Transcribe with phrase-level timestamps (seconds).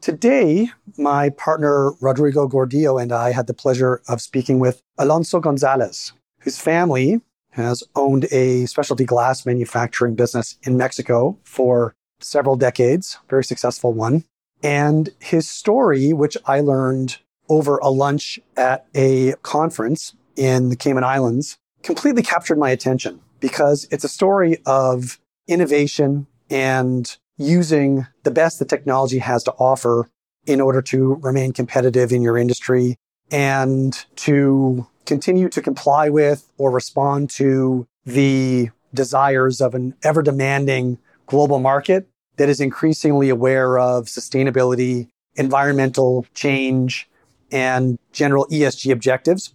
[0.00, 6.12] Today, my partner Rodrigo Gordillo and I had the pleasure of speaking with Alonso Gonzalez,
[6.40, 13.42] whose family has owned a specialty glass manufacturing business in Mexico for several decades, very
[13.42, 14.22] successful one.
[14.62, 17.18] And his story, which I learned
[17.48, 23.86] over a lunch at a conference in the Cayman Islands completely captured my attention because
[23.90, 30.08] it's a story of innovation and using the best the technology has to offer
[30.46, 32.96] in order to remain competitive in your industry
[33.30, 40.98] and to continue to comply with or respond to the desires of an ever demanding
[41.26, 47.08] global market that is increasingly aware of sustainability, environmental change,
[47.50, 49.54] and general ESG objectives.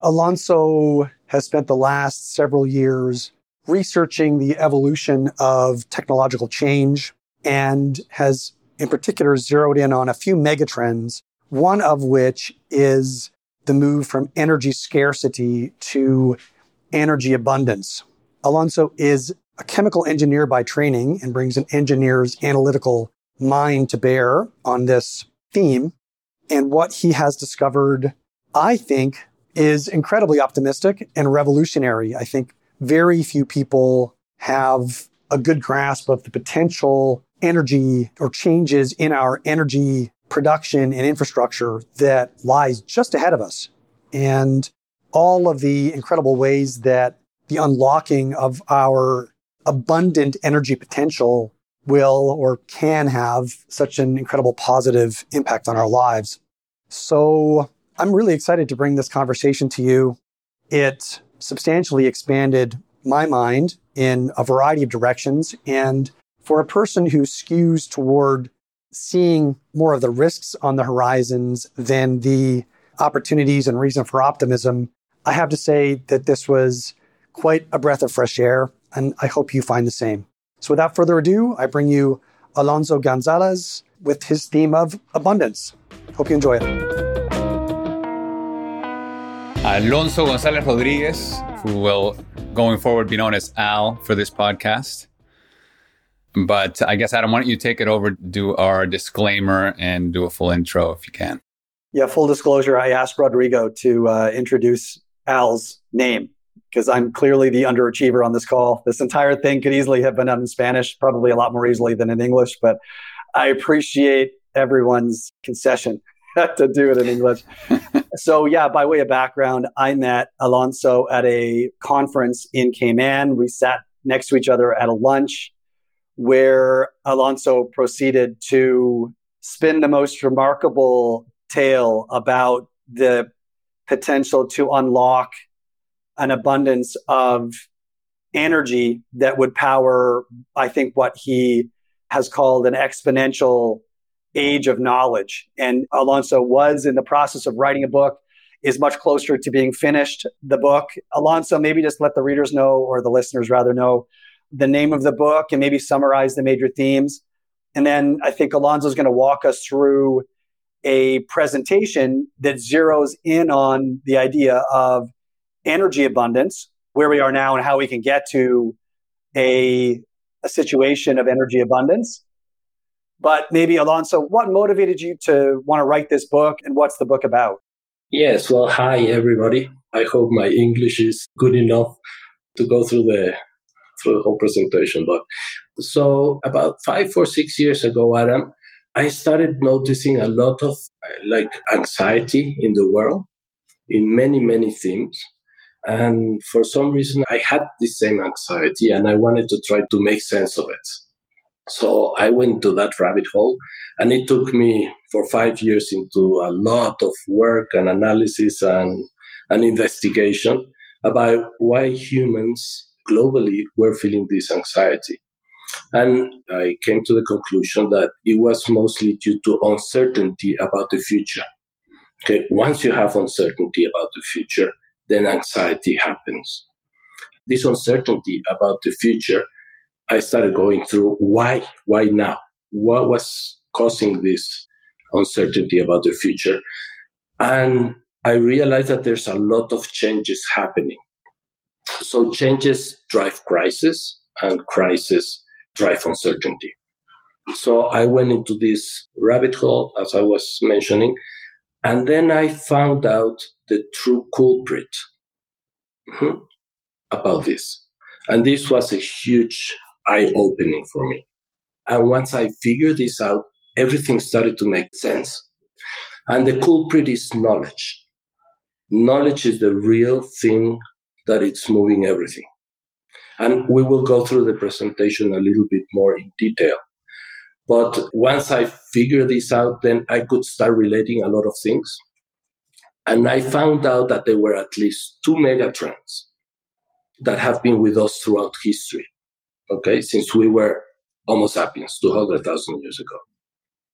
[0.00, 3.32] Alonso has spent the last several years
[3.66, 10.34] researching the evolution of technological change and has in particular zeroed in on a few
[10.34, 13.30] megatrends, one of which is
[13.66, 16.36] the move from energy scarcity to
[16.92, 18.02] energy abundance.
[18.42, 24.48] Alonso is a chemical engineer by training and brings an engineer's analytical mind to bear
[24.64, 25.92] on this theme.
[26.50, 28.14] And what he has discovered,
[28.54, 29.18] I think,
[29.54, 32.14] is incredibly optimistic and revolutionary.
[32.14, 38.92] I think very few people have a good grasp of the potential energy or changes
[38.92, 43.68] in our energy production and infrastructure that lies just ahead of us.
[44.12, 44.70] And
[45.12, 49.28] all of the incredible ways that the unlocking of our
[49.66, 51.54] abundant energy potential
[51.86, 56.38] will or can have such an incredible positive impact on our lives.
[56.88, 60.18] So I'm really excited to bring this conversation to you.
[60.70, 65.54] It substantially expanded my mind in a variety of directions.
[65.66, 66.10] And
[66.40, 68.50] for a person who skews toward
[68.92, 72.64] seeing more of the risks on the horizons than the
[72.98, 74.90] opportunities and reason for optimism,
[75.24, 76.94] I have to say that this was
[77.32, 78.70] quite a breath of fresh air.
[78.94, 80.26] And I hope you find the same.
[80.62, 82.20] So without further ado, I bring you
[82.54, 85.74] Alonso Gonzalez with his theme of abundance.
[86.14, 86.62] Hope you enjoy it.
[89.64, 92.16] Alonso Gonzalez Rodriguez, who will
[92.54, 95.08] going forward be known as Al for this podcast.
[96.46, 100.24] But I guess, Adam, why don't you take it over, do our disclaimer, and do
[100.24, 101.40] a full intro if you can?
[101.92, 106.30] Yeah, full disclosure, I asked Rodrigo to uh, introduce Al's name
[106.72, 108.82] because I'm clearly the underachiever on this call.
[108.86, 111.94] This entire thing could easily have been done in Spanish, probably a lot more easily
[111.94, 112.78] than in English, but
[113.34, 116.00] I appreciate everyone's concession
[116.56, 117.44] to do it in English.
[118.16, 123.36] so, yeah, by way of background, I met Alonso at a conference in Cayman.
[123.36, 125.52] We sat next to each other at a lunch
[126.16, 133.30] where Alonso proceeded to spin the most remarkable tale about the
[133.88, 135.32] potential to unlock
[136.18, 137.52] an abundance of
[138.34, 140.24] energy that would power,
[140.56, 141.68] I think, what he
[142.10, 143.80] has called an exponential
[144.34, 145.48] age of knowledge.
[145.58, 148.18] And Alonso was in the process of writing a book
[148.62, 150.26] is much closer to being finished.
[150.42, 154.06] The book, Alonso, maybe just let the readers know, or the listeners rather know,
[154.52, 157.22] the name of the book and maybe summarize the major themes.
[157.74, 160.22] And then I think Alonso is going to walk us through
[160.84, 165.08] a presentation that zeroes in on the idea of
[165.64, 168.74] energy abundance, where we are now and how we can get to
[169.36, 170.00] a,
[170.42, 172.24] a situation of energy abundance.
[173.20, 177.06] But maybe Alonso, what motivated you to want to write this book and what's the
[177.06, 177.58] book about?
[178.10, 179.70] Yes, well, hi everybody.
[179.94, 181.96] I hope my English is good enough
[182.56, 183.34] to go through the
[184.02, 185.06] through the whole presentation.
[185.06, 185.22] But
[185.78, 188.52] so about five or six years ago, Adam,
[188.94, 190.76] I started noticing a lot of
[191.26, 193.24] like anxiety in the world
[193.88, 195.18] in many, many things.
[195.86, 200.02] And for some reason, I had the same anxiety and I wanted to try to
[200.02, 200.88] make sense of it.
[201.68, 203.56] So I went to that rabbit hole
[203.98, 209.04] and it took me for five years into a lot of work and analysis and,
[209.52, 210.66] an investigation
[211.04, 215.20] about why humans globally were feeling this anxiety.
[215.92, 220.98] And I came to the conclusion that it was mostly due to uncertainty about the
[220.98, 221.44] future.
[222.24, 224.72] Okay, once you have uncertainty about the future,
[225.12, 226.66] then anxiety happens.
[227.46, 229.44] This uncertainty about the future,
[230.08, 232.38] I started going through why, why now?
[232.70, 234.66] What was causing this
[235.12, 236.60] uncertainty about the future?
[237.40, 237.94] And
[238.24, 240.98] I realized that there's a lot of changes happening.
[242.00, 245.42] So changes drive crisis, and crisis
[245.74, 246.72] drive uncertainty.
[247.54, 251.14] So I went into this rabbit hole, as I was mentioning,
[251.84, 254.94] and then I found out the true culprit
[256.08, 256.38] hmm,
[257.10, 257.86] about this.
[258.28, 261.26] And this was a huge eye opening for me.
[261.88, 263.44] And once I figured this out,
[263.76, 265.48] everything started to make sense.
[266.28, 268.06] And the culprit is knowledge.
[268.90, 270.78] Knowledge is the real thing
[271.26, 272.44] that it's moving everything.
[273.38, 276.76] And we will go through the presentation a little bit more in detail.
[277.68, 281.96] But once I figured this out, then I could start relating a lot of things.
[283.06, 286.24] And I found out that there were at least two megatrends
[287.20, 289.06] that have been with us throughout history.
[289.70, 290.82] Okay, since we were
[291.26, 293.18] Homo sapiens 200,000 years ago.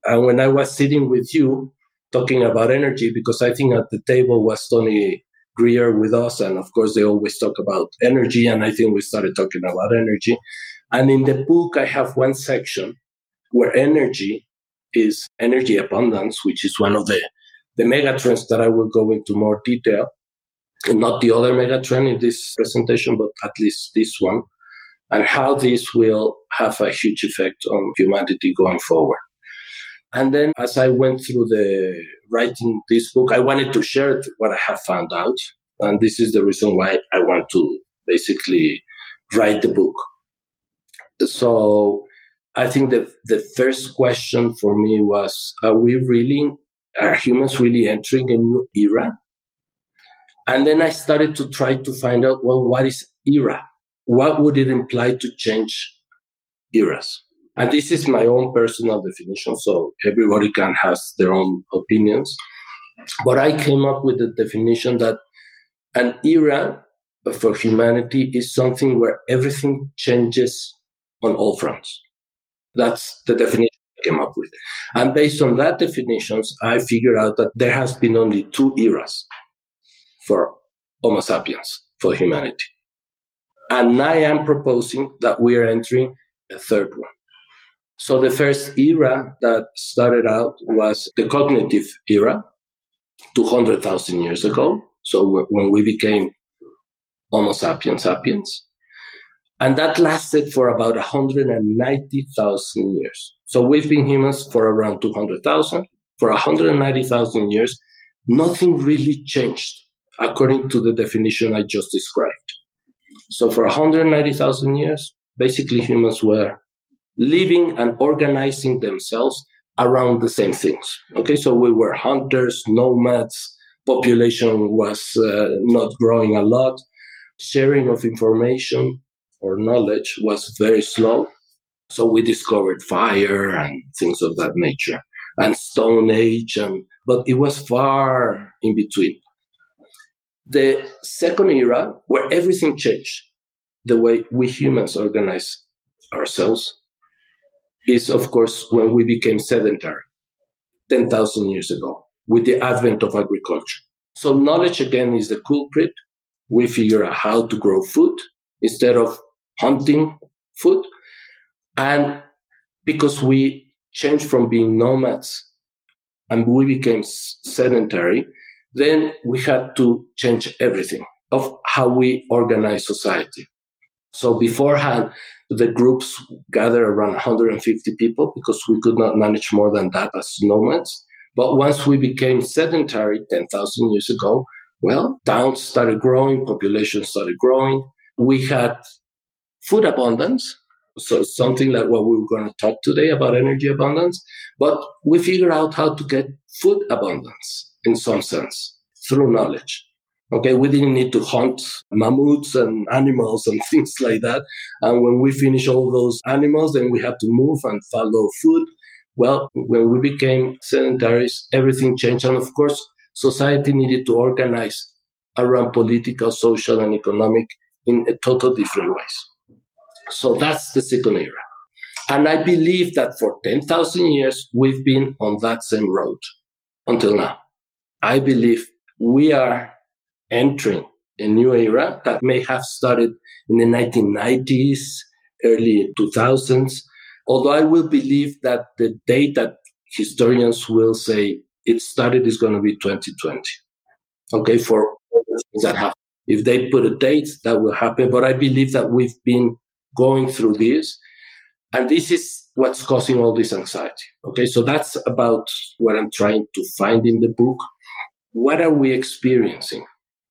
[0.06, 1.72] And when I was sitting with you
[2.12, 5.24] talking about energy, because I think at the table was Tony
[5.56, 6.40] Greer with us.
[6.40, 8.46] And of course, they always talk about energy.
[8.46, 10.38] And I think we started talking about energy.
[10.92, 12.96] And in the book, I have one section
[13.52, 14.46] where energy
[14.94, 17.20] is energy abundance, which is one of the,
[17.76, 20.06] the megatrends that I will go into more detail.
[20.86, 24.42] And not the other megatrend in this presentation, but at least this one,
[25.10, 29.18] and how this will have a huge effect on humanity going forward.
[30.14, 32.00] And then as I went through the
[32.30, 35.36] writing this book, I wanted to share what I have found out.
[35.80, 38.82] And this is the reason why I want to basically
[39.34, 39.94] write the book.
[41.26, 42.04] So
[42.58, 46.50] I think the, the first question for me was, are we really,
[47.00, 49.16] are humans really entering a new era?
[50.48, 53.62] And then I started to try to find out, well, what is era?
[54.06, 55.94] What would it imply to change
[56.74, 57.22] eras?
[57.56, 62.36] And this is my own personal definition, so everybody can has their own opinions.
[63.24, 65.18] But I came up with the definition that
[65.94, 66.84] an era
[67.34, 70.74] for humanity is something where everything changes
[71.22, 72.00] on all fronts.
[72.78, 73.68] That's the definition
[73.98, 74.50] I came up with.
[74.94, 79.26] And based on that definitions, I figured out that there has been only two eras
[80.26, 80.54] for
[81.02, 82.64] Homo sapiens, for humanity.
[83.70, 86.14] And I am proposing that we are entering
[86.50, 87.10] a third one.
[87.98, 92.42] So the first era that started out was the cognitive era,
[93.34, 94.80] 200,000 years ago.
[95.02, 96.30] So when we became
[97.30, 98.67] Homo sapiens sapiens.
[99.60, 103.34] And that lasted for about 190,000 years.
[103.46, 105.86] So we've been humans for around 200,000.
[106.18, 107.78] For 190,000 years,
[108.26, 109.74] nothing really changed
[110.20, 112.52] according to the definition I just described.
[113.30, 116.60] So for 190,000 years, basically humans were
[117.16, 119.44] living and organizing themselves
[119.78, 120.98] around the same things.
[121.14, 126.80] Okay, so we were hunters, nomads, population was uh, not growing a lot,
[127.38, 129.00] sharing of information
[129.40, 131.28] or knowledge was very slow.
[131.90, 135.00] So we discovered fire and things of that nature
[135.38, 139.18] and Stone Age, and but it was far in between.
[140.46, 143.22] The second era, where everything changed,
[143.84, 145.62] the way we humans organize
[146.12, 146.80] ourselves,
[147.86, 150.02] is, of course, when we became sedentary
[150.90, 153.80] 10,000 years ago with the advent of agriculture.
[154.14, 155.92] So knowledge again is the culprit.
[156.48, 158.18] We figure out how to grow food
[158.60, 159.18] instead of
[159.58, 160.18] hunting
[160.56, 160.84] food.
[161.76, 162.22] And
[162.84, 165.44] because we changed from being nomads
[166.30, 168.26] and we became sedentary,
[168.74, 173.46] then we had to change everything of how we organize society.
[174.12, 175.10] So beforehand,
[175.50, 176.22] the groups
[176.52, 181.04] gather around 150 people because we could not manage more than that as nomads.
[181.36, 184.44] But once we became sedentary 10,000 years ago,
[184.80, 187.84] well, towns started growing, population started growing.
[188.16, 188.76] We had
[189.68, 190.56] food abundance.
[190.98, 194.24] So something like what we were going to talk today about energy abundance.
[194.58, 196.26] But we figure out how to get
[196.60, 198.76] food abundance in some sense
[199.08, 199.84] through knowledge.
[200.30, 204.42] Okay, we didn't need to hunt mammoths and animals and things like that.
[204.82, 208.68] And when we finish all those animals, then we have to move and follow food.
[209.16, 212.24] Well, when we became sedentaries, everything changed.
[212.24, 214.92] And of course, society needed to organize
[215.38, 217.46] around political, social, and economic
[217.86, 219.16] in a total different ways.
[220.10, 221.42] So that's the second era.
[222.10, 226.18] And I believe that for 10,000 years, we've been on that same road
[226.86, 227.38] until now.
[228.02, 228.66] I believe
[228.98, 229.72] we are
[230.30, 230.86] entering
[231.18, 233.12] a new era that may have started
[233.48, 234.80] in the 1990s,
[235.44, 236.80] early 2000s.
[237.26, 239.56] Although I will believe that the date that
[239.92, 243.42] historians will say it started is going to be 2020.
[244.32, 245.92] Okay, for things that happen.
[246.26, 248.10] If they put a date, that will happen.
[248.10, 249.56] But I believe that we've been
[249.98, 250.98] going through this.
[251.74, 252.24] And this is
[252.54, 254.06] what's causing all this anxiety.
[254.24, 257.58] Okay, so that's about what I'm trying to find in the book.
[258.32, 259.84] What are we experiencing?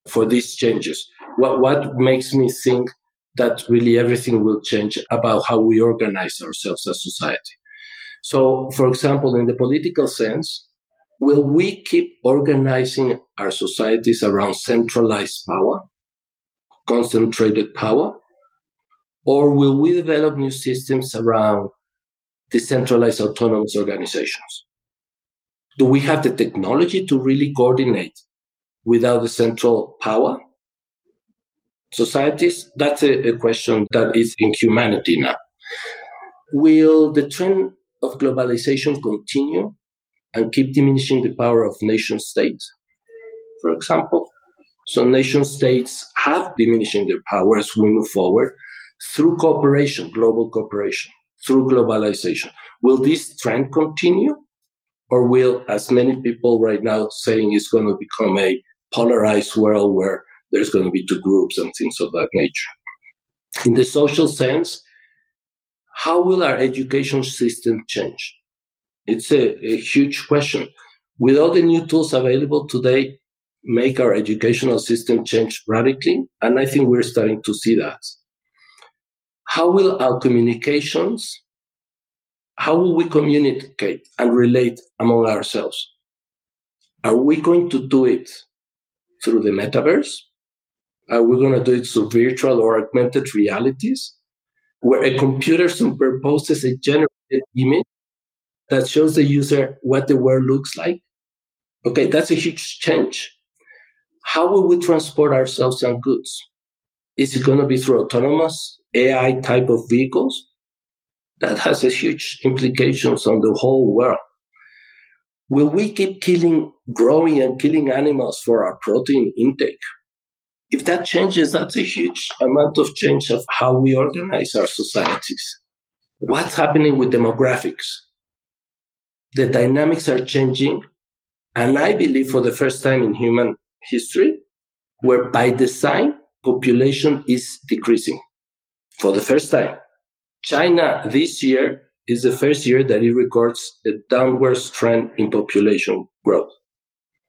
[0.08, 1.08] for these changes?
[1.38, 2.90] What, what makes me think
[3.36, 7.54] that really everything will change about how we organize ourselves as society?
[8.24, 10.68] So, for example, in the political sense,
[11.20, 15.82] will we keep organizing our societies around centralized power,
[16.88, 18.16] concentrated power?
[19.28, 21.70] Or will we develop new systems around
[22.50, 24.66] decentralized autonomous organizations?
[25.78, 28.18] Do we have the technology to really coordinate
[28.86, 30.40] without the central power?
[31.92, 35.36] Societies, that's a, a question that is in humanity now.
[36.54, 39.76] Will the trend of globalization continue
[40.34, 42.72] and keep diminishing the power of nation states,
[43.62, 44.30] for example?
[44.88, 48.54] So nation states have diminishing their power as we move forward
[49.14, 51.12] through cooperation, global cooperation,
[51.46, 52.52] through globalization.
[52.82, 54.36] Will this trend continue?
[55.10, 58.62] Or will, as many people right now saying, it's going to become a
[58.94, 62.72] polarized world where there's going to be two groups and things of that nature.
[63.66, 64.82] In the social sense,
[65.96, 68.36] how will our education system change?
[69.06, 70.68] It's a, a huge question.
[71.20, 73.18] With all the new tools available today,
[73.64, 76.26] make our educational system change radically.
[76.42, 78.00] And I think we're starting to see that.
[79.48, 81.42] How will our communications,
[82.56, 85.94] how will we communicate and relate among ourselves?
[87.04, 88.30] Are we going to do it
[89.24, 90.16] through the metaverse.
[91.10, 94.14] Are we're going to do it through virtual or augmented realities,
[94.82, 97.86] where a computer superposes a generated image
[98.70, 101.02] that shows the user what the world looks like.
[101.86, 103.34] Okay, that's a huge change.
[104.24, 106.38] How will we transport ourselves and goods?
[107.16, 110.48] Is it going to be through autonomous AI type of vehicles?
[111.40, 114.18] That has a huge implications on the whole world.
[115.50, 119.80] Will we keep killing, growing and killing animals for our protein intake?
[120.72, 125.60] If that changes, that's a huge amount of change of how we organize our societies.
[126.20, 127.86] What's happening with demographics?
[129.36, 130.84] The dynamics are changing.
[131.56, 134.40] And I believe for the first time in human history,
[135.02, 138.20] where by design, population is decreasing
[139.00, 139.78] for the first time.
[140.44, 146.08] China this year is the first year that it records a downward trend in population
[146.24, 146.52] growth.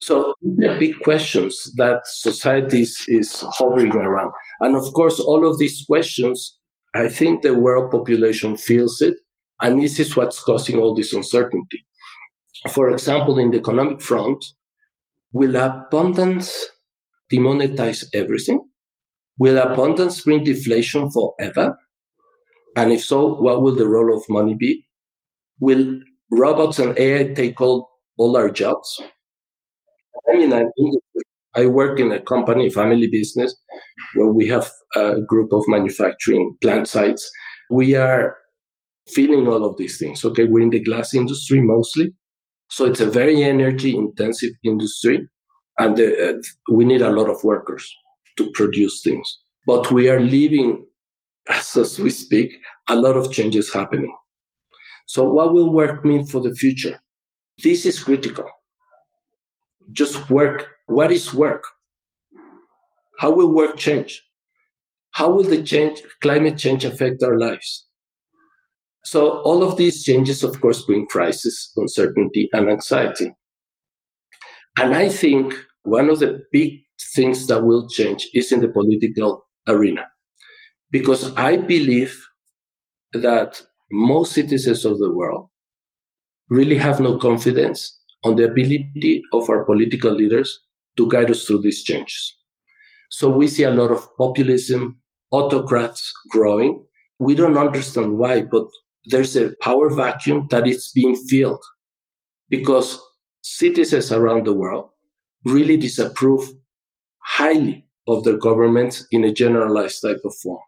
[0.01, 4.33] So the big questions that society is hovering around.
[4.61, 6.57] And of course, all of these questions,
[6.95, 9.17] I think the world population feels it.
[9.61, 11.85] And this is what's causing all this uncertainty.
[12.71, 14.45] For example, in the economic front,
[15.33, 16.67] will abundance
[17.31, 18.68] demonetize everything?
[19.39, 21.79] Will abundance bring deflation forever?
[22.77, 24.85] And if so, what will the role of money be?
[25.61, 29.01] Will robots and AI take all, all our jobs?
[30.29, 30.65] I mean, I,
[31.55, 33.55] I work in a company, family business,
[34.15, 37.29] where we have a group of manufacturing plant sites.
[37.71, 38.37] We are
[39.09, 40.25] feeling all of these things.
[40.25, 42.13] Okay, we're in the glass industry mostly.
[42.71, 45.27] So it's a very energy intensive industry.
[45.79, 46.33] and the, uh,
[46.71, 47.89] we need a lot of workers
[48.39, 49.39] to produce things.
[49.67, 50.87] But we are living,
[51.49, 52.53] as, we speak,
[52.89, 54.17] a lot of changes happening.
[55.07, 56.99] So, what will work mean for the future?
[57.63, 58.49] This is critical.
[59.93, 60.69] Just work.
[60.87, 61.65] What is work?
[63.19, 64.23] How will work change?
[65.11, 67.89] How will the change, climate change affect our lives?
[69.05, 73.35] So all of these changes, of course, bring crisis, uncertainty, and anxiety.
[74.79, 76.81] And I think one of the big
[77.15, 80.07] things that will change is in the political arena.
[80.91, 82.19] Because I believe
[83.13, 85.49] that most citizens of the world
[86.51, 90.61] really have no confidence on the ability of our political leaders
[90.97, 92.37] to guide us through these changes.
[93.11, 95.01] So we see a lot of populism,
[95.31, 96.85] autocrats growing.
[97.19, 98.67] We don't understand why, but
[99.07, 101.63] there's a power vacuum that is being filled
[102.49, 103.01] because
[103.43, 104.91] citizens around the world
[105.45, 106.49] really disapprove
[107.21, 110.61] highly of their government in a generalized type of form.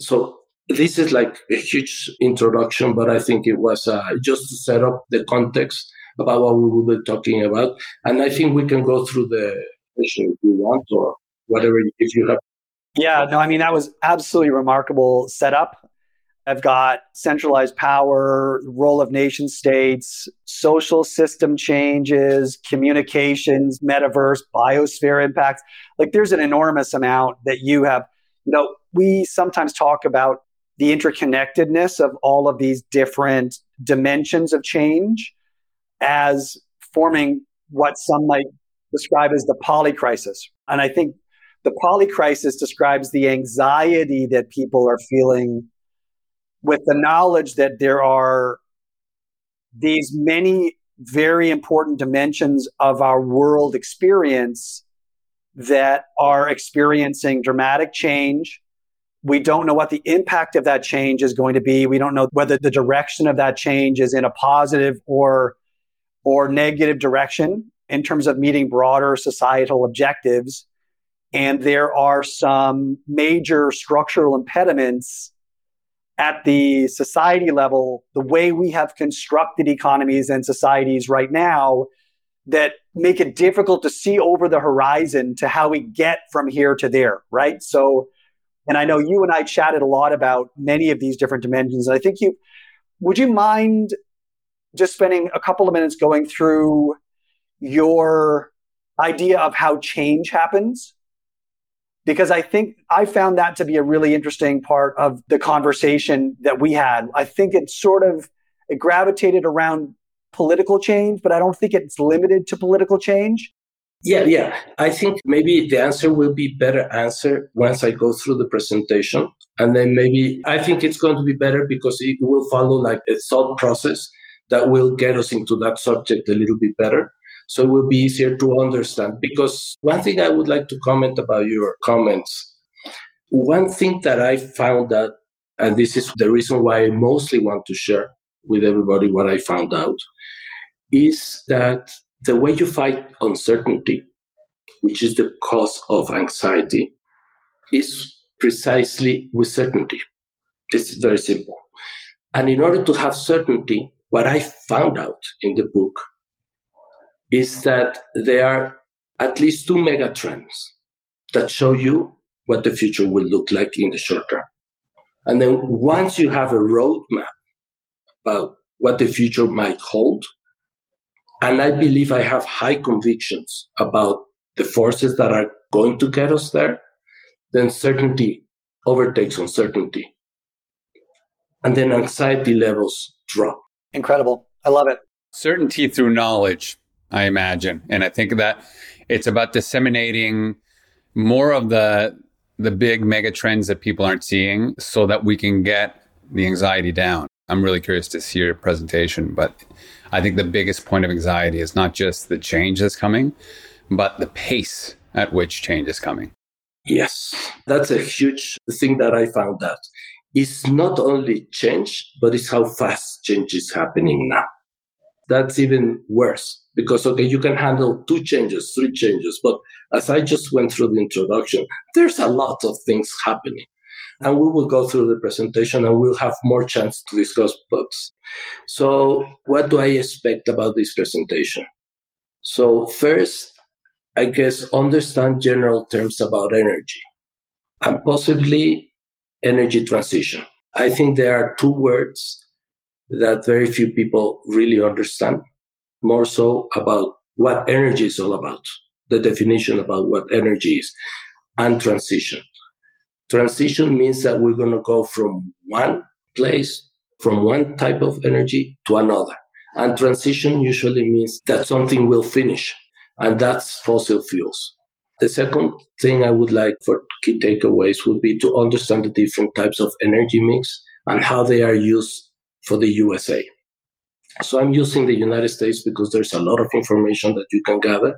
[0.00, 4.56] So this is like a huge introduction, but I think it was uh, just to
[4.56, 7.76] set up the context about what we will be talking about.
[8.04, 9.62] And I think we can go through the
[9.94, 12.38] question if you want or whatever, if you have.
[12.96, 15.90] Yeah, no, I mean, that was absolutely remarkable setup.
[16.46, 25.62] I've got centralized power, role of nation states, social system changes, communications, metaverse, biosphere impacts.
[25.98, 28.04] Like there's an enormous amount that you have.
[28.44, 30.42] You know, we sometimes talk about
[30.76, 35.32] the interconnectedness of all of these different dimensions of change
[36.00, 36.58] as
[36.92, 38.46] forming what some might
[38.92, 40.36] describe as the polycrisis.
[40.68, 41.14] And I think
[41.62, 45.68] the polycrisis describes the anxiety that people are feeling
[46.64, 48.58] with the knowledge that there are
[49.76, 54.82] these many very important dimensions of our world experience
[55.54, 58.60] that are experiencing dramatic change.
[59.22, 61.86] We don't know what the impact of that change is going to be.
[61.86, 65.56] We don't know whether the direction of that change is in a positive or,
[66.24, 70.66] or negative direction in terms of meeting broader societal objectives.
[71.34, 75.32] And there are some major structural impediments
[76.18, 81.86] at the society level, the way we have constructed economies and societies right now
[82.46, 86.76] that make it difficult to see over the horizon to how we get from here
[86.76, 87.62] to there, right?
[87.62, 88.08] So,
[88.68, 91.88] and I know you and I chatted a lot about many of these different dimensions.
[91.88, 92.36] And I think you,
[93.00, 93.90] would you mind
[94.76, 96.94] just spending a couple of minutes going through
[97.60, 98.52] your
[99.00, 100.93] idea of how change happens
[102.06, 106.36] because I think I found that to be a really interesting part of the conversation
[106.40, 107.08] that we had.
[107.14, 108.28] I think it sort of
[108.68, 109.94] it gravitated around
[110.32, 113.52] political change, but I don't think it's limited to political change.
[114.02, 114.54] Yeah, yeah.
[114.76, 119.28] I think maybe the answer will be better answer once I go through the presentation.
[119.58, 123.00] And then maybe I think it's going to be better because it will follow like
[123.08, 124.10] a thought process
[124.50, 127.10] that will get us into that subject a little bit better.
[127.48, 129.20] So it will be easier to understand.
[129.20, 132.56] Because one thing I would like to comment about your comments,
[133.30, 135.12] one thing that I found out,
[135.58, 138.10] and this is the reason why I mostly want to share
[138.46, 139.96] with everybody what I found out,
[140.92, 141.90] is that
[142.22, 144.04] the way you fight uncertainty,
[144.80, 146.94] which is the cause of anxiety,
[147.72, 150.00] is precisely with certainty.
[150.70, 151.56] It's very simple.
[152.34, 156.00] And in order to have certainty, what I found out in the book
[157.34, 158.76] is that there are
[159.18, 160.74] at least two mega trends
[161.32, 162.16] that show you
[162.46, 164.44] what the future will look like in the short term.
[165.26, 167.34] And then once you have a roadmap
[168.24, 170.24] about what the future might hold,
[171.42, 174.24] and I believe I have high convictions about
[174.56, 176.80] the forces that are going to get us there,
[177.52, 178.44] then certainty
[178.86, 180.14] overtakes uncertainty.
[181.64, 183.60] And then anxiety levels drop.
[183.92, 184.46] Incredible.
[184.64, 184.98] I love it.
[185.32, 186.78] Certainty through knowledge
[187.14, 187.80] I imagine.
[187.88, 188.62] And I think that
[189.08, 190.56] it's about disseminating
[191.14, 192.18] more of the
[192.58, 196.92] the big mega trends that people aren't seeing so that we can get the anxiety
[196.92, 197.26] down.
[197.48, 199.64] I'm really curious to see your presentation, but
[200.12, 203.32] I think the biggest point of anxiety is not just the change that's coming,
[203.90, 206.30] but the pace at which change is coming.
[206.86, 207.34] Yes,
[207.66, 209.78] that's a huge thing that I found out.
[210.32, 214.44] It's not only change, but it's how fast change is happening now.
[215.28, 219.58] That's even worse because okay you can handle two changes three changes but
[219.92, 223.64] as i just went through the introduction there's a lot of things happening.
[224.20, 228.12] And we will go through the presentation and we'll have more chance to discuss books.
[228.68, 231.66] So what do i expect about this presentation?
[232.40, 233.54] So first
[234.16, 237.00] I guess, understand general terms about energy
[237.82, 238.92] and possibly
[239.42, 240.44] energy transition.
[240.76, 242.38] I think there are two words
[243.10, 245.42] that very few people really understand,
[246.04, 248.64] more so about what energy is all about,
[249.08, 250.92] the definition about what energy is,
[251.58, 252.42] and transition.
[253.30, 256.02] Transition means that we're going to go from one
[256.36, 256.88] place,
[257.20, 259.34] from one type of energy to another.
[259.76, 262.74] And transition usually means that something will finish,
[263.18, 264.76] and that's fossil fuels.
[265.20, 269.54] The second thing I would like for key takeaways would be to understand the different
[269.54, 272.30] types of energy mix and how they are used
[272.62, 273.44] for the USA.
[274.42, 277.80] So I'm using the United States because there's a lot of information that you can
[277.80, 278.14] gather,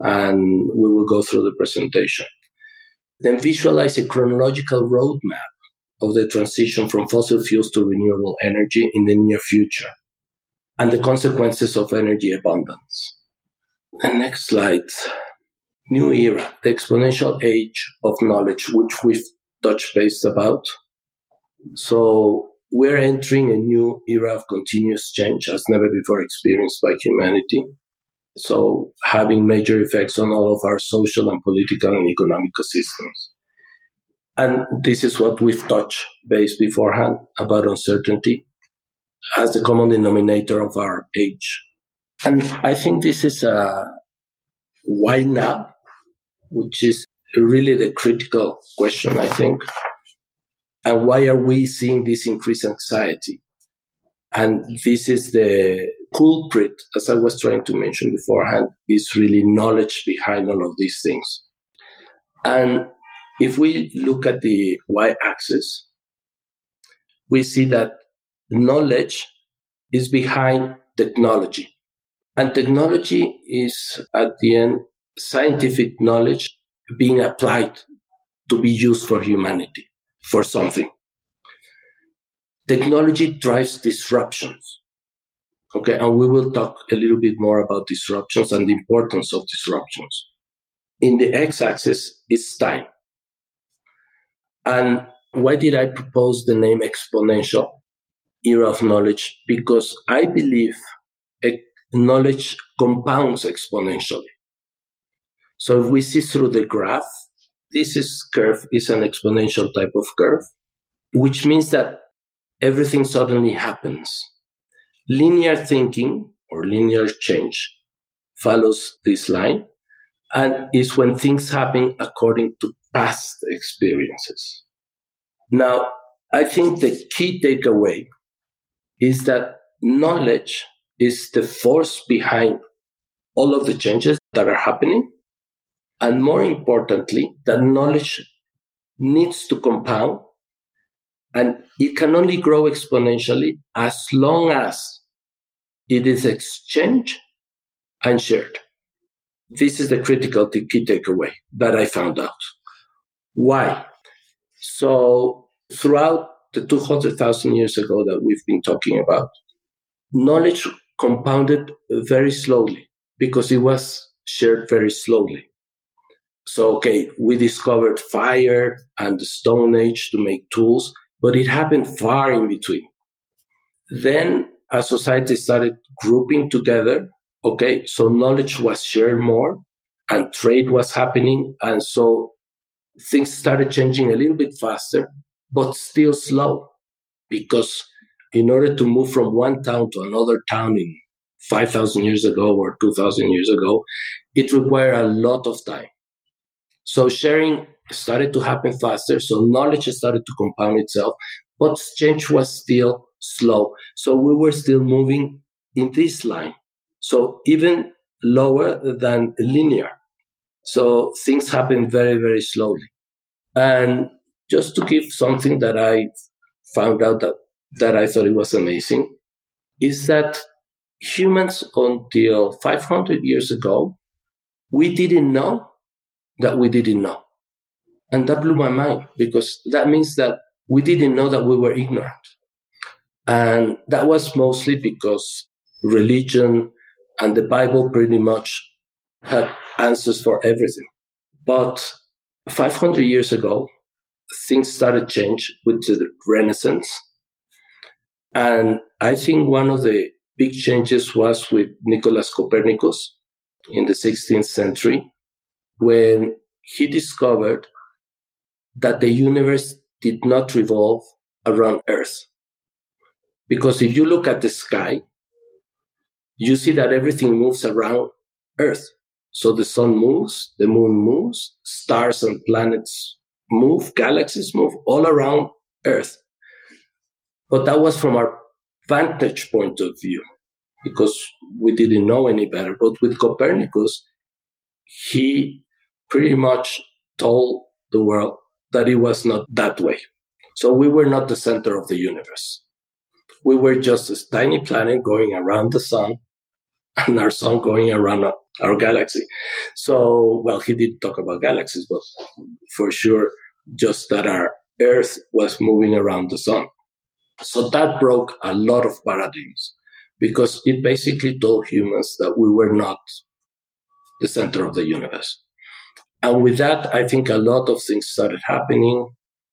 [0.00, 2.26] and we will go through the presentation.
[3.20, 5.52] Then visualize a chronological roadmap
[6.02, 9.90] of the transition from fossil fuels to renewable energy in the near future
[10.78, 13.16] and the consequences of energy abundance.
[14.00, 14.82] The next slide.
[15.90, 19.24] New era, the exponential age of knowledge, which we've
[19.62, 20.66] touched base about.
[21.74, 27.64] So we're entering a new era of continuous change as never before experienced by humanity.
[28.36, 33.30] So having major effects on all of our social and political and economic systems.
[34.36, 38.44] And this is what we've touched base beforehand about uncertainty
[39.36, 41.64] as the common denominator of our age.
[42.24, 43.84] And I think this is a
[44.82, 45.70] why now,
[46.50, 47.06] which is
[47.36, 49.62] really the critical question, I think.
[50.84, 53.40] And why are we seeing this increased anxiety?
[54.34, 60.02] And this is the culprit, as I was trying to mention beforehand, is really knowledge
[60.06, 61.42] behind all of these things.
[62.44, 62.86] And
[63.40, 65.88] if we look at the y axis,
[67.30, 67.92] we see that
[68.50, 69.26] knowledge
[69.92, 71.74] is behind technology.
[72.36, 74.80] And technology is, at the end,
[75.16, 76.58] scientific knowledge
[76.98, 77.80] being applied
[78.50, 79.88] to be used for humanity
[80.24, 80.90] for something.
[82.66, 84.80] Technology drives disruptions.
[85.74, 89.46] Okay, and we will talk a little bit more about disruptions and the importance of
[89.48, 90.30] disruptions.
[91.00, 92.86] In the x axis is time.
[94.64, 97.70] And why did I propose the name exponential
[98.44, 99.36] era of knowledge?
[99.46, 100.76] Because I believe
[101.94, 104.32] knowledge compounds exponentially.
[105.58, 107.04] So if we see through the graph,
[107.74, 110.44] this is curve is an exponential type of curve,
[111.12, 112.00] which means that
[112.62, 114.08] everything suddenly happens.
[115.08, 117.76] Linear thinking or linear change
[118.36, 119.66] follows this line
[120.34, 124.62] and is when things happen according to past experiences.
[125.50, 125.88] Now,
[126.32, 128.06] I think the key takeaway
[129.00, 130.64] is that knowledge
[130.98, 132.60] is the force behind
[133.34, 135.10] all of the changes that are happening
[136.04, 138.20] and more importantly, that knowledge
[138.98, 140.18] needs to compound
[141.32, 145.00] and it can only grow exponentially as long as
[145.88, 147.18] it is exchanged
[148.04, 148.58] and shared.
[149.48, 152.42] This is the critical key takeaway that I found out.
[153.32, 153.86] Why?
[154.60, 159.30] So, throughout the 200,000 years ago that we've been talking about,
[160.12, 160.68] knowledge
[161.00, 165.48] compounded very slowly because it was shared very slowly.
[166.46, 171.98] So, okay, we discovered fire and the Stone Age to make tools, but it happened
[171.98, 172.86] far in between.
[173.90, 177.08] Then a society started grouping together.
[177.44, 179.58] Okay, so knowledge was shared more
[180.10, 181.54] and trade was happening.
[181.62, 182.32] And so
[183.10, 185.10] things started changing a little bit faster,
[185.52, 186.68] but still slow
[187.28, 187.84] because
[188.32, 190.94] in order to move from one town to another town in
[191.40, 193.84] 5,000 years ago or 2,000 years ago,
[194.34, 195.86] it required a lot of time.
[196.84, 199.20] So sharing started to happen faster.
[199.20, 201.14] So knowledge started to compound itself,
[201.58, 203.74] but change was still slow.
[203.96, 205.40] So we were still moving
[205.74, 206.54] in this line.
[207.00, 207.92] So even
[208.22, 209.90] lower than linear.
[210.64, 212.88] So things happen very, very slowly.
[213.54, 214.08] And
[214.50, 216.08] just to give something that I
[216.74, 217.34] found out that,
[217.80, 219.14] that I thought it was amazing
[219.80, 220.38] is that
[221.00, 223.96] humans until 500 years ago,
[224.70, 225.68] we didn't know
[226.38, 227.22] that we didn't know.
[228.12, 231.72] And that blew my mind because that means that we didn't know that we were
[231.72, 232.12] ignorant.
[233.26, 235.46] And that was mostly because
[235.82, 236.70] religion
[237.20, 238.62] and the Bible pretty much
[239.22, 240.86] had answers for everything.
[241.46, 241.92] But
[242.48, 243.68] 500 years ago,
[244.48, 246.90] things started to change with the Renaissance.
[248.34, 253.16] And I think one of the big changes was with Nicholas Copernicus
[253.70, 255.10] in the 16th century
[255.78, 257.66] when he discovered
[258.76, 261.02] that the universe did not revolve
[261.46, 262.26] around Earth.
[263.48, 265.02] Because if you look at the sky,
[266.36, 268.10] you see that everything moves around
[268.58, 268.88] Earth.
[269.30, 273.18] So the sun moves, the moon moves, stars and planets
[273.50, 275.50] move, galaxies move all around
[275.84, 276.16] Earth.
[277.50, 278.38] But that was from our
[278.88, 280.22] vantage point of view
[280.82, 281.18] because
[281.58, 282.76] we didn't know any better.
[282.78, 284.04] But with Copernicus,
[284.84, 285.62] he
[286.10, 286.80] pretty much
[287.18, 288.36] told the world
[288.72, 289.98] that it was not that way.
[290.56, 292.62] So we were not the center of the universe.
[293.44, 296.16] We were just a tiny planet going around the sun
[297.06, 298.24] and our sun going around
[298.60, 299.26] our galaxy.
[299.74, 302.00] So, well, he did talk about galaxies, but
[302.76, 303.30] for sure,
[303.74, 306.66] just that our Earth was moving around the sun.
[307.42, 309.74] So that broke a lot of paradigms
[310.18, 312.98] because it basically told humans that we were not
[314.20, 315.42] the center of the universe.
[316.22, 319.08] And with that, I think a lot of things started happening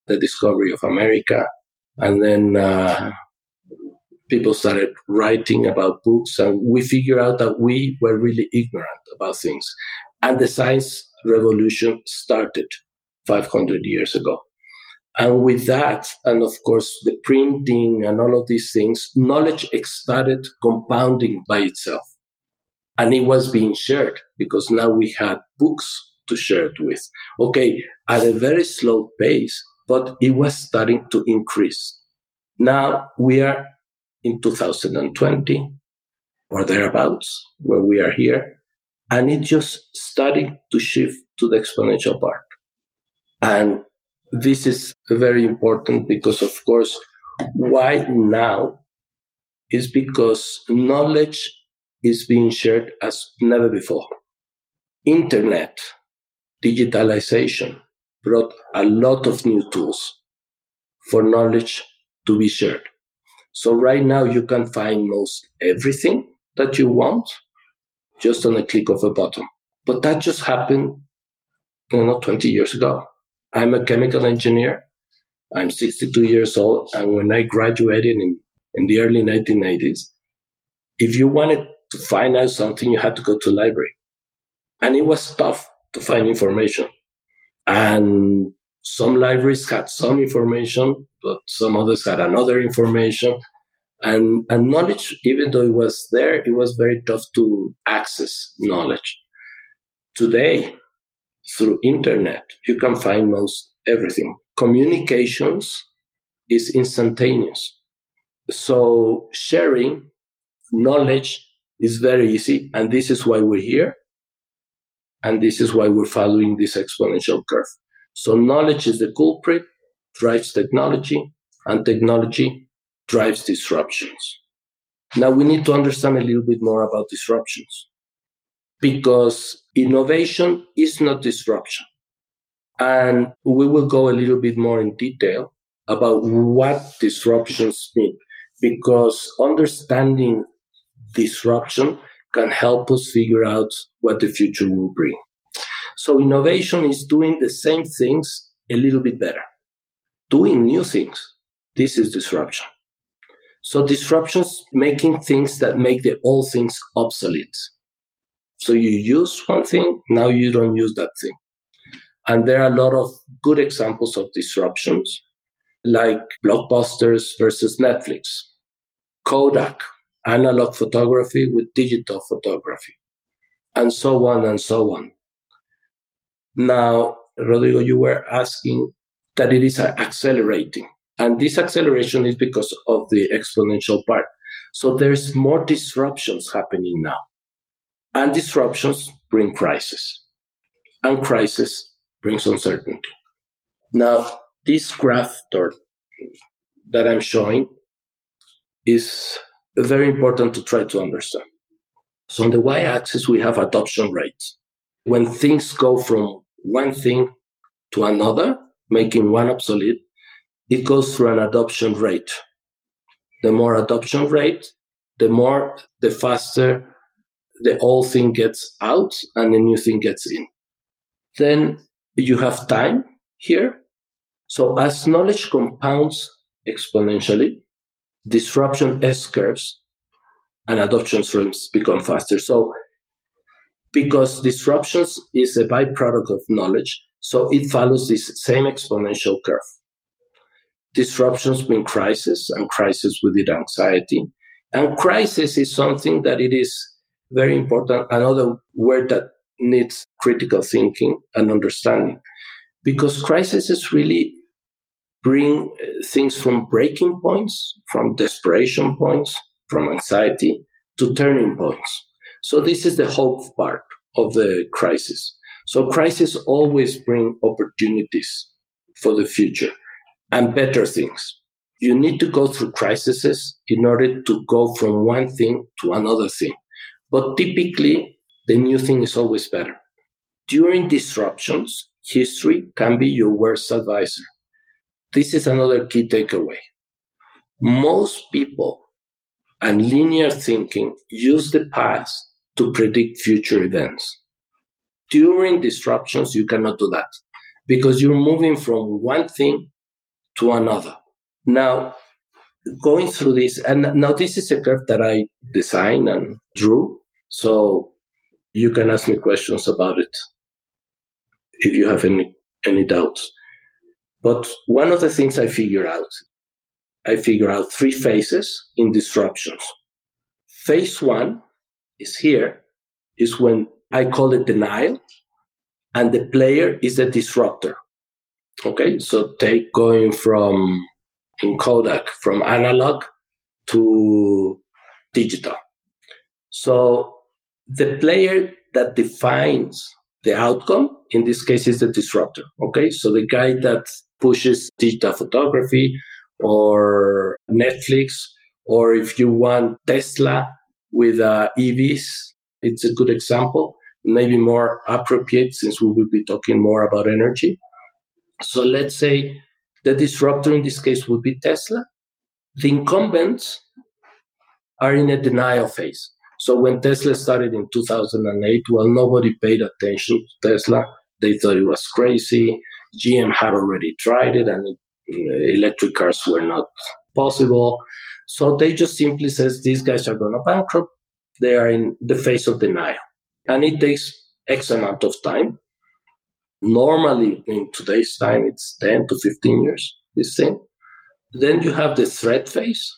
[0.06, 1.46] the discovery of America.
[1.98, 3.12] And then uh,
[4.28, 9.36] people started writing about books, and we figured out that we were really ignorant about
[9.36, 9.66] things.
[10.22, 12.66] And the science revolution started
[13.26, 14.40] 500 years ago.
[15.18, 20.46] And with that, and of course, the printing and all of these things, knowledge started
[20.62, 22.02] compounding by itself.
[23.02, 25.86] And it was being shared because now we had books
[26.28, 27.02] to share it with.
[27.40, 31.98] Okay, at a very slow pace, but it was starting to increase.
[32.60, 33.66] Now we are
[34.22, 35.72] in 2020
[36.48, 38.62] or thereabouts, where we are here,
[39.10, 42.44] and it just starting to shift to the exponential part.
[43.40, 43.80] And
[44.30, 46.96] this is very important because, of course,
[47.54, 48.78] why now
[49.72, 51.50] is because knowledge
[52.02, 54.06] is being shared as never before.
[55.04, 55.78] Internet,
[56.64, 57.80] digitalization
[58.22, 60.20] brought a lot of new tools
[61.10, 61.82] for knowledge
[62.26, 62.82] to be shared.
[63.52, 67.28] So right now you can find most everything that you want
[68.20, 69.46] just on a click of a button.
[69.84, 71.00] But that just happened,
[71.90, 73.04] you know, 20 years ago.
[73.52, 74.84] I'm a chemical engineer.
[75.54, 76.90] I'm 62 years old.
[76.94, 78.38] And when I graduated in,
[78.74, 80.00] in the early 1980s,
[80.98, 83.94] if you wanted to find out something, you had to go to library.
[84.80, 86.88] And it was tough to find information.
[87.66, 88.52] And
[88.82, 93.38] some libraries had some information, but some others had another information.
[94.02, 99.18] And, and knowledge, even though it was there, it was very tough to access knowledge.
[100.16, 100.74] Today,
[101.56, 104.36] through internet, you can find most everything.
[104.56, 105.84] Communications
[106.48, 107.78] is instantaneous.
[108.50, 110.10] So sharing
[110.72, 111.46] knowledge
[111.82, 112.70] is very easy.
[112.72, 113.96] And this is why we're here.
[115.22, 117.66] And this is why we're following this exponential curve.
[118.14, 119.64] So knowledge is the culprit,
[120.14, 121.32] drives technology,
[121.66, 122.68] and technology
[123.08, 124.38] drives disruptions.
[125.16, 127.88] Now we need to understand a little bit more about disruptions
[128.80, 131.86] because innovation is not disruption.
[132.78, 135.52] And we will go a little bit more in detail
[135.88, 138.16] about what disruptions mean
[138.60, 140.44] because understanding
[141.12, 141.98] disruption
[142.32, 143.70] can help us figure out
[144.00, 145.16] what the future will bring.
[145.96, 149.42] So innovation is doing the same things a little bit better,
[150.30, 151.34] doing new things.
[151.76, 152.66] This is disruption.
[153.62, 157.56] So disruptions making things that make the old things obsolete.
[158.58, 161.36] So you use one thing, now you don't use that thing.
[162.28, 163.10] And there are a lot of
[163.42, 165.22] good examples of disruptions,
[165.84, 168.28] like blockbusters versus Netflix,
[169.24, 169.80] Kodak,
[170.26, 172.94] analog photography with digital photography,
[173.74, 175.12] and so on and so on.
[176.54, 178.92] Now, Rodrigo, you were asking
[179.36, 180.88] that it is accelerating.
[181.18, 184.26] And this acceleration is because of the exponential part.
[184.72, 187.18] So there's more disruptions happening now.
[188.14, 190.24] And disruptions bring crisis.
[191.02, 193.08] And crisis brings uncertainty.
[193.92, 197.68] Now, this graph that I'm showing
[198.86, 199.38] is
[199.76, 201.44] very important to try to understand.
[202.28, 204.58] So on the y-axis, we have adoption rates.
[205.04, 207.28] When things go from one thing
[207.92, 208.58] to another,
[208.90, 210.02] making one obsolete,
[210.70, 212.30] it goes through an adoption rate.
[213.42, 214.66] The more adoption rate,
[215.18, 216.92] the more, the faster
[217.62, 220.46] the old thing gets out and the new thing gets in.
[221.38, 221.78] Then
[222.16, 223.04] you have time
[223.38, 223.82] here.
[224.48, 226.30] So as knowledge compounds
[226.68, 227.60] exponentially,
[228.26, 229.80] disruption S curves
[230.68, 232.38] and adoption streams become faster.
[232.38, 232.72] So
[233.92, 237.02] because disruptions is a byproduct of knowledge.
[237.20, 239.60] So it follows this same exponential curve.
[240.94, 244.26] Disruptions mean crisis and crisis with it anxiety.
[244.72, 246.74] And crisis is something that it is
[247.30, 248.06] very important.
[248.10, 249.30] Another word that
[249.60, 252.18] needs critical thinking and understanding
[252.82, 254.34] because crisis is really
[255.22, 259.36] bring uh, things from breaking points, from desperation points,
[259.68, 260.64] from anxiety
[260.98, 262.06] to turning points.
[262.42, 263.84] So this is the hope part
[264.16, 265.36] of the crisis.
[265.66, 268.48] So crises always bring opportunities
[269.00, 269.70] for the future
[270.32, 271.38] and better things.
[271.80, 276.28] You need to go through crises in order to go from one thing to another
[276.28, 276.54] thing.
[277.10, 279.76] But typically, the new thing is always better.
[280.48, 284.22] During disruptions, history can be your worst advisor.
[285.12, 286.58] This is another key takeaway.
[287.60, 288.88] Most people
[289.60, 294.20] and linear thinking use the past to predict future events.
[295.10, 297.06] During disruptions, you cannot do that
[297.66, 299.70] because you're moving from one thing
[300.38, 300.96] to another.
[301.46, 301.94] Now,
[302.82, 307.00] going through this, and now this is a curve that I designed and drew.
[307.28, 307.92] So
[308.54, 310.14] you can ask me questions about it
[311.60, 312.34] if you have any,
[312.66, 313.30] any doubts.
[314.22, 316.08] But one of the things I figure out,
[317.06, 319.62] I figure out three phases in disruptions.
[320.48, 321.42] Phase one
[321.98, 322.62] is here,
[323.18, 325.00] is when I call it denial,
[325.94, 327.76] and the player is the disruptor.
[328.64, 330.86] Okay, so take going from
[331.42, 333.04] in Kodak from analog
[333.68, 334.60] to
[335.12, 335.56] digital.
[336.50, 337.14] So
[337.66, 339.88] the player that defines
[340.22, 342.42] the outcome in this case is the disruptor.
[342.62, 343.86] Okay, so the guy that
[344.22, 346.00] pushes digital photography
[346.40, 348.14] or Netflix,
[348.64, 350.48] or if you want Tesla
[350.92, 352.04] with uh, EVs,
[352.62, 357.58] it's a good example, maybe more appropriate since we will be talking more about energy.
[358.40, 359.40] So let's say
[359.84, 361.84] the disruptor in this case would be Tesla.
[362.56, 363.60] The incumbents
[364.80, 366.10] are in a denial phase.
[366.38, 370.84] So when Tesla started in 2008, well, nobody paid attention to Tesla.
[371.20, 372.60] They thought it was crazy.
[372.98, 376.66] GM had already tried it and uh, electric cars were not
[377.14, 377.78] possible.
[378.26, 380.88] So they just simply says these guys are going to bankrupt.
[381.40, 382.98] They are in the phase of denial.
[383.48, 384.12] And it takes
[384.48, 385.58] X amount of time.
[386.60, 390.60] Normally in today's time, it's 10 to 15 years, this thing.
[391.32, 392.96] Then you have the threat phase,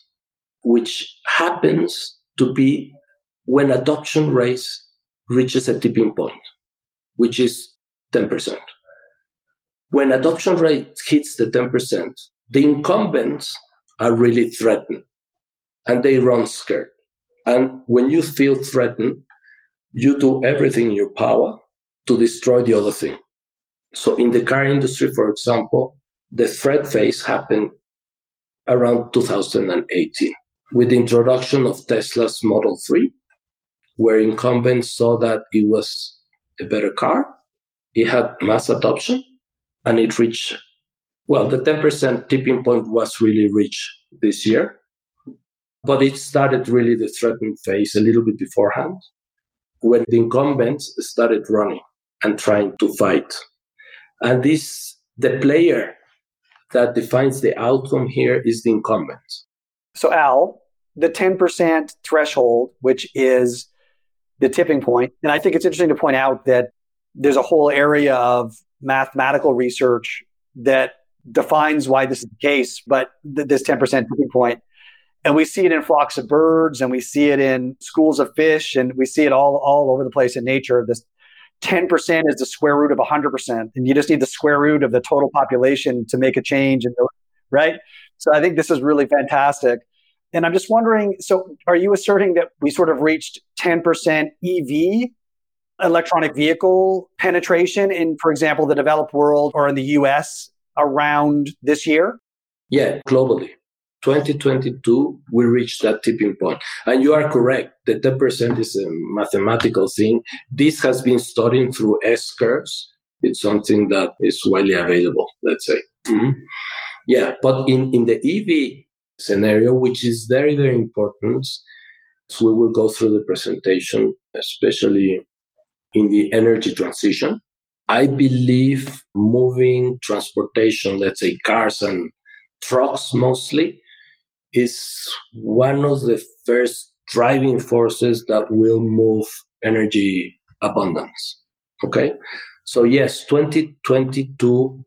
[0.63, 2.93] which happens to be
[3.45, 4.67] when adoption rate
[5.29, 6.33] reaches a tipping point,
[7.15, 7.73] which is
[8.11, 8.57] 10%.
[9.95, 12.11] When adoption rate hits the 10%,
[12.49, 13.57] the incumbents
[14.01, 15.03] are really threatened
[15.87, 16.89] and they run scared.
[17.45, 19.23] And when you feel threatened,
[19.93, 21.59] you do everything in your power
[22.07, 23.17] to destroy the other thing.
[23.93, 25.95] So in the car industry, for example,
[26.29, 27.71] the threat phase happened
[28.67, 30.33] around 2018
[30.73, 33.13] with the introduction of Tesla's Model 3,
[33.95, 36.19] where incumbents saw that it was
[36.59, 37.33] a better car
[37.95, 39.23] it had mass adoption
[39.85, 40.57] and it reached,
[41.27, 43.89] well, the 10% tipping point was really reached
[44.21, 44.79] this year.
[45.83, 48.97] But it started really the threatening phase a little bit beforehand
[49.81, 51.81] when the incumbents started running
[52.23, 53.35] and trying to fight.
[54.21, 55.95] And this, the player
[56.71, 59.19] that defines the outcome here is the incumbent.
[59.95, 60.61] So, Al,
[60.95, 63.67] the 10% threshold, which is
[64.39, 66.69] the tipping point, and I think it's interesting to point out that
[67.13, 70.23] there's a whole area of mathematical research
[70.57, 70.93] that
[71.31, 74.61] defines why this is the case, but th- this 10% tipping point.
[75.23, 78.31] And we see it in flocks of birds and we see it in schools of
[78.35, 80.85] fish and we see it all, all over the place in nature.
[80.87, 81.03] This
[81.61, 83.71] 10% is the square root of 100%.
[83.75, 86.85] And you just need the square root of the total population to make a change.
[86.85, 86.95] And,
[87.49, 87.75] right?
[88.19, 89.79] So I think this is really fantastic.
[90.31, 95.09] And I'm just wondering so are you asserting that we sort of reached 10% EV
[95.83, 101.85] electronic vehicle penetration in, for example, the developed world or in the US around this
[101.85, 102.19] year?
[102.69, 103.51] Yeah, globally.
[104.03, 106.63] 2022, we reached that tipping point.
[106.85, 107.73] And you are correct.
[107.87, 110.21] The 10% is a mathematical thing.
[110.51, 112.91] This has been studied through S curves.
[113.23, 115.81] It's something that is widely available, let's say.
[116.07, 116.31] Mm-hmm.
[117.07, 118.85] Yeah, but in, in the EV
[119.19, 121.47] scenario, which is very, very important,
[122.29, 125.25] so we will go through the presentation, especially
[125.95, 127.41] in the energy transition.
[127.87, 128.17] I mm-hmm.
[128.17, 132.11] believe moving transportation, let's say cars and
[132.61, 133.81] trucks mostly,
[134.53, 134.79] is
[135.33, 139.25] one of the first driving forces that will move
[139.63, 141.41] energy abundance.
[141.83, 142.13] Okay.
[142.65, 144.83] So yes, 2022,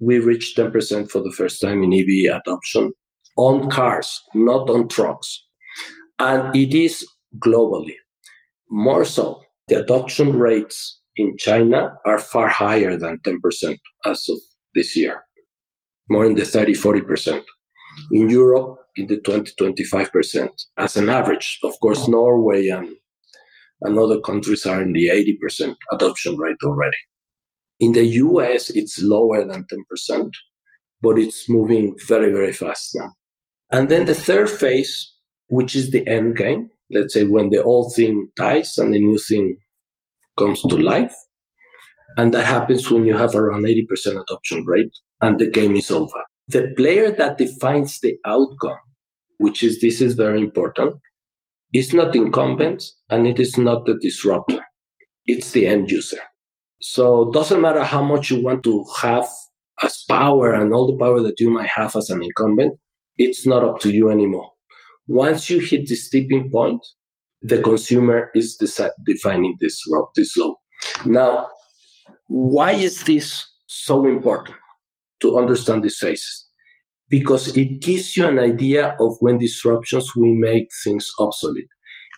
[0.00, 2.92] we reached 10% for the first time in EV adoption
[3.36, 5.44] on cars, not on trucks.
[6.18, 7.06] And it is
[7.38, 7.94] globally.
[8.68, 9.42] More so,
[9.72, 14.38] the adoption rates in China are far higher than 10% as of
[14.74, 15.24] this year,
[16.10, 17.42] more in the 30, 40%.
[18.10, 21.58] In Europe, in the 20, 25% as an average.
[21.64, 22.88] Of course, Norway and,
[23.80, 26.96] and other countries are in the 80% adoption rate already.
[27.80, 29.64] In the US, it's lower than
[30.10, 30.30] 10%,
[31.00, 33.10] but it's moving very, very fast now.
[33.70, 35.14] And then the third phase,
[35.48, 39.18] which is the end game, let's say when the old thing dies and the new
[39.18, 39.56] thing
[40.38, 41.14] comes to life.
[42.16, 46.22] And that happens when you have around 80% adoption rate and the game is over.
[46.48, 48.78] The player that defines the outcome,
[49.38, 50.96] which is this is very important,
[51.72, 54.60] is not incumbent and it is not the disruptor.
[55.24, 56.20] It's the end user.
[56.82, 59.28] So it doesn't matter how much you want to have
[59.82, 62.78] as power and all the power that you might have as an incumbent,
[63.18, 64.51] it's not up to you anymore.
[65.06, 66.80] Once you hit this tipping point,
[67.42, 68.56] the consumer is
[69.04, 70.54] defining this route, this law.
[71.04, 71.48] Now,
[72.28, 74.56] why is this so important
[75.20, 76.46] to understand these phases?
[77.08, 81.68] Because it gives you an idea of when disruptions will make things obsolete.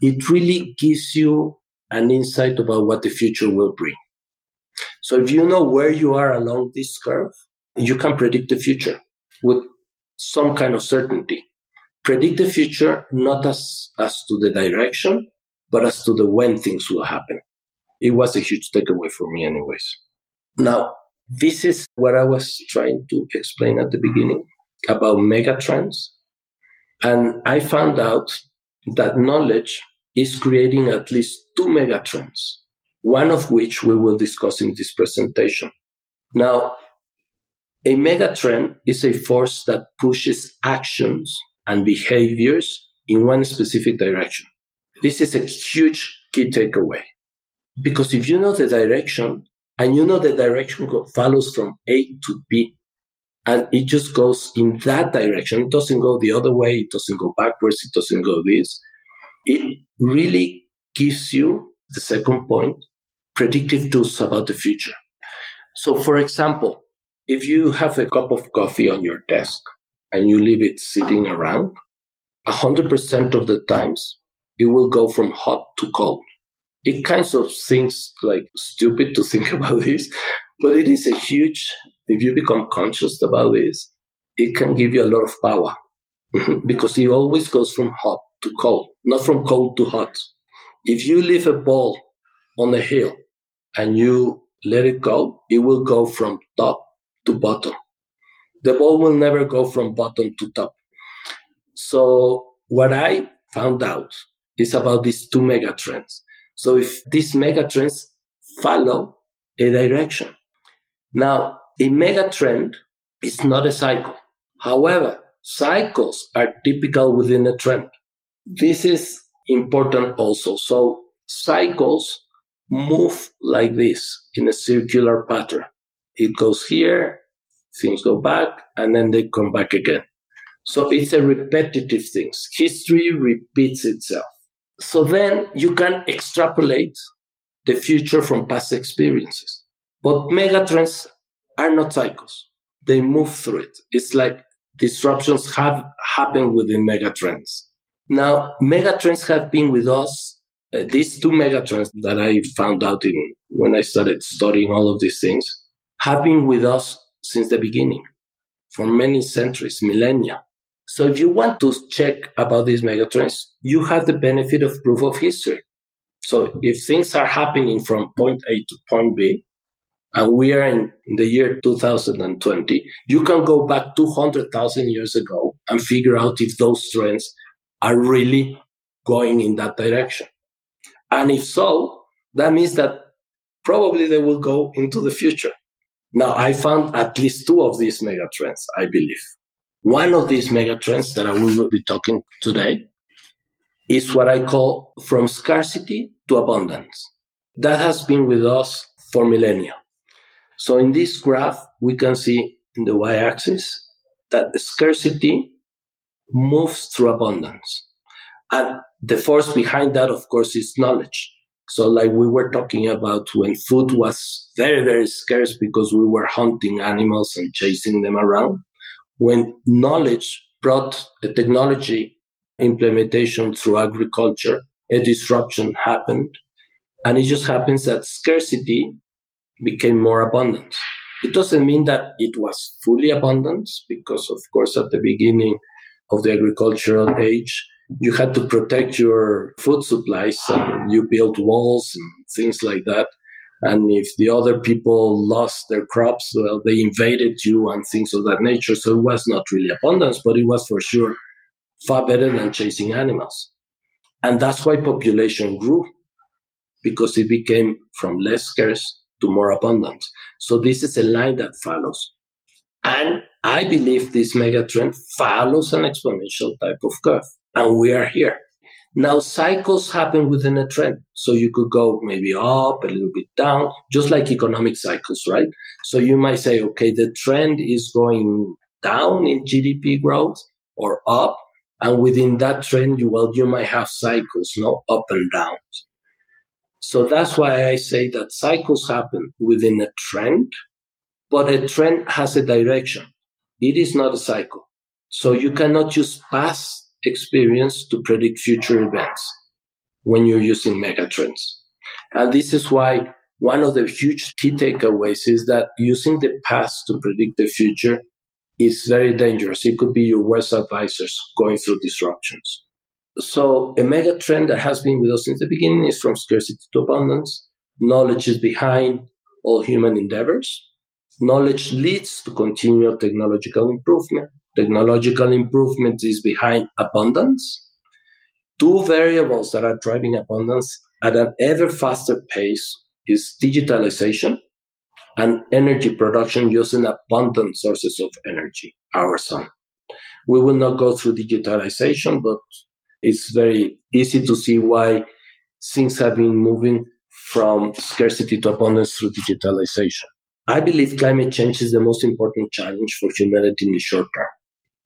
[0.03, 1.57] It really gives you
[1.91, 3.95] an insight about what the future will bring.
[5.03, 7.33] So if you know where you are along this curve,
[7.77, 9.01] you can predict the future
[9.43, 9.65] with
[10.17, 11.45] some kind of certainty.
[12.05, 15.27] Predict the future not as, as to the direction,
[15.71, 17.41] but as to the when things will happen.
[18.01, 19.87] It was a huge takeaway for me, anyways.
[20.59, 20.95] Now,
[21.29, 24.45] this is what I was trying to explain at the beginning
[24.89, 26.09] about megatrends.
[27.03, 28.39] And I found out
[28.95, 29.83] that knowledge
[30.15, 32.59] is creating at least two megatrends
[33.05, 35.71] one of which we will discuss in this presentation.
[36.33, 36.75] Now,
[37.85, 44.47] a megatrend is a force that pushes actions and behaviors in one specific direction.
[45.03, 47.03] This is a huge key takeaway.
[47.83, 49.45] Because if you know the direction
[49.79, 52.77] and you know the direction follows from A to B,
[53.47, 57.19] and it just goes in that direction, it doesn't go the other way, it doesn't
[57.19, 58.81] go backwards, it doesn't go this,
[59.45, 62.77] it really gives you the second point
[63.35, 64.95] predictive tools about the future.
[65.77, 66.85] So, for example,
[67.27, 69.61] if you have a cup of coffee on your desk
[70.15, 71.77] and you leave it sitting around,
[72.47, 74.19] 100% of the times
[74.59, 76.23] it will go from hot to cold.
[76.85, 80.09] It kind of seems like stupid to think about this,
[80.61, 81.69] but it is a huge,
[82.07, 83.91] if you become conscious about this,
[84.37, 85.75] it can give you a lot of power
[86.33, 86.65] mm-hmm.
[86.65, 90.17] because it always goes from hot to cold, not from cold to hot.
[90.85, 92.01] If you leave a ball
[92.57, 93.17] on a hill
[93.77, 96.87] and you let it go, it will go from top
[97.27, 97.73] to bottom.
[98.65, 100.75] The ball will never go from bottom to top.
[101.75, 104.15] So what I found out
[104.59, 106.21] is about these two megatrends.
[106.55, 108.07] So if these megatrends
[108.61, 109.19] follow
[109.59, 110.35] a direction.
[111.13, 112.75] Now, a megatrend
[113.23, 114.17] is not a cycle.
[114.61, 117.89] However, cycles are typical within a trend.
[118.47, 120.57] This is important also.
[120.57, 122.21] So cycles
[122.71, 125.65] move like this in a circular pattern.
[126.17, 127.21] It goes here,
[127.81, 130.03] things go back, and then they come back again.
[130.65, 132.33] So it's a repetitive thing.
[132.53, 134.25] History repeats itself.
[134.81, 136.97] So then you can extrapolate
[137.67, 139.63] the future from past experiences.
[140.03, 141.07] But megatrends
[141.59, 142.49] are not cycles.
[142.83, 143.79] They move through it.
[143.93, 144.43] It's like
[144.77, 145.85] disruptions have
[146.17, 147.63] happened within megatrends.
[148.09, 150.35] Now, megatrends have been with us
[150.75, 155.01] uh, these two megatrends that I found out in when I started studying all of
[155.01, 155.45] these things
[156.01, 158.05] have been with us since the beginning
[158.71, 160.45] for many centuries, millennia.
[160.87, 165.03] So if you want to check about these megatrends, you have the benefit of proof
[165.03, 165.63] of history.
[166.23, 169.45] So if things are happening from point A to point B,
[170.15, 175.83] and we are in, the year 2020, you can go back 200,000 years ago and
[175.83, 177.35] figure out if those trends
[177.83, 178.59] are really
[179.05, 180.27] going in that direction.
[181.11, 182.05] And if so,
[182.35, 183.01] that means that
[183.65, 185.53] probably they will go into the future.
[186.15, 189.21] Now, I found at least two of these megatrends, I believe.
[189.83, 192.87] One of these megatrends that I will be talking today
[193.89, 197.11] is what I call from scarcity to abundance.
[197.57, 199.75] That has been with us for millennia.
[200.57, 203.91] So in this graph, we can see in the y-axis
[204.31, 205.51] that scarcity
[206.31, 207.87] moves through abundance.
[208.53, 211.34] And the force behind that, of course, is knowledge.
[211.69, 216.27] So, like we were talking about when food was very, very scarce because we were
[216.27, 218.59] hunting animals and chasing them around,
[219.19, 222.17] when knowledge brought a technology
[222.59, 226.37] implementation through agriculture, a disruption happened.
[227.05, 228.93] And it just happens that scarcity
[229.63, 230.75] became more abundant.
[231.23, 235.59] It doesn't mean that it was fully abundant because, of course, at the beginning
[236.11, 237.67] of the agricultural age,
[238.01, 243.09] you had to protect your food supplies and you built walls and things like that.
[243.63, 248.25] And if the other people lost their crops, well, they invaded you and things of
[248.25, 248.75] that nature.
[248.75, 251.17] So it was not really abundance, but it was for sure
[251.87, 253.51] far better than chasing animals.
[254.23, 255.87] And that's why population grew
[256.83, 260.05] because it became from less scarce to more abundant.
[260.39, 262.13] So this is a line that follows.
[262.85, 267.25] And I believe this megatrend follows an exponential type of curve.
[267.55, 268.39] And we are here.
[268.97, 270.99] Now, cycles happen within a trend.
[271.15, 275.49] So you could go maybe up, a little bit down, just like economic cycles, right?
[275.85, 280.41] So you might say, okay, the trend is going down in GDP growth
[280.77, 281.39] or up.
[281.81, 285.57] And within that trend, you, well, you might have cycles, no up and down.
[286.79, 290.53] So that's why I say that cycles happen within a trend,
[291.31, 293.07] but a trend has a direction.
[293.61, 294.69] It is not a cycle.
[295.09, 299.23] So you cannot use past experience to predict future events
[300.03, 301.41] when you're using megatrends.
[302.15, 306.85] And this is why one of the huge key takeaways is that using the past
[306.87, 308.03] to predict the future
[308.59, 309.67] is very dangerous.
[309.67, 312.65] It could be your worst advisors going through disruptions.
[313.19, 316.59] So a mega trend that has been with us since the beginning is from scarcity
[316.73, 317.47] to abundance.
[317.81, 319.01] Knowledge is behind
[319.43, 320.65] all human endeavors.
[321.21, 324.31] Knowledge leads to continual technological improvement.
[324.57, 327.61] Technological improvement is behind abundance.
[328.59, 334.39] Two variables that are driving abundance at an ever faster pace is digitalization
[335.17, 339.49] and energy production using abundant sources of energy, our sun.
[340.27, 342.39] We will not go through digitalization, but
[343.03, 345.05] it's very easy to see why
[345.73, 346.85] things have been moving
[347.31, 350.05] from scarcity to abundance through digitalization.
[350.47, 354.27] I believe climate change is the most important challenge for humanity in the short term.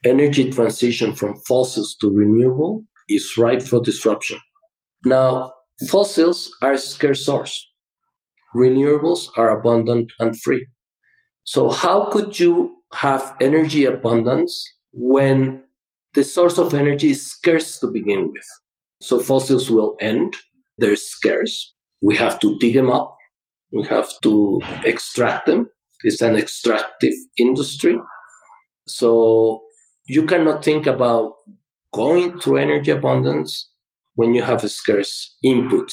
[0.05, 4.38] Energy transition from fossils to renewable is ripe for disruption.
[5.05, 5.53] Now,
[5.88, 7.66] fossils are a scarce source.
[8.55, 10.66] Renewables are abundant and free.
[11.44, 15.62] So how could you have energy abundance when
[16.14, 18.46] the source of energy is scarce to begin with.
[19.01, 20.34] So fossils will end.
[20.78, 21.74] They're scarce.
[22.03, 23.16] We have to dig them up.
[23.72, 25.68] We have to extract them.
[26.03, 27.99] It's an extractive industry.
[28.86, 29.62] So
[30.09, 31.34] you cannot think about
[31.94, 33.70] going to energy abundance
[34.14, 35.92] when you have a scarce input.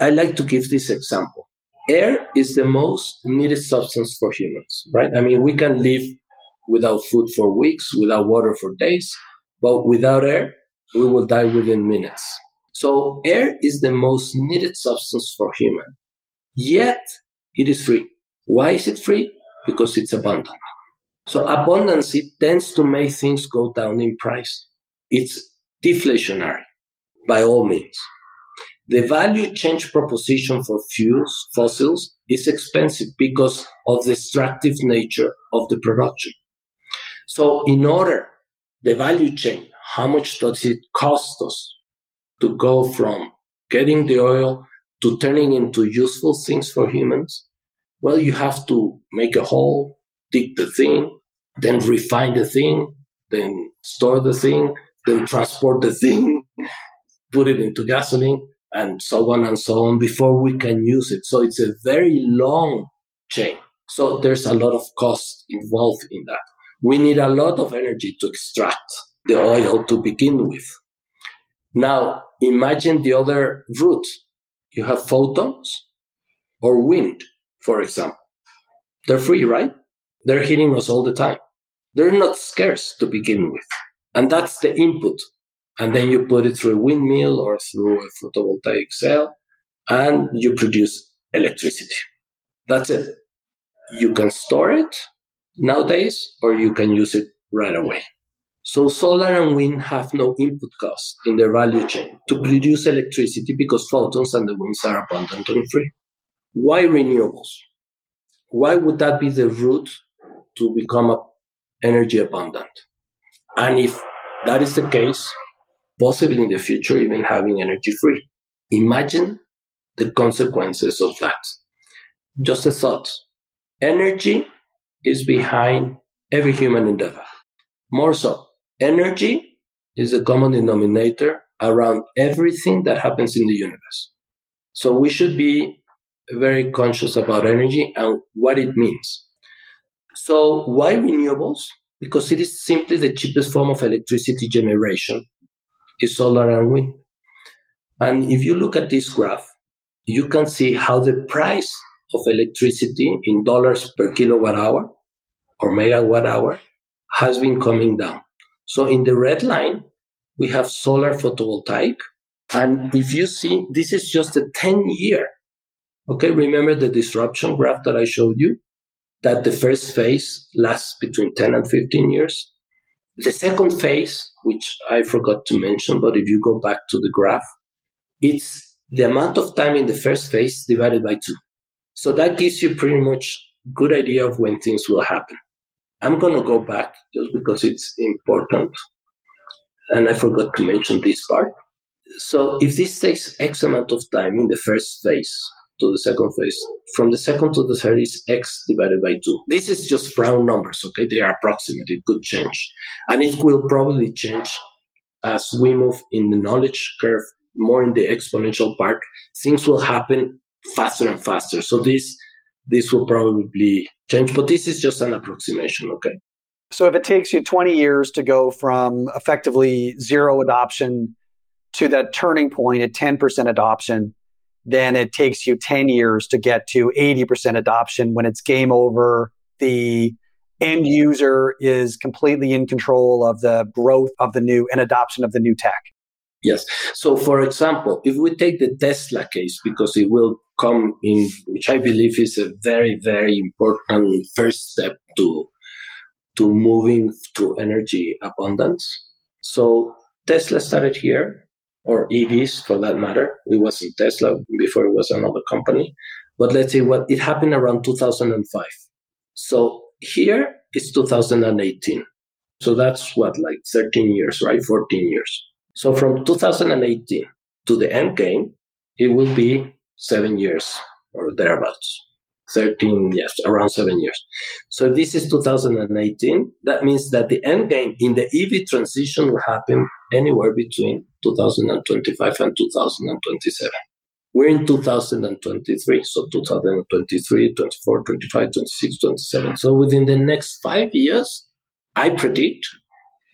[0.00, 1.48] I like to give this example.
[1.88, 5.10] Air is the most needed substance for humans, right?
[5.16, 6.02] I mean, we can live
[6.68, 9.14] without food for weeks, without water for days,
[9.62, 10.54] but without air,
[10.94, 12.24] we will die within minutes.
[12.72, 15.86] So air is the most needed substance for human.
[16.56, 17.02] Yet
[17.56, 18.08] it is free.
[18.46, 19.30] Why is it free?
[19.66, 20.56] Because it's abundant.
[21.26, 24.66] So abundance, it tends to make things go down in price.
[25.10, 25.40] It's
[25.82, 26.62] deflationary
[27.26, 27.98] by all means.
[28.88, 35.68] The value change proposition for fuels, fossils, is expensive because of the extractive nature of
[35.70, 36.32] the production.
[37.26, 38.28] So in order
[38.84, 39.66] the value chain.
[39.82, 41.74] How much does it cost us
[42.40, 43.32] to go from
[43.70, 44.66] getting the oil
[45.02, 47.46] to turning into useful things for humans?
[48.02, 49.98] Well, you have to make a hole,
[50.34, 51.18] dig the thing,
[51.62, 52.76] then refine the thing,
[53.30, 53.50] then
[53.82, 54.74] store the thing,
[55.06, 56.44] then transport the thing,
[57.32, 58.40] put it into gasoline,
[58.72, 61.24] and so on and so on before we can use it.
[61.24, 62.86] So it's a very long
[63.30, 63.56] chain.
[63.88, 66.44] So there's a lot of cost involved in that
[66.84, 68.92] we need a lot of energy to extract
[69.24, 70.66] the oil to begin with.
[71.72, 74.06] Now, imagine the other route.
[74.72, 75.86] You have photons
[76.60, 77.24] or wind,
[77.62, 78.18] for example.
[79.06, 79.72] They're free, right?
[80.24, 81.38] They're hitting us all the time.
[81.94, 83.66] They're not scarce to begin with.
[84.14, 85.18] And that's the input.
[85.78, 89.36] And then you put it through a windmill or through a photovoltaic cell
[89.88, 91.94] and you produce electricity.
[92.68, 93.14] That's it.
[93.98, 94.96] You can store it
[95.56, 98.02] nowadays, or you can use it right away.
[98.62, 103.54] So solar and wind have no input cost in their value chain to produce electricity
[103.54, 105.90] because photons and the winds are abundant and free.
[106.54, 107.48] Why renewables?
[108.48, 109.90] Why would that be the route
[110.58, 111.16] to become
[111.82, 112.70] energy abundant?
[113.56, 114.00] And if
[114.46, 115.32] that is the case,
[116.00, 118.28] possibly in the future, even having energy free.
[118.70, 119.38] Imagine
[119.96, 121.36] the consequences of that.
[122.42, 123.10] Just a thought.
[123.80, 124.46] Energy
[125.04, 125.96] is behind
[126.32, 127.22] every human endeavor.
[127.92, 128.46] More so,
[128.80, 129.58] energy
[129.96, 134.12] is a common denominator around everything that happens in the universe.
[134.72, 135.80] So we should be
[136.32, 139.23] very conscious about energy and what it means.
[140.24, 141.58] So why renewables?
[142.00, 145.22] Because it is simply the cheapest form of electricity generation
[146.00, 146.94] is solar and wind.
[148.00, 149.46] And if you look at this graph,
[150.06, 151.70] you can see how the price
[152.14, 154.90] of electricity in dollars per kilowatt hour
[155.60, 156.58] or megawatt hour
[157.10, 158.22] has been coming down.
[158.64, 159.84] So in the red line,
[160.38, 161.96] we have solar photovoltaic.
[162.54, 165.28] And if you see, this is just a 10 year.
[166.08, 168.58] Okay, remember the disruption graph that I showed you?
[169.24, 172.52] That the first phase lasts between 10 and 15 years.
[173.16, 177.10] The second phase, which I forgot to mention, but if you go back to the
[177.10, 177.44] graph,
[178.20, 181.34] it's the amount of time in the first phase divided by two.
[181.94, 185.36] So that gives you pretty much good idea of when things will happen.
[186.02, 188.72] I'm going to go back just because it's important.
[189.90, 191.52] And I forgot to mention this part.
[192.18, 195.34] So if this takes X amount of time in the first phase
[195.80, 196.58] to the second phase,
[196.94, 199.42] from the second to the third is X divided by two.
[199.48, 201.06] This is just round numbers, okay?
[201.06, 201.90] They are approximate.
[201.90, 202.72] It could change.
[203.08, 204.56] And it will probably change
[205.24, 207.22] as we move in the knowledge curve
[207.56, 209.00] more in the exponential part.
[209.42, 210.40] Things will happen
[210.74, 211.62] faster and faster.
[211.62, 212.16] So this
[212.66, 216.18] this will probably change, but this is just an approximation, okay?
[216.70, 221.14] So if it takes you 20 years to go from effectively zero adoption
[221.74, 224.14] to that turning point at 10% adoption,
[224.64, 229.30] then it takes you 10 years to get to 80% adoption when it's game over.
[229.58, 230.14] The
[230.60, 235.32] end user is completely in control of the growth of the new and adoption of
[235.32, 235.82] the new tech.
[236.42, 236.66] Yes.
[236.92, 241.70] So, for example, if we take the Tesla case, because it will come in, which
[241.70, 245.48] I believe is a very, very important first step to
[246.36, 248.86] to moving to energy abundance.
[249.40, 249.94] So
[250.26, 251.43] Tesla started here,
[251.84, 253.38] or EVs for that matter.
[253.46, 255.94] It wasn't Tesla before; it was another company.
[256.38, 258.64] But let's say what it happened around 2005.
[259.34, 262.04] So here it's 2018.
[262.60, 264.62] So that's what, like 13 years, right?
[264.62, 265.44] 14 years.
[265.74, 267.24] So from 2018
[267.66, 268.52] to the end game,
[268.98, 270.78] it will be seven years
[271.12, 272.00] or thereabouts.
[272.52, 274.24] 13 years, around seven years.
[274.68, 279.40] So this is 2018 that means that the end game in the ev transition will
[279.46, 283.70] happen anywhere between 2025 and 2027
[284.34, 291.46] we're in 2023 so 2023 24 25 26 27 so within the next five years
[291.96, 292.66] i predict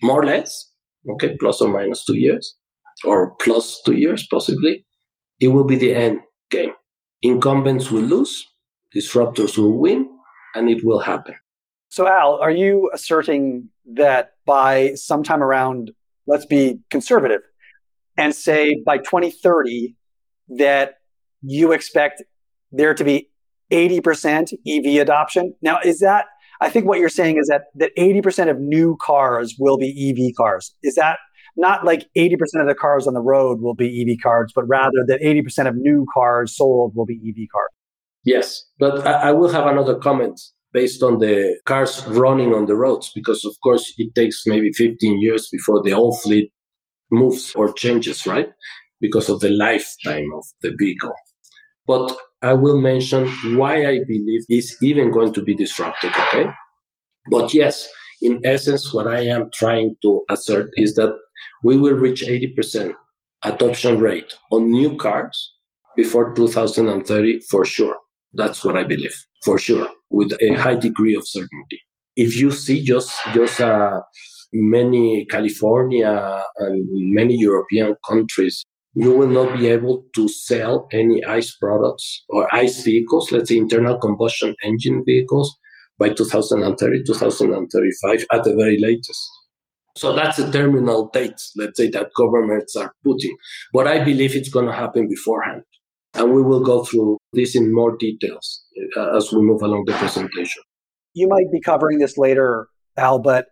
[0.02, 0.70] more or less
[1.10, 2.56] okay plus or minus two years
[3.04, 4.84] or plus two years possibly
[5.40, 6.72] it will be the end game.
[7.22, 8.46] Incumbents will lose,
[8.94, 10.08] disruptors will win,
[10.54, 11.34] and it will happen.
[11.88, 15.90] So, Al, are you asserting that by sometime around,
[16.26, 17.40] let's be conservative,
[18.16, 19.96] and say by 2030,
[20.58, 20.94] that
[21.42, 22.22] you expect
[22.72, 23.30] there to be
[23.72, 25.54] 80% EV adoption?
[25.62, 26.26] Now, is that,
[26.60, 30.36] I think what you're saying is that, that 80% of new cars will be EV
[30.36, 30.74] cars.
[30.82, 31.18] Is that
[31.56, 35.04] not like 80% of the cars on the road will be EV cars, but rather
[35.06, 37.70] that 80% of new cars sold will be EV cars.
[38.24, 40.40] Yes, but I, I will have another comment
[40.72, 45.20] based on the cars running on the roads, because of course it takes maybe 15
[45.20, 46.52] years before the whole fleet
[47.10, 48.48] moves or changes, right?
[49.00, 51.14] Because of the lifetime of the vehicle.
[51.86, 56.50] But I will mention why I believe it's even going to be disrupted, okay?
[57.30, 57.88] But yes,
[58.22, 61.16] in essence, what I am trying to assert is that
[61.64, 62.94] we will reach 80%
[63.44, 65.54] adoption rate on new cars
[65.96, 67.96] before 2030 for sure.
[68.32, 69.14] That's what I believe,
[69.44, 71.80] for sure, with a high degree of certainty.
[72.16, 74.00] If you see just just uh,
[74.52, 78.64] many California and many European countries,
[78.94, 83.56] you will not be able to sell any ICE products or ICE vehicles, let's say
[83.56, 85.56] internal combustion engine vehicles,
[85.98, 89.28] by 2030, 2035 at the very latest.
[89.96, 93.36] So that's the terminal dates, let's say, that governments are putting.
[93.72, 95.62] But I believe it's going to happen beforehand.
[96.14, 98.62] And we will go through this in more details
[98.96, 100.62] uh, as we move along the presentation.
[101.14, 103.46] You might be covering this later, Al, but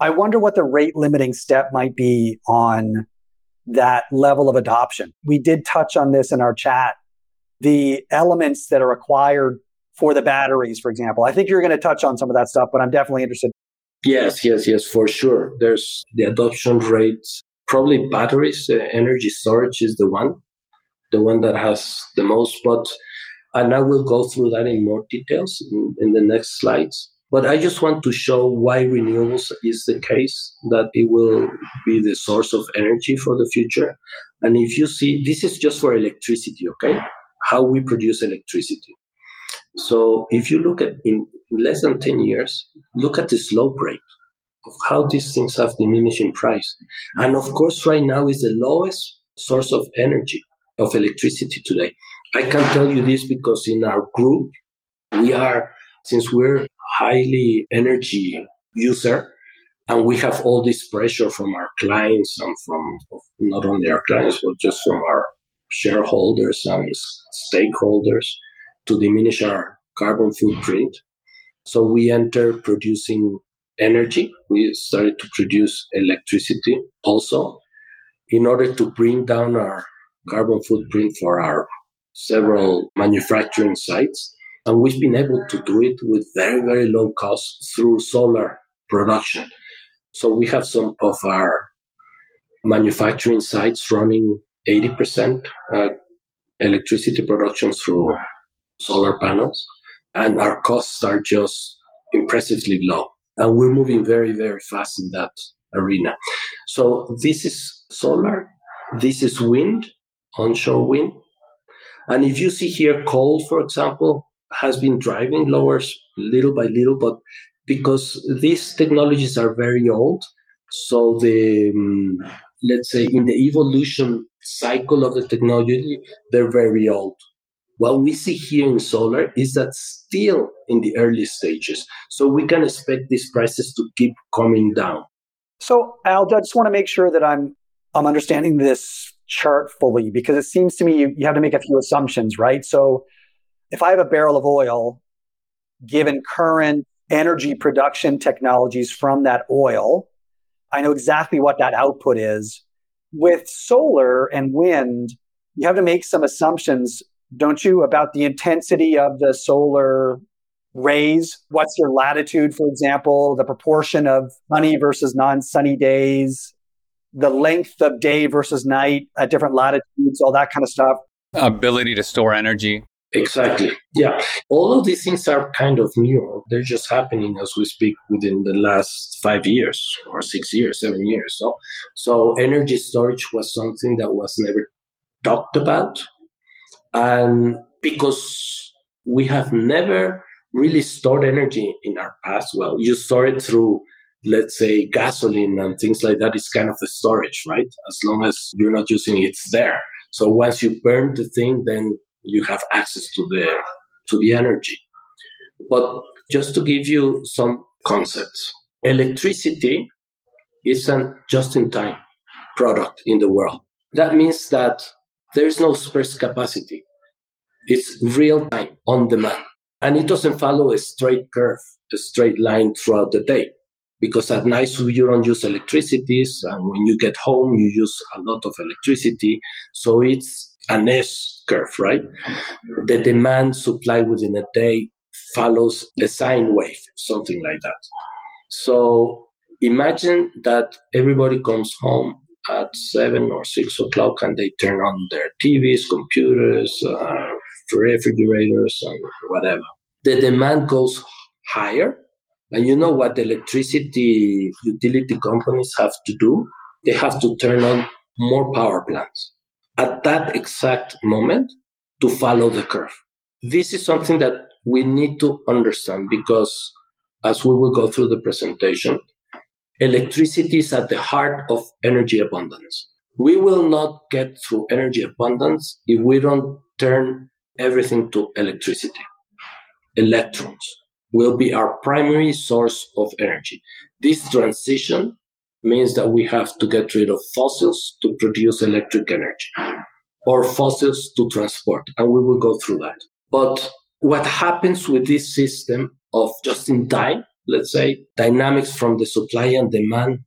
[0.00, 3.06] I wonder what the rate limiting step might be on
[3.66, 5.12] that level of adoption.
[5.24, 6.96] We did touch on this in our chat.
[7.60, 9.58] The elements that are required
[9.96, 11.24] for the batteries, for example.
[11.24, 13.52] I think you're going to touch on some of that stuff, but I'm definitely interested
[14.04, 15.52] Yes, yes, yes, for sure.
[15.60, 17.24] There's the adoption rate,
[17.68, 20.34] probably batteries, uh, energy storage is the one.
[21.12, 22.86] The one that has the most, but
[23.54, 27.10] and I will go through that in more details in, in the next slides.
[27.30, 31.50] But I just want to show why renewables is the case, that it will
[31.86, 33.98] be the source of energy for the future.
[34.42, 36.98] And if you see, this is just for electricity, okay?
[37.44, 38.94] How we produce electricity.
[39.76, 44.00] So if you look at in less than 10 years, look at the slope rate
[44.66, 46.76] of how these things have diminished in price.
[47.16, 50.42] And of course, right now is the lowest source of energy,
[50.78, 51.94] of electricity today.
[52.34, 54.50] I can tell you this because in our group,
[55.12, 55.70] we are,
[56.04, 56.66] since we're
[56.96, 59.32] highly energy user,
[59.88, 62.98] and we have all this pressure from our clients and from
[63.40, 65.26] not only our clients, but just from our
[65.70, 66.94] shareholders and
[67.52, 68.26] stakeholders
[68.86, 70.96] to diminish our carbon footprint.
[71.64, 73.38] So we enter producing
[73.78, 74.32] energy.
[74.48, 77.58] We started to produce electricity also
[78.28, 79.84] in order to bring down our
[80.28, 81.68] carbon footprint for our
[82.12, 84.34] several manufacturing sites.
[84.66, 88.58] And we've been able to do it with very, very low cost through solar
[88.88, 89.50] production.
[90.12, 91.68] So we have some of our
[92.64, 95.88] manufacturing sites running 80% uh,
[96.60, 98.16] electricity production through
[98.80, 99.66] solar panels,
[100.14, 101.78] and our costs are just
[102.12, 103.08] impressively low.
[103.36, 105.32] And we're moving very, very fast in that
[105.74, 106.14] arena.
[106.68, 108.48] So this is solar,
[109.00, 109.90] this is wind,
[110.38, 111.12] onshore wind.
[112.08, 115.80] And if you see here, coal, for example, has been driving lower
[116.16, 117.18] little by little, but
[117.66, 120.24] because these technologies are very old,
[120.70, 122.18] so the um,
[122.62, 127.16] let's say in the evolution cycle of the technology, they're very old.
[127.78, 131.86] What we see here in solar is that still in the early stages.
[132.10, 135.04] So we can expect these prices to keep coming down.
[135.60, 137.56] So Al, I just want to make sure that I'm
[137.94, 141.54] I'm understanding this chart fully because it seems to me you, you have to make
[141.54, 142.64] a few assumptions, right?
[142.64, 143.04] So
[143.70, 145.00] if I have a barrel of oil,
[145.86, 150.08] given current energy production technologies from that oil,
[150.70, 152.62] I know exactly what that output is.
[153.12, 155.10] With solar and wind,
[155.56, 157.02] you have to make some assumptions,
[157.34, 160.20] don't you, about the intensity of the solar
[160.74, 161.38] rays?
[161.48, 166.54] What's your latitude, for example, the proportion of sunny versus non sunny days,
[167.12, 170.96] the length of day versus night at different latitudes, all that kind of stuff.
[171.34, 172.84] Ability to store energy.
[173.14, 173.72] Exactly.
[173.94, 174.20] Yeah.
[174.48, 176.42] All of these things are kind of new.
[176.48, 181.06] They're just happening as we speak within the last five years or six years, seven
[181.06, 181.36] years.
[181.36, 181.54] So,
[181.94, 184.70] so energy storage was something that was never
[185.24, 186.02] talked about.
[186.94, 188.72] And because
[189.04, 193.80] we have never really stored energy in our past, well, you store it through,
[194.24, 197.68] let's say, gasoline and things like that is kind of the storage, right?
[197.88, 199.80] As long as you're not using it, it's there.
[200.10, 203.46] So once you burn the thing, then you have access to the
[204.08, 204.78] to the energy.
[205.70, 208.52] But just to give you some concepts,
[208.82, 209.88] electricity
[210.64, 211.96] is a just-in-time
[212.56, 213.60] product in the world.
[213.92, 214.88] That means that
[215.34, 216.84] there is no spare capacity.
[217.66, 219.42] It's real time, on demand.
[219.80, 221.58] And it doesn't follow a straight curve,
[221.92, 223.50] a straight line throughout the day.
[224.02, 228.20] Because at night you don't use electricity, and when you get home you use a
[228.20, 229.40] lot of electricity.
[229.72, 232.02] So it's an S curve, right?
[232.86, 234.90] The demand supply within a day
[235.34, 237.80] follows a sine wave, something like that.
[238.48, 239.28] So
[239.60, 242.16] imagine that everybody comes home
[242.50, 247.28] at seven or six o'clock and they turn on their TVs, computers, uh,
[247.72, 248.98] refrigerators, and
[249.28, 249.62] whatever.
[250.04, 251.02] The demand goes
[251.48, 251.98] higher.
[252.52, 256.46] And you know what electricity utility companies have to do?
[256.84, 257.88] They have to turn on
[258.18, 259.32] more power plants
[259.78, 261.50] at that exact moment
[262.02, 262.94] to follow the curve.
[263.42, 264.34] This is something that
[264.66, 266.72] we need to understand because
[267.24, 269.00] as we will go through the presentation,
[269.80, 272.88] electricity is at the heart of energy abundance.
[273.18, 279.00] We will not get through energy abundance if we don't turn everything to electricity.
[279.96, 280.81] Electrons
[281.12, 283.62] will be our primary source of energy.
[284.00, 285.16] This transition
[285.62, 289.50] means that we have to get rid of fossils to produce electric energy
[290.26, 291.88] or fossils to transport.
[291.98, 292.98] And we will go through that.
[293.30, 299.06] But what happens with this system of just in time, let's say, dynamics from the
[299.06, 300.20] supply and demand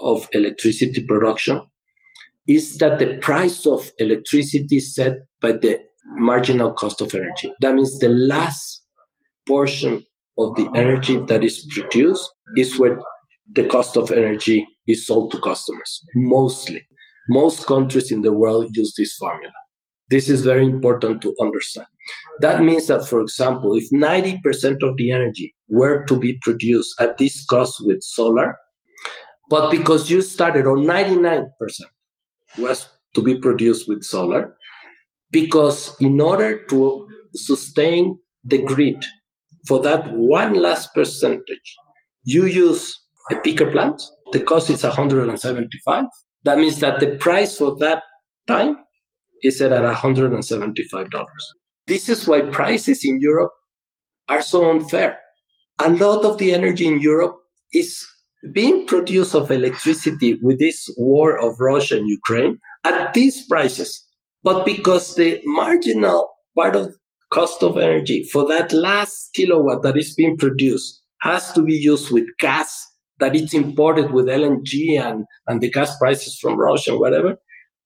[0.00, 1.62] of electricity production,
[2.46, 5.80] is that the price of electricity is set by the
[6.16, 7.52] marginal cost of energy.
[7.60, 8.82] That means the last
[9.48, 10.04] portion
[10.38, 12.98] of the energy that is produced is what
[13.52, 16.04] the cost of energy is sold to customers.
[16.14, 16.86] Mostly.
[17.28, 19.52] Most countries in the world use this formula.
[20.08, 21.88] This is very important to understand.
[22.40, 27.18] That means that, for example, if 90% of the energy were to be produced at
[27.18, 28.56] this cost with solar,
[29.50, 31.48] but because you started on 99%
[32.58, 34.56] was to be produced with solar,
[35.30, 39.04] because in order to sustain the grid
[39.66, 41.76] for that one last percentage,
[42.24, 42.98] you use
[43.30, 44.02] a peaker plant.
[44.32, 46.04] The cost is 175.
[46.44, 48.02] That means that the price for that
[48.46, 48.76] time
[49.42, 51.26] is set at $175.
[51.86, 53.52] This is why prices in Europe
[54.28, 55.18] are so unfair.
[55.78, 57.36] A lot of the energy in Europe
[57.72, 58.04] is
[58.52, 64.04] being produced of electricity with this war of Russia and Ukraine at these prices.
[64.42, 66.94] But because the marginal part of
[67.30, 72.10] cost of energy for that last kilowatt that is being produced has to be used
[72.12, 72.86] with gas
[73.18, 77.36] that it's imported with LNG and, and the gas prices from Russia and whatever,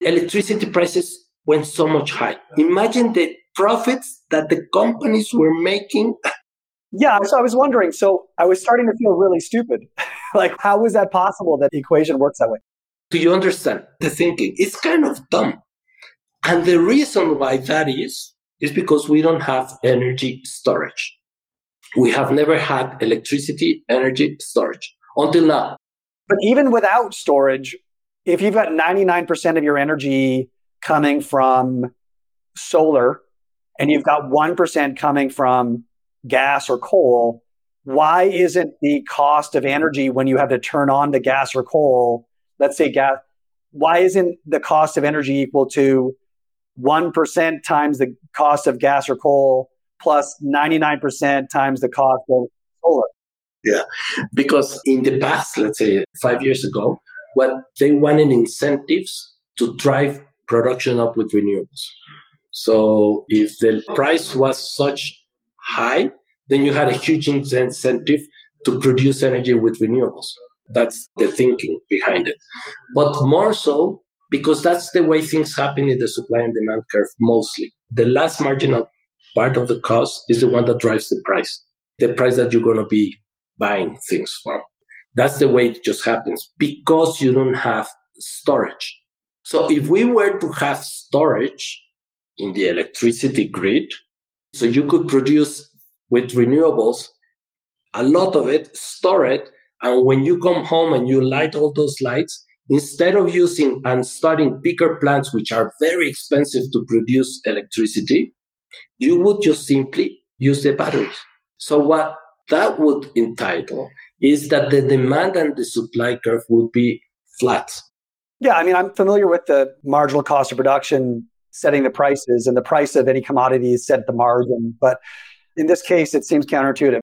[0.01, 2.37] electricity prices went so much high.
[2.57, 6.15] Imagine the profits that the companies were making.
[6.93, 7.93] Yeah, so I was wondering.
[7.93, 9.83] So I was starting to feel really stupid.
[10.35, 12.59] like, how is that possible that the equation works that way?
[13.11, 14.55] Do you understand the thinking?
[14.57, 15.63] It's kind of dumb.
[16.45, 21.17] And the reason why that is, is because we don't have energy storage.
[21.97, 25.77] We have never had electricity energy storage until now.
[26.29, 27.77] But even without storage,
[28.25, 30.51] if you've got 99% of your energy
[30.81, 31.93] coming from
[32.57, 33.21] solar
[33.79, 35.85] and you've got 1% coming from
[36.29, 37.43] gas or coal,
[37.85, 41.65] why isn't the cost of energy when you have to turn on the gas or
[41.65, 43.17] coal, let's say gas,
[43.73, 46.15] why isn't the cost of energy equal to
[46.83, 49.71] 1% times the cost of gas or coal
[50.01, 52.47] plus 99% times the cost of
[52.83, 53.07] solar?
[53.63, 53.83] Yeah,
[54.33, 57.01] because in the past, let's say five years ago,
[57.35, 61.85] what they wanted incentives to drive production up with renewables.
[62.51, 65.23] So if the price was such
[65.57, 66.11] high,
[66.49, 68.21] then you had a huge incentive
[68.65, 70.27] to produce energy with renewables.
[70.71, 72.37] That's the thinking behind it.
[72.95, 77.09] But more so, because that's the way things happen in the supply and demand curve
[77.19, 77.73] mostly.
[77.91, 78.89] The last marginal
[79.35, 81.63] part of the cost is the one that drives the price,
[81.99, 83.17] the price that you're going to be
[83.59, 84.61] buying things from.
[85.15, 88.97] That's the way it just happens because you don't have storage.
[89.43, 91.83] So if we were to have storage
[92.39, 93.93] in the electricity grid,
[94.55, 95.69] so you could produce
[96.11, 97.09] with renewables
[97.95, 99.51] a lot of it, store it,
[99.83, 104.07] and when you come home and you light all those lights, instead of using and
[104.07, 108.35] starting bigger plants, which are very expensive to produce electricity,
[108.99, 111.19] you would just simply use the batteries.
[111.59, 112.17] So what
[112.49, 113.91] that would entitle
[114.21, 117.03] is that the demand and the supply curve would be
[117.39, 117.71] flat.
[118.39, 122.57] Yeah, I mean, I'm familiar with the marginal cost of production setting the prices, and
[122.57, 124.75] the price of any commodity is set at the margin.
[124.81, 124.99] But
[125.57, 127.01] in this case, it seems counterintuitive.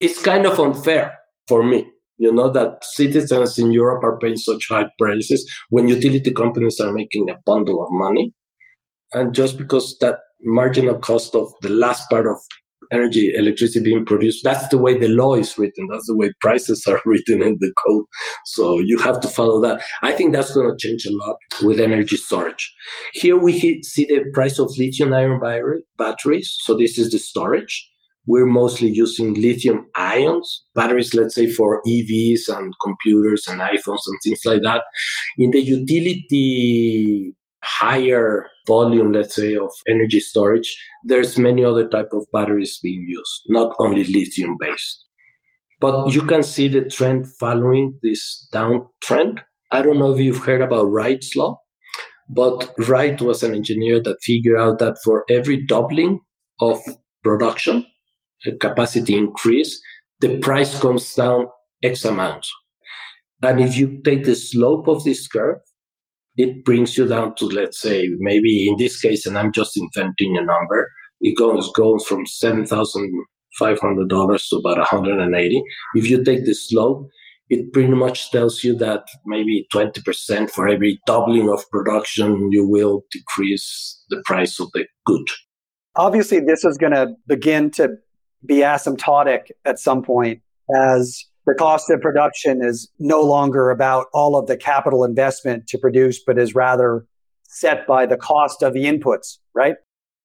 [0.00, 1.86] It's kind of unfair for me,
[2.20, 6.92] you know, that citizens in Europe are paying such high prices when utility companies are
[6.92, 8.34] making a bundle of money.
[9.14, 12.36] And just because that marginal cost of the last part of
[12.92, 14.44] energy, electricity being produced.
[14.44, 15.88] That's the way the law is written.
[15.90, 18.04] That's the way prices are written in the code.
[18.46, 19.80] So you have to follow that.
[20.02, 22.74] I think that's going to change a lot with energy storage.
[23.12, 25.40] Here we see the price of lithium ion
[25.96, 26.54] batteries.
[26.62, 27.89] So this is the storage.
[28.30, 34.18] We're mostly using lithium ions batteries, let's say for EVs and computers and iPhones and
[34.22, 34.82] things like that.
[35.36, 42.26] In the utility higher volume, let's say, of energy storage, there's many other type of
[42.32, 45.04] batteries being used, not only lithium based.
[45.80, 49.40] But you can see the trend following this downtrend.
[49.72, 51.58] I don't know if you've heard about Wright's law,
[52.28, 56.20] but Wright was an engineer that figured out that for every doubling
[56.60, 56.78] of
[57.24, 57.86] production,
[58.60, 59.80] capacity increase,
[60.20, 61.46] the price comes down
[61.82, 62.46] X amount.
[63.42, 65.58] And if you take the slope of this curve,
[66.36, 70.36] it brings you down to, let's say, maybe in this case, and I'm just inventing
[70.36, 75.62] a number, it goes, goes from $7,500 to about 180
[75.94, 77.08] If you take the slope,
[77.50, 83.02] it pretty much tells you that maybe 20% for every doubling of production, you will
[83.10, 85.26] decrease the price of the good.
[85.96, 87.96] Obviously, this is going to begin to
[88.44, 90.40] be asymptotic at some point
[90.76, 95.78] as the cost of production is no longer about all of the capital investment to
[95.78, 97.06] produce, but is rather
[97.44, 99.74] set by the cost of the inputs, right?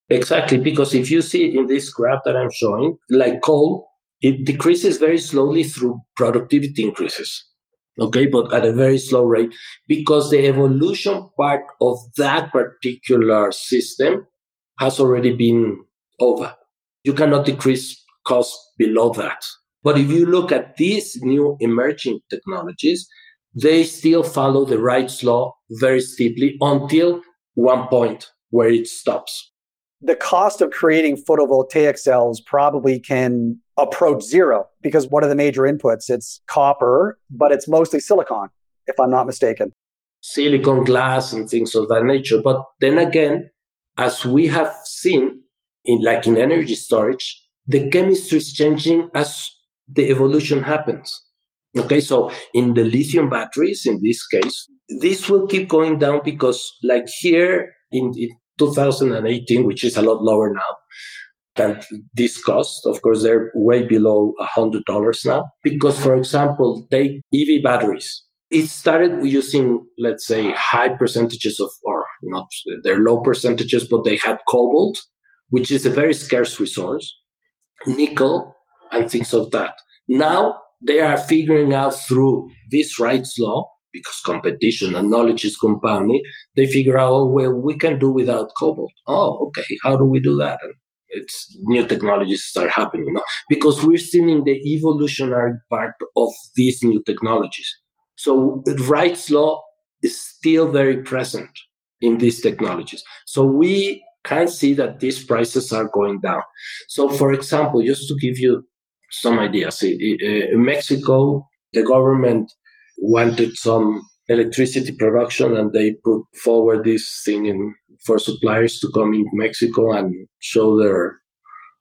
[0.09, 3.87] Exactly, because if you see it in this graph that I'm showing, like coal,
[4.21, 7.43] it decreases very slowly through productivity increases.
[7.99, 9.53] Okay, but at a very slow rate
[9.87, 14.27] because the evolution part of that particular system
[14.79, 15.81] has already been
[16.19, 16.53] over.
[17.03, 19.45] You cannot decrease cost below that.
[19.83, 23.07] But if you look at these new emerging technologies,
[23.53, 27.21] they still follow the Wright's law very steeply until
[27.53, 29.51] one point where it stops.
[30.01, 35.61] The cost of creating photovoltaic cells probably can approach zero because what are the major
[35.61, 36.09] inputs?
[36.09, 38.49] It's copper, but it's mostly silicon,
[38.87, 39.71] if I'm not mistaken.
[40.21, 42.41] Silicon glass and things of that nature.
[42.41, 43.49] But then again,
[43.97, 45.41] as we have seen
[45.85, 49.49] in like in energy storage, the chemistry is changing as
[49.87, 51.21] the evolution happens.
[51.77, 54.67] Okay, so in the lithium batteries, in this case,
[55.01, 60.23] this will keep going down because, like here in, in 2018, which is a lot
[60.23, 60.77] lower now
[61.55, 61.81] than
[62.13, 65.45] this cost, of course, they're way below $100 now.
[65.63, 68.23] Because, for example, take EV batteries.
[68.51, 72.47] It started using, let's say, high percentages of, or not,
[72.83, 75.01] they're low percentages, but they had cobalt,
[75.49, 77.13] which is a very scarce resource,
[77.87, 78.55] nickel,
[78.91, 79.75] and things of that.
[80.07, 86.21] Now they are figuring out through this Wright's law, because competition and knowledge is compounding,
[86.55, 88.91] they figure out, oh, well, we can do without cobalt.
[89.07, 89.77] Oh, okay.
[89.83, 90.59] How do we do that?
[90.61, 90.73] And
[91.09, 93.15] it's new technologies start happening,
[93.49, 97.73] because we're still in the evolutionary part of these new technologies.
[98.17, 99.63] So Wright's law
[100.03, 101.49] is still very present
[102.01, 103.01] in these technologies.
[103.25, 106.41] So we can see that these prices are going down.
[106.87, 108.65] So, for example, just to give you
[109.11, 109.81] some ideas.
[109.83, 112.51] In Mexico, the government
[112.97, 119.13] wanted some electricity production and they put forward this thing in, for suppliers to come
[119.13, 121.19] in Mexico and show their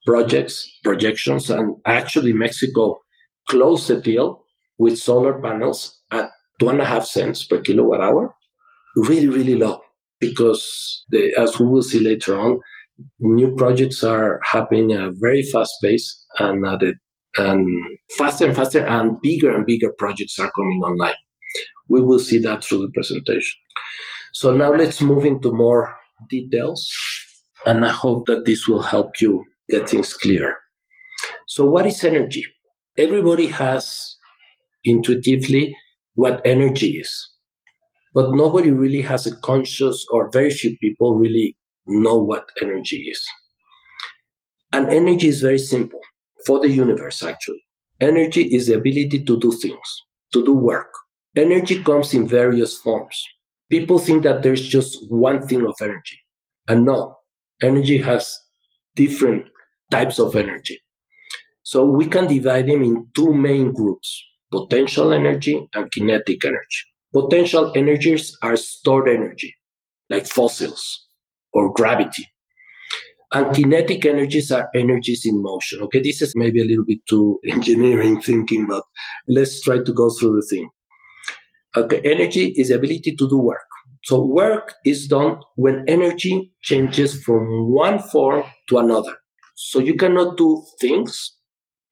[0.06, 1.50] projects, projections.
[1.50, 3.00] And actually, Mexico
[3.48, 4.44] closed the deal
[4.78, 6.30] with solar panels at
[6.60, 8.34] two and a half cents per kilowatt hour.
[8.96, 9.80] Really, really low
[10.28, 12.60] because, the, as we will see later on,
[13.20, 16.94] new projects are happening at a very fast pace and at a
[17.36, 17.68] and
[18.16, 21.14] faster and faster and bigger and bigger projects are coming online.
[21.88, 23.58] We will see that through the presentation.
[24.32, 25.96] So now let's move into more
[26.30, 26.88] details.
[27.66, 30.56] And I hope that this will help you get things clear.
[31.46, 32.46] So what is energy?
[32.96, 34.16] Everybody has
[34.84, 35.76] intuitively
[36.14, 37.30] what energy is,
[38.14, 41.56] but nobody really has a conscious or very few people really
[41.86, 43.22] know what energy is.
[44.72, 46.00] And energy is very simple
[46.46, 47.62] for the universe, actually.
[48.00, 50.02] Energy is the ability to do things,
[50.32, 50.92] to do work.
[51.36, 53.22] Energy comes in various forms.
[53.70, 56.18] People think that there's just one thing of energy.
[56.68, 57.16] And no,
[57.62, 58.38] energy has
[58.94, 59.46] different
[59.90, 60.80] types of energy.
[61.62, 66.84] So we can divide them in two main groups potential energy and kinetic energy.
[67.14, 69.54] Potential energies are stored energy,
[70.10, 71.06] like fossils
[71.52, 72.28] or gravity.
[73.32, 75.80] And kinetic energies are energies in motion.
[75.82, 78.82] Okay, this is maybe a little bit too engineering thinking, but
[79.28, 80.68] let's try to go through the thing.
[81.76, 83.66] Okay, energy is the ability to do work.
[84.04, 89.16] So work is done when energy changes from one form to another.
[89.54, 91.36] So you cannot do things,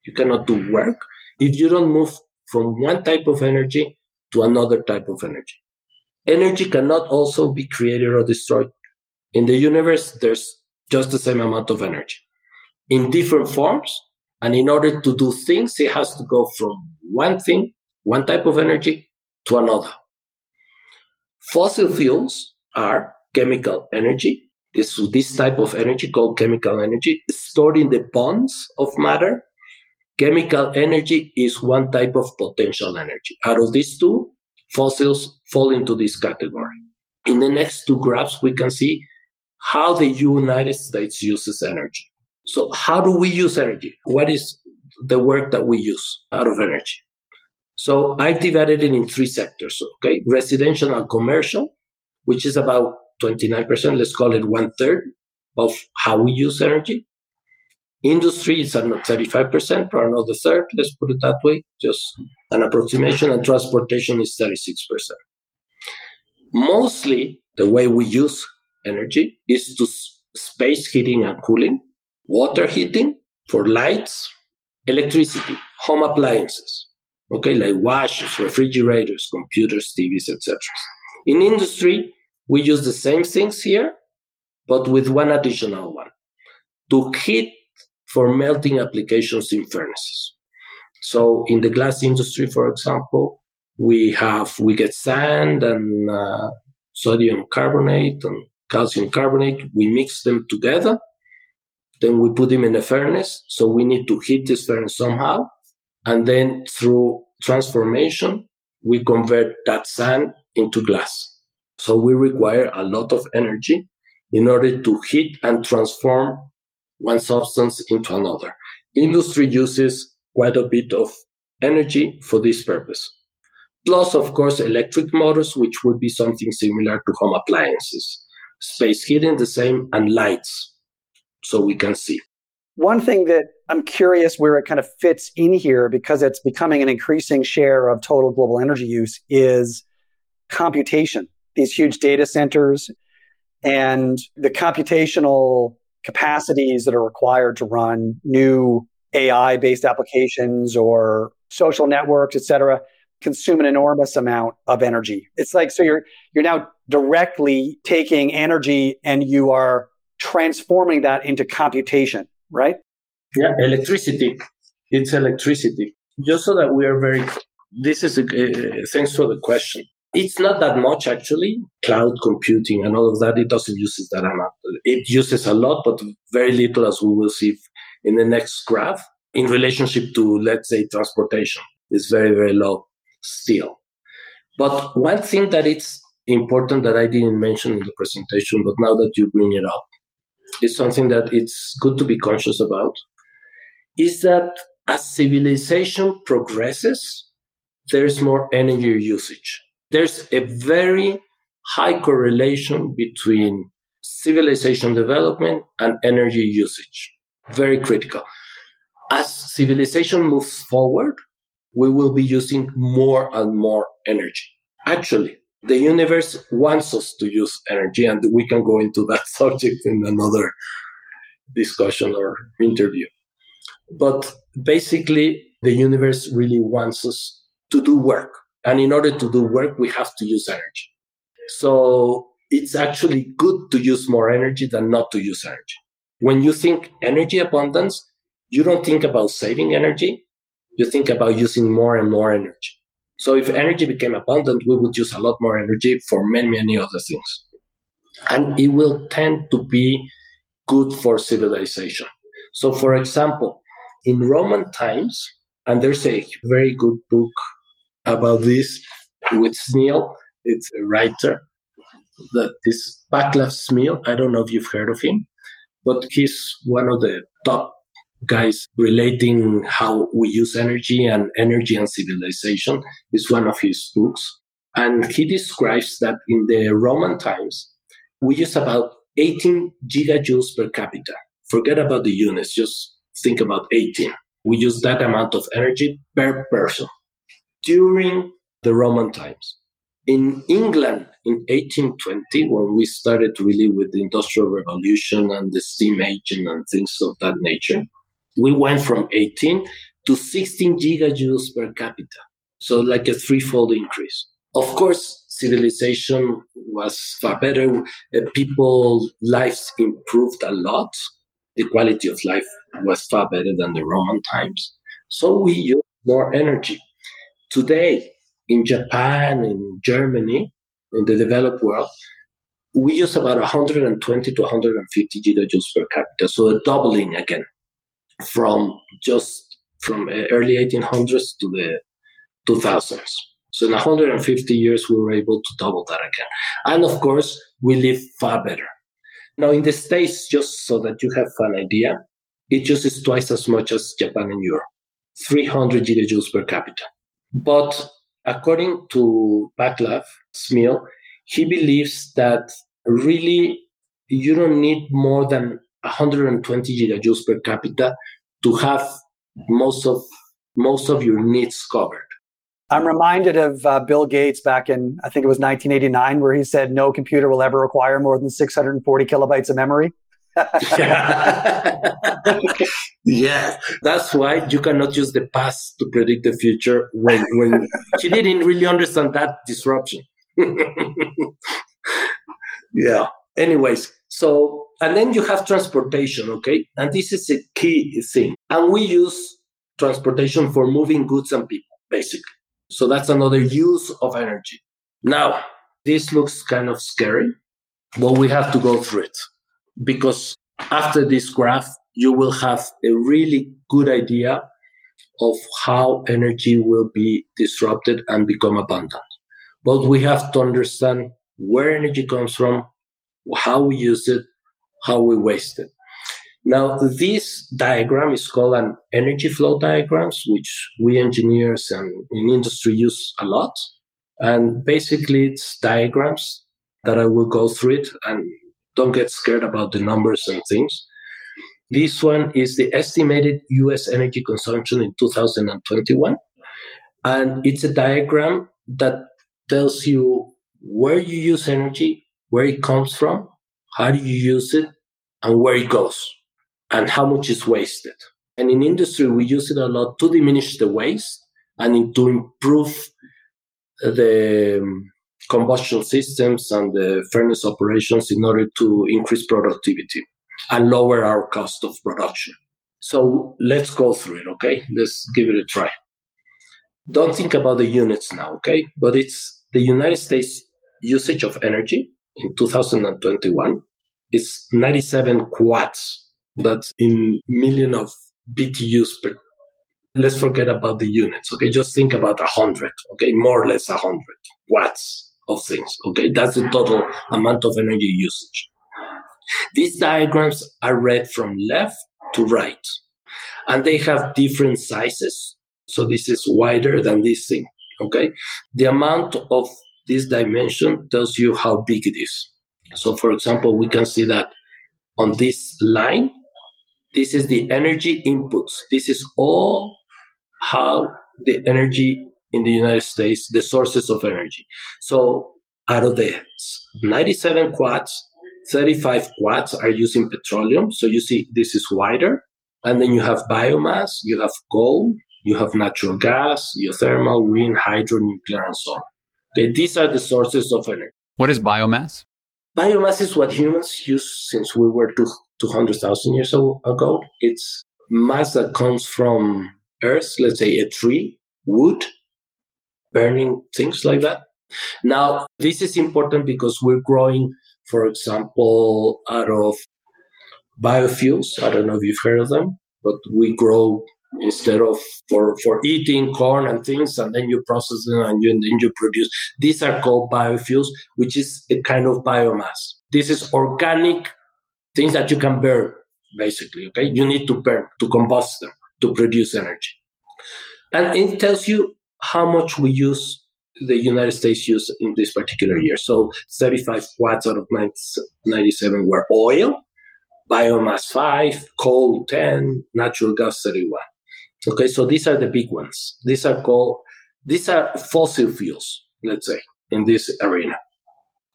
[0.05, 0.99] you cannot do work
[1.39, 2.13] if you don't move
[2.47, 3.99] from one type of energy
[4.33, 5.55] to another type of energy.
[6.27, 8.71] Energy cannot also be created or destroyed.
[9.33, 12.17] In the universe, there's just the same amount of energy
[12.89, 13.99] in different forms.
[14.41, 17.73] And in order to do things, it has to go from one thing,
[18.03, 19.11] one type of energy
[19.47, 19.91] to another.
[21.41, 24.51] Fossil fuels are chemical energy.
[24.75, 29.45] This, this type of energy called chemical energy stored in the bonds of matter.
[30.23, 33.37] Chemical energy is one type of potential energy.
[33.45, 34.31] Out of these two,
[34.73, 36.79] fossils fall into this category.
[37.27, 39.05] In the next two graphs, we can see
[39.59, 42.09] how the United States uses energy.
[42.47, 43.99] So how do we use energy?
[44.05, 44.61] What is
[45.05, 47.01] the work that we use out of energy?
[47.75, 49.83] So I've divided it in three sectors.
[49.97, 50.23] Okay.
[50.29, 51.75] Residential and commercial,
[52.27, 53.99] which is about 29%.
[53.99, 55.03] Let's call it one third
[55.59, 57.09] of how we use energy.
[58.03, 60.67] Industry is at 35% or another third.
[60.77, 61.65] Let's put it that way.
[61.81, 62.03] Just
[62.51, 64.75] an approximation and transportation is 36%.
[66.53, 68.45] Mostly the way we use
[68.85, 69.87] energy is to
[70.37, 71.81] space heating and cooling,
[72.27, 73.17] water heating
[73.49, 74.29] for lights,
[74.87, 76.89] electricity, home appliances,
[77.33, 80.59] okay, like washers, refrigerators, computers, TVs, etc.
[81.27, 82.13] In industry,
[82.49, 83.95] we use the same things here,
[84.67, 86.09] but with one additional one
[86.91, 87.55] to heat
[88.13, 90.35] for melting applications in furnaces.
[91.03, 93.43] So in the glass industry, for example,
[93.79, 96.51] we have we get sand and uh,
[96.93, 99.71] sodium carbonate and calcium carbonate.
[99.75, 100.99] We mix them together.
[102.01, 103.43] Then we put them in a furnace.
[103.49, 105.49] So we need to heat this furnace somehow.
[106.05, 108.49] And then through transformation,
[108.85, 111.29] we convert that sand into glass.
[111.79, 113.89] So we require a lot of energy
[114.33, 116.39] in order to heat and transform
[117.03, 118.55] one substance into another.
[118.95, 121.13] Industry uses quite a bit of
[121.61, 123.11] energy for this purpose.
[123.87, 128.25] Plus, of course, electric motors, which would be something similar to home appliances.
[128.61, 130.75] Space heating, the same, and lights,
[131.43, 132.21] so we can see.
[132.77, 136.81] One thing that I'm curious where it kind of fits in here because it's becoming
[136.81, 139.85] an increasing share of total global energy use is
[140.49, 141.29] computation.
[141.57, 142.91] These huge data centers
[143.63, 151.87] and the computational capacities that are required to run new AI based applications or social
[151.87, 152.81] networks, et cetera,
[153.21, 155.29] consume an enormous amount of energy.
[155.37, 156.03] It's like, so you're,
[156.35, 159.89] you're now directly taking energy and you are
[160.19, 162.77] transforming that into computation, right?
[163.37, 164.39] Yeah, electricity.
[164.91, 165.95] It's electricity.
[166.27, 167.25] Just so that we are very,
[167.83, 169.85] this is, a, uh, thanks for the question.
[170.15, 171.63] It's not that much actually.
[171.85, 174.53] Cloud computing and all of that, it doesn't use that amount.
[174.85, 176.03] It uses a lot, but
[176.33, 177.57] very little, as we will see
[178.05, 179.03] in the next graph,
[179.33, 181.63] in relationship to, let's say, transportation.
[181.91, 182.87] It's very, very low
[183.23, 183.81] still.
[184.59, 188.95] But one thing that it's important that I didn't mention in the presentation, but now
[188.95, 189.87] that you bring it up,
[190.63, 192.95] is something that it's good to be conscious about,
[193.97, 194.51] is that
[194.89, 197.31] as civilization progresses,
[197.91, 201.21] there's more energy usage there's a very
[201.67, 203.71] high correlation between
[204.01, 207.13] civilization development and energy usage.
[207.53, 208.23] Very critical.
[209.11, 211.17] As civilization moves forward,
[211.75, 214.47] we will be using more and more energy.
[214.87, 219.85] Actually, the universe wants us to use energy, and we can go into that subject
[219.85, 220.53] in another
[221.55, 223.07] discussion or interview.
[223.99, 229.43] But basically, the universe really wants us to do work and in order to do
[229.43, 230.89] work, we have to use energy.
[231.59, 235.77] So it's actually good to use more energy than not to use energy.
[236.21, 238.05] When you think energy abundance,
[238.51, 240.25] you don't think about saving energy.
[240.79, 242.71] You think about using more and more energy.
[243.19, 246.77] So if energy became abundant, we would use a lot more energy for many, many
[246.77, 247.45] other things.
[248.31, 250.09] And it will tend to be
[250.69, 252.07] good for civilization.
[252.53, 253.63] So for example,
[254.05, 255.27] in Roman times,
[255.67, 257.33] and there's a very good book
[258.05, 258.81] about this
[259.33, 260.15] with Smil.
[260.45, 261.43] It's a writer
[262.33, 264.07] that is Vaclav Smil.
[264.07, 265.27] I don't know if you've heard of him,
[265.85, 267.75] but he's one of the top
[268.27, 272.83] guys relating how we use energy and energy and civilization
[273.13, 274.41] is one of his books.
[274.77, 277.71] And he describes that in the Roman times,
[278.21, 281.15] we use about 18 gigajoules per capita.
[281.51, 284.13] Forget about the units, just think about 18.
[284.45, 286.87] We use that amount of energy per person
[287.65, 288.33] during
[288.63, 289.57] the Roman times.
[290.07, 296.01] In England in 1820, when we started really with the Industrial Revolution and the steam
[296.01, 297.85] engine and things of that nature,
[298.37, 299.65] we went from 18
[300.07, 302.19] to 16 gigajoules per capita.
[302.59, 304.29] So, like a threefold increase.
[304.55, 307.85] Of course, civilization was far better.
[308.15, 310.95] Uh, People's lives improved a lot.
[311.57, 312.47] The quality of life
[312.85, 314.77] was far better than the Roman times.
[315.09, 316.81] So, we used more energy.
[317.53, 318.11] Today,
[318.49, 320.51] in Japan, in Germany,
[320.95, 321.91] in the developed world,
[322.75, 327.45] we use about 120 to 150 gigajoules per capita, so a doubling again
[328.25, 331.79] from just from early 1800s to the
[332.49, 333.01] 2000s.
[333.51, 336.27] So in 150 years, we were able to double that again.
[336.65, 338.67] And of course, we live far better.
[339.37, 341.99] Now, in the States, just so that you have an idea,
[342.49, 344.65] it uses twice as much as Japan and Europe,
[345.29, 346.85] 300 gigajoules per capita.
[347.33, 347.89] But
[348.25, 350.05] according to Vaclav
[350.35, 350.85] Smil,
[351.25, 352.51] he believes that
[352.85, 353.61] really
[354.09, 357.97] you don't need more than 120 gigajoules per capita
[358.43, 358.89] to have
[359.49, 360.03] most of
[360.57, 362.07] most of your needs covered.
[362.69, 366.45] I'm reminded of uh, Bill Gates back in I think it was 1989, where he
[366.45, 369.93] said no computer will ever require more than 640 kilobytes of memory.
[373.05, 377.69] yeah, that's why you cannot use the past to predict the future when when
[378.01, 380.03] he didn't really understand that disruption.
[382.75, 383.09] yeah.
[383.37, 386.67] Anyways, so and then you have transportation, okay?
[386.77, 388.35] And this is a key thing.
[388.51, 389.39] And we use
[389.79, 392.23] transportation for moving goods and people, basically.
[392.71, 394.61] So that's another use of energy.
[395.03, 395.45] Now,
[395.85, 397.33] this looks kind of scary
[397.99, 399.19] But we have to go through it
[399.83, 400.35] because
[400.71, 404.43] after this graph, you will have a really good idea
[405.21, 409.03] of how energy will be disrupted and become abundant.
[409.65, 412.65] But we have to understand where energy comes from,
[413.37, 414.23] how we use it,
[414.85, 415.71] how we waste it.
[416.45, 422.75] Now, this diagram is called an energy flow diagrams, which we engineers and in industry
[422.75, 423.53] use a lot.
[424.19, 426.45] And basically, it's diagrams
[426.83, 428.25] that I will go through it and
[428.77, 430.87] don't get scared about the numbers and things.
[431.71, 436.17] This one is the estimated US energy consumption in 2021.
[437.05, 439.07] And it's a diagram that
[439.49, 443.29] tells you where you use energy, where it comes from,
[443.77, 444.69] how do you use it,
[445.23, 446.15] and where it goes,
[446.71, 447.95] and how much is wasted.
[448.37, 451.27] And in industry, we use it a lot to diminish the waste
[451.59, 452.89] and to improve
[453.81, 454.83] the
[455.29, 460.05] combustion systems and the furnace operations in order to increase productivity
[460.51, 462.35] and lower our cost of production.
[462.81, 464.65] So let's go through it, okay?
[464.75, 465.71] Let's give it a try.
[466.91, 468.67] Don't think about the units now, okay?
[468.77, 470.43] But it's the United States
[470.81, 473.63] usage of energy in 2021
[474.11, 476.09] is 97 quads.
[476.37, 477.93] That's in million of
[478.35, 479.17] BTUs per.
[479.95, 481.51] Let's forget about the units, okay?
[481.51, 483.13] Just think about a hundred, okay?
[483.13, 484.17] More or less a hundred
[484.49, 486.11] watts of things, okay?
[486.11, 488.51] That's the total amount of energy usage.
[489.55, 491.77] These diagrams are read from left
[492.15, 492.67] to right,
[493.49, 495.37] and they have different sizes.
[495.69, 497.47] So this is wider than this thing.
[497.81, 498.13] Okay.
[498.55, 499.49] The amount of
[499.89, 502.31] this dimension tells you how big it is.
[502.75, 504.33] So, for example, we can see that
[504.99, 506.11] on this line,
[506.95, 508.53] this is the energy inputs.
[508.71, 509.77] This is all
[510.41, 510.89] how
[511.25, 514.47] the energy in the United States, the sources of energy.
[514.81, 515.33] So,
[515.69, 516.21] out of the
[516.83, 518.09] 97 quads,
[518.51, 520.73] 35 quads are using petroleum.
[520.73, 522.25] So you see, this is wider.
[522.65, 524.95] And then you have biomass, you have coal,
[525.25, 528.83] you have natural gas, geothermal, wind, hydro, nuclear, and so on.
[529.37, 530.91] Okay, these are the sources of energy.
[531.17, 532.05] What is biomass?
[532.57, 535.07] Biomass is what humans use since we were two,
[535.41, 537.03] 200,000 years ago.
[537.21, 539.51] It's mass that comes from
[539.83, 541.85] earth, let's say a tree, wood,
[542.93, 544.23] burning, things like that.
[544.85, 547.33] Now, this is important because we're growing
[547.73, 549.57] for example, out of
[550.63, 551.43] biofuels.
[551.43, 553.85] I don't know if you've heard of them, but we grow
[554.21, 554.79] instead of
[555.09, 558.59] for, for eating corn and things, and then you process them and, you, and then
[558.61, 559.09] you produce.
[559.39, 560.67] These are called biofuels,
[560.97, 562.75] which is a kind of biomass.
[562.93, 564.11] This is organic
[564.77, 565.73] things that you can burn,
[566.19, 566.67] basically.
[566.69, 568.53] Okay, you need to burn to combust them
[568.83, 569.71] to produce energy,
[570.75, 573.25] and it tells you how much we use
[573.67, 575.77] the United States used in this particular year.
[575.77, 577.47] So 35 watts out of
[578.27, 579.61] 97 were oil,
[580.31, 583.81] biomass 5, coal 10, natural gas 31.
[584.49, 585.99] Okay, so these are the big ones.
[586.05, 586.81] These are called,
[587.25, 590.57] these are fossil fuels, let's say, in this arena.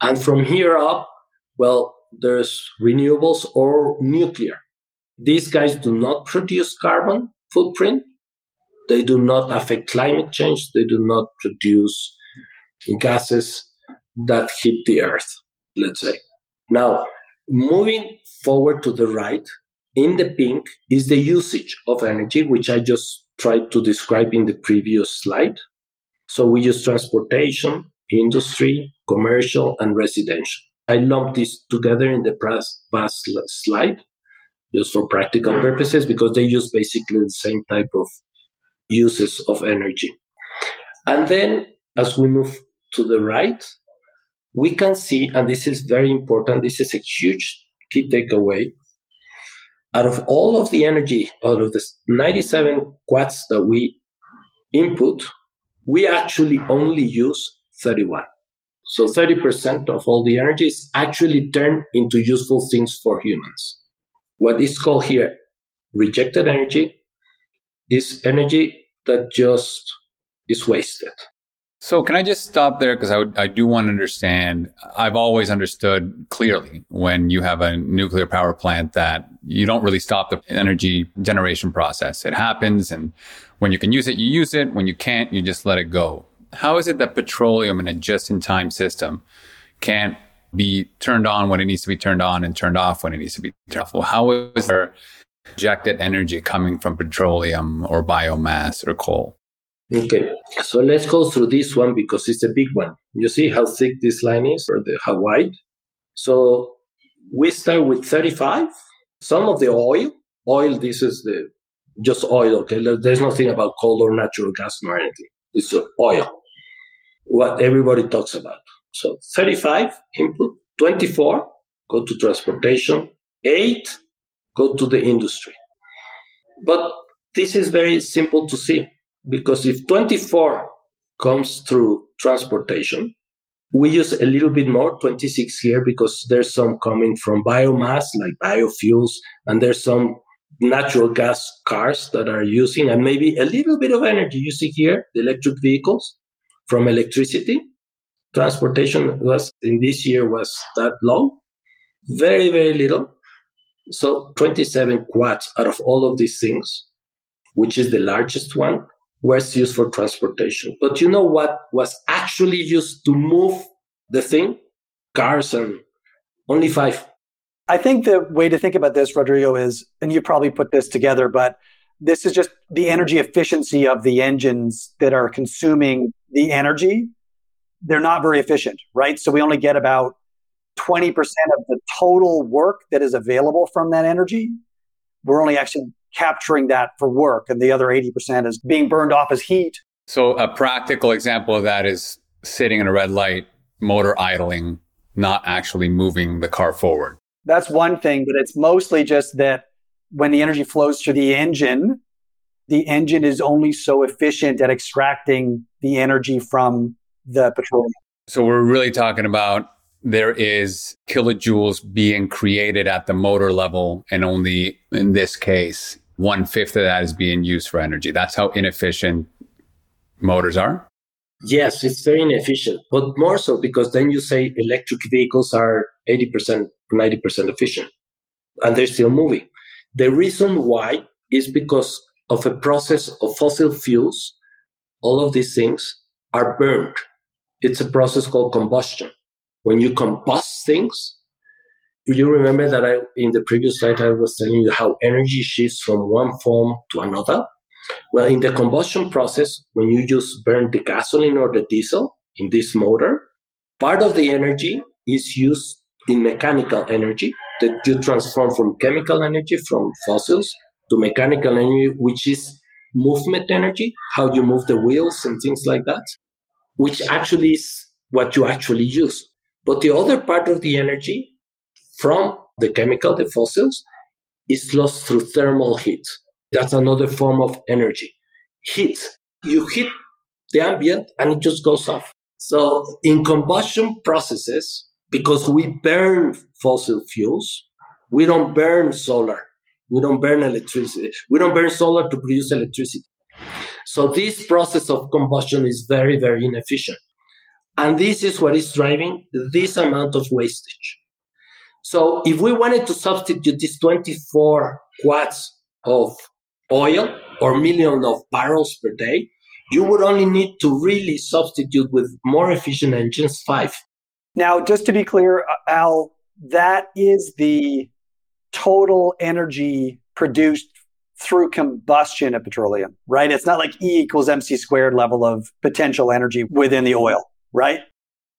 [0.02, 1.10] And from here up,
[1.57, 4.60] well, there's renewables or nuclear.
[5.18, 8.03] These guys do not produce carbon footprint.
[8.89, 10.72] They do not affect climate change.
[10.73, 12.15] They do not produce
[12.99, 13.65] gases
[14.27, 15.27] that hit the earth,
[15.76, 16.19] let's say.
[16.69, 17.05] Now,
[17.49, 19.47] moving forward to the right,
[19.95, 24.45] in the pink is the usage of energy, which I just tried to describe in
[24.45, 25.57] the previous slide.
[26.27, 30.61] So we use transportation, industry, commercial, and residential.
[30.88, 32.84] I lumped these together in the past
[33.64, 34.01] slide
[34.73, 38.07] just for practical purposes because they use basically the same type of
[38.89, 40.14] uses of energy.
[41.05, 42.57] And then as we move
[42.93, 43.65] to the right,
[44.53, 48.73] we can see, and this is very important, this is a huge key takeaway.
[49.93, 53.99] Out of all of the energy, out of the 97 quads that we
[54.73, 55.26] input,
[55.85, 58.23] we actually only use 31.
[58.85, 63.80] So 30% of all the energy is actually turned into useful things for humans.
[64.38, 65.35] What is called here
[65.93, 66.97] rejected energy
[67.89, 69.91] is energy that just
[70.47, 71.11] is wasted.
[71.80, 74.73] So can I just stop there because I, I do want to understand.
[74.97, 79.99] I've always understood clearly when you have a nuclear power plant that you don't really
[79.99, 82.26] stop the energy generation process.
[82.26, 83.14] It happens, and
[83.59, 84.73] when you can use it, you use it.
[84.73, 86.26] When you can't, you just let it go.
[86.51, 89.22] How is it that petroleum in a just-in-time system
[89.80, 90.18] can't
[90.55, 93.18] be turned on when it needs to be turned on and turned off when it
[93.18, 93.93] needs to be turned off?
[93.93, 94.93] Well, how is there
[95.56, 99.38] rejected energy coming from petroleum or biomass or coal?
[99.94, 100.30] Okay,
[100.64, 102.94] so let's go through this one because it's a big one.
[103.14, 105.53] You see how thick this line is or the, how wide?
[106.14, 106.76] So
[107.34, 108.68] we start with 35.
[109.22, 110.11] Some of the oil,
[110.48, 111.49] oil, this is the
[112.02, 112.84] just oil, okay?
[112.98, 115.28] There's nothing about coal or natural gas or anything.
[115.53, 116.41] It's oil,
[117.24, 118.60] what everybody talks about.
[118.91, 121.48] So 35 input, 24
[121.90, 123.10] go to transportation,
[123.44, 123.98] 8
[124.57, 125.53] go to the industry.
[126.65, 126.91] But
[127.35, 128.88] this is very simple to see
[129.29, 130.69] because if 24
[131.21, 133.13] comes through transportation,
[133.73, 138.34] we use a little bit more, 26 here, because there's some coming from biomass like
[138.41, 139.11] biofuels,
[139.45, 140.15] and there's some
[140.61, 144.38] natural gas cars that are using, and maybe a little bit of energy.
[144.38, 146.15] You see here, the electric vehicles
[146.67, 147.61] from electricity.
[148.34, 151.38] Transportation was in this year was that low,
[152.07, 153.09] very, very little.
[153.91, 156.85] So 27 quads out of all of these things,
[157.53, 158.85] which is the largest one,
[159.22, 160.77] was used for transportation.
[160.80, 163.64] But you know what was actually used to move
[164.09, 164.59] the thing?
[165.15, 165.80] Cars and
[166.47, 167.05] only five.
[167.68, 170.88] I think the way to think about this, Rodrigo, is, and you probably put this
[170.88, 171.57] together, but
[171.99, 177.09] this is just the energy efficiency of the engines that are consuming the energy.
[177.81, 179.19] They're not very efficient, right?
[179.19, 180.15] So we only get about
[180.77, 184.49] 20% of the total work that is available from that energy.
[185.23, 189.31] We're only actually capturing that for work, and the other 80% is being burned off
[189.31, 189.79] as heat.
[190.07, 193.47] So, a practical example of that is sitting in a red light,
[193.81, 194.79] motor idling,
[195.15, 197.17] not actually moving the car forward.
[197.45, 199.65] That's one thing, but it's mostly just that
[200.11, 201.99] when the energy flows through the engine,
[202.67, 206.95] the engine is only so efficient at extracting the energy from
[207.25, 207.91] the petroleum.
[208.27, 209.71] So, we're really talking about
[210.11, 216.45] there is kilojoules being created at the motor level, and only in this case, one
[216.45, 218.11] fifth of that is being used for energy.
[218.11, 219.27] That's how inefficient
[220.21, 220.88] motors are.
[221.43, 226.67] Yes, it's very inefficient, but more so because then you say electric vehicles are 80%,
[226.91, 227.91] 90% efficient,
[228.63, 229.47] and they're still moving.
[229.93, 234.34] The reason why is because of a process of fossil fuels.
[235.01, 235.95] All of these things
[236.34, 236.95] are burned.
[237.61, 239.11] It's a process called combustion.
[239.68, 241.18] When you combust things,
[242.06, 245.81] you remember that I, in the previous slide, I was telling you how energy shifts
[245.81, 247.45] from one form to another.
[248.14, 252.49] Well, in the combustion process, when you just burn the gasoline or the diesel in
[252.49, 253.27] this motor,
[253.77, 259.57] part of the energy is used in mechanical energy that you transform from chemical energy
[259.68, 260.49] from fossils
[260.89, 262.57] to mechanical energy, which is
[262.95, 266.06] movement energy, how you move the wheels and things like that,
[266.77, 269.27] which actually is what you actually use.
[269.68, 271.34] But the other part of the energy
[271.99, 273.84] from the chemical, the fossils,
[274.48, 276.07] is lost through thermal heat.
[276.53, 278.14] That's another form of energy.
[278.61, 278.98] Heat.
[279.44, 279.91] You heat
[280.53, 282.14] the ambient and it just goes off.
[282.38, 287.65] So in combustion processes, because we burn fossil fuels,
[288.10, 289.41] we don't burn solar.
[289.89, 291.11] We don't burn electricity.
[291.30, 293.06] We don't burn solar to produce electricity.
[293.85, 296.98] So this process of combustion is very, very inefficient.
[297.77, 300.99] And this is what is driving this amount of wastage.
[301.83, 305.55] So if we wanted to substitute these 24 quads
[305.85, 306.15] of
[306.71, 309.29] oil or million of barrels per day,
[309.71, 313.75] you would only need to really substitute with more efficient engines five.
[314.35, 316.11] Now, just to be clear, uh, Al,
[316.49, 317.89] that is the
[318.51, 320.67] total energy produced
[321.19, 323.31] through combustion of petroleum, right?
[323.31, 327.23] It's not like E equals MC squared level of potential energy within the oil,
[327.53, 327.82] right?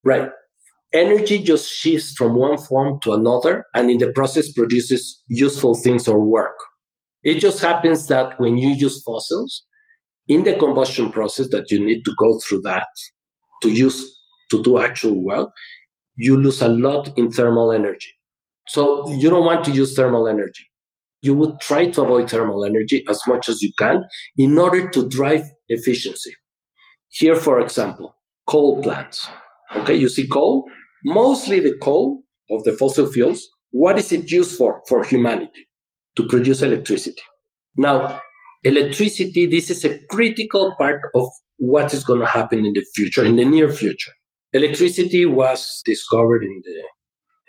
[0.03, 0.29] Right
[0.93, 6.07] energy just shifts from one form to another and in the process produces useful things
[6.07, 6.55] or work.
[7.23, 9.65] It just happens that when you use fossils,
[10.27, 12.87] in the combustion process that you need to go through that
[13.63, 14.15] to use
[14.51, 15.49] to do actual work,
[16.15, 18.11] you lose a lot in thermal energy.
[18.67, 20.65] So you don't want to use thermal energy.
[21.21, 24.05] You would try to avoid thermal energy as much as you can
[24.37, 26.35] in order to drive efficiency.
[27.09, 28.15] Here, for example,
[28.49, 29.29] coal plants.
[29.75, 30.65] Okay, you see coal,
[31.05, 34.81] mostly the coal of the fossil fuels, what is it used for?
[34.87, 35.67] For humanity,
[36.15, 37.21] to produce electricity.
[37.77, 38.19] Now,
[38.63, 41.27] electricity, this is a critical part of
[41.57, 44.11] what is going to happen in the future, in the near future.
[44.53, 46.83] Electricity was discovered in the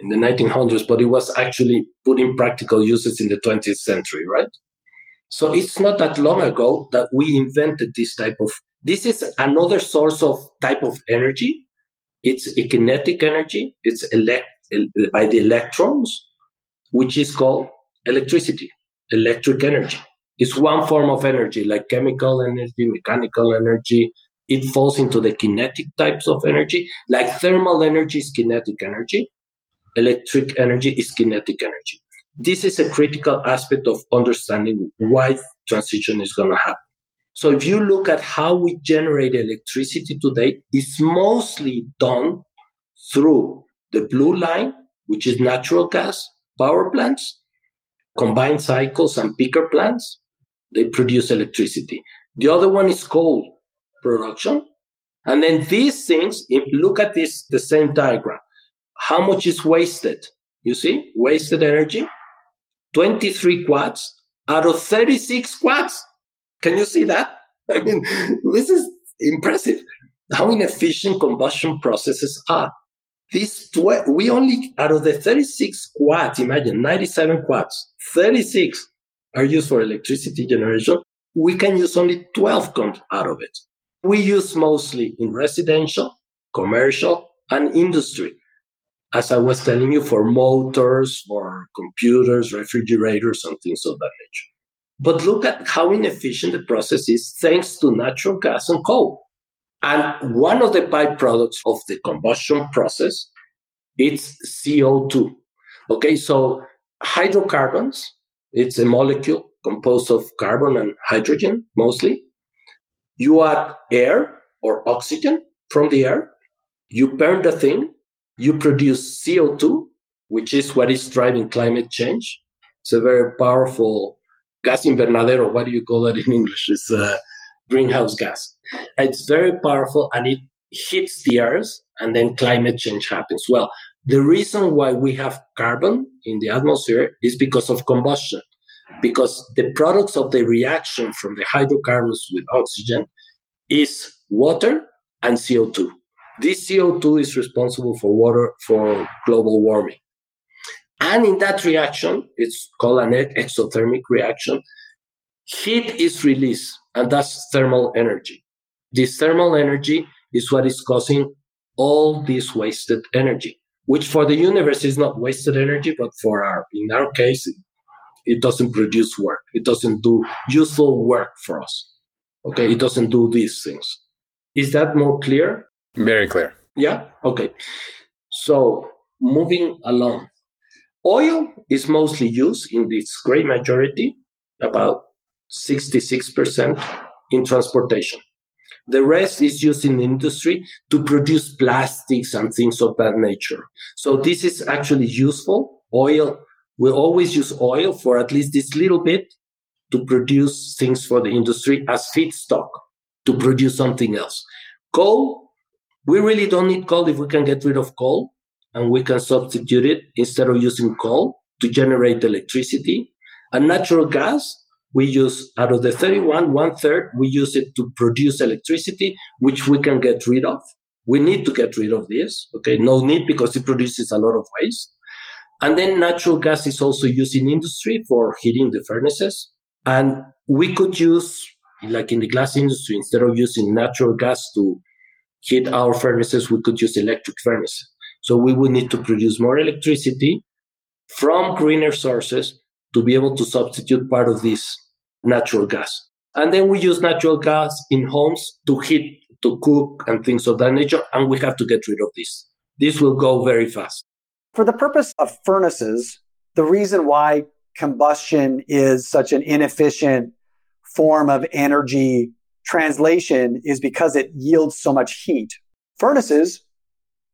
[0.00, 4.26] in the 1900s, but it was actually put in practical uses in the 20th century,
[4.26, 4.48] right?
[5.28, 8.50] So it's not that long ago that we invented this type of.
[8.82, 11.66] This is another source of type of energy
[12.22, 13.76] it's a kinetic energy.
[13.82, 14.46] It's elect
[15.12, 16.26] by the electrons,
[16.90, 17.68] which is called
[18.04, 18.70] electricity,
[19.10, 19.98] electric energy.
[20.38, 24.12] It's one form of energy, like chemical energy, mechanical energy.
[24.48, 29.30] It falls into the kinetic types of energy, like thermal energy is kinetic energy.
[29.96, 32.00] electric energy is kinetic energy.
[32.36, 35.38] This is a critical aspect of understanding why
[35.68, 36.89] transition is going to happen.
[37.40, 42.42] So if you look at how we generate electricity today, it's mostly done
[43.14, 44.74] through the blue line,
[45.06, 47.40] which is natural gas power plants,
[48.18, 50.20] combined cycles and peaker plants.
[50.74, 52.02] They produce electricity.
[52.36, 53.62] The other one is coal
[54.02, 54.66] production.
[55.24, 58.40] And then these things, if look at this, the same diagram,
[58.98, 60.26] how much is wasted?
[60.62, 62.06] You see, wasted energy,
[62.92, 64.14] 23 quads
[64.46, 66.04] out of 36 quads.
[66.62, 67.38] Can you see that?
[67.70, 68.04] I mean,
[68.52, 68.88] this is
[69.20, 69.80] impressive
[70.32, 72.72] how inefficient combustion processes are.
[73.32, 78.88] These tw- we only out of the 36 quads, imagine 97 quads, 36
[79.36, 80.98] are used for electricity generation.
[81.34, 83.56] We can use only 12 comes out of it.
[84.02, 86.18] We use mostly in residential,
[86.54, 88.34] commercial, and industry.
[89.14, 94.49] As I was telling you, for motors, for computers, refrigerators, and things of that nature.
[95.00, 99.22] But look at how inefficient the process is thanks to natural gas and coal.
[99.82, 103.26] And one of the byproducts of the combustion process
[104.00, 105.34] it's CO2.
[105.90, 106.62] Okay, so
[107.02, 108.10] hydrocarbons,
[108.52, 112.22] it's a molecule composed of carbon and hydrogen mostly.
[113.16, 116.30] You add air or oxygen from the air,
[116.88, 117.92] you burn the thing,
[118.38, 119.86] you produce CO2,
[120.28, 122.40] which is what is driving climate change.
[122.80, 124.18] It's a very powerful
[124.64, 125.52] gas invernadero.
[125.52, 126.68] What do you call that in English?
[126.68, 127.18] It's a
[127.68, 128.56] greenhouse gas.
[128.98, 131.70] It's very powerful and it hits the earth
[132.00, 133.44] and then climate change happens.
[133.48, 133.70] Well,
[134.06, 138.40] the reason why we have carbon in the atmosphere is because of combustion,
[139.02, 143.06] because the products of the reaction from the hydrocarbons with oxygen
[143.68, 144.86] is water
[145.22, 145.90] and CO2.
[146.40, 149.98] This CO2 is responsible for water for global warming.
[151.00, 154.62] And in that reaction, it's called an exothermic reaction,
[155.44, 158.44] heat is released, and that's thermal energy.
[158.92, 161.34] This thermal energy is what is causing
[161.76, 163.60] all this wasted energy
[163.90, 167.56] which for the universe is not wasted energy, but for our, in our case, it,
[168.24, 169.40] it doesn't produce work.
[169.52, 171.92] It doesn't do useful work for us.
[172.44, 172.70] Okay.
[172.70, 173.98] It doesn't do these things.
[174.54, 175.66] Is that more clear?
[175.96, 176.54] Very clear.
[176.76, 177.06] Yeah.
[177.24, 177.50] Okay.
[178.30, 178.88] So
[179.20, 180.28] moving along,
[181.04, 184.16] oil is mostly used in this great majority,
[184.60, 185.02] about
[185.50, 186.82] 66%
[187.32, 188.20] in transportation.
[188.86, 193.64] The rest is used in industry to produce plastics and things of that nature.
[193.96, 195.82] So this is actually useful.
[195.94, 196.38] Oil,
[196.78, 199.32] we always use oil for at least this little bit
[199.92, 202.68] to produce things for the industry as feedstock
[203.26, 204.44] to produce something else.
[204.92, 205.50] Coal,
[206.06, 208.32] we really don't need coal if we can get rid of coal
[208.74, 213.12] and we can substitute it instead of using coal to generate electricity.
[213.52, 214.56] And natural gas,
[214.92, 219.68] we use out of the 31 one third we use it to produce electricity which
[219.68, 220.60] we can get rid of.
[221.06, 222.76] We need to get rid of this okay?
[222.76, 224.92] No need because it produces a lot of waste.
[225.62, 229.50] And then natural gas is also used in industry for heating the furnaces.
[229.86, 231.40] And we could use
[231.82, 234.80] like in the glass industry instead of using natural gas to
[235.40, 237.88] heat our furnaces we could use electric furnaces
[238.20, 240.42] so we would need to produce more electricity
[241.08, 242.60] from greener sources
[242.94, 244.76] to be able to substitute part of this
[245.22, 246.08] natural gas.
[246.34, 250.58] And then we use natural gas in homes to heat, to cook, and things of
[250.58, 251.02] that nature.
[251.12, 252.46] And we have to get rid of this.
[252.78, 254.04] This will go very fast.
[254.54, 256.20] For the purpose of furnaces,
[256.54, 257.44] the reason why
[257.76, 260.32] combustion is such an inefficient
[260.94, 262.32] form of energy
[262.64, 265.52] translation is because it yields so much heat.
[265.98, 266.64] Furnaces,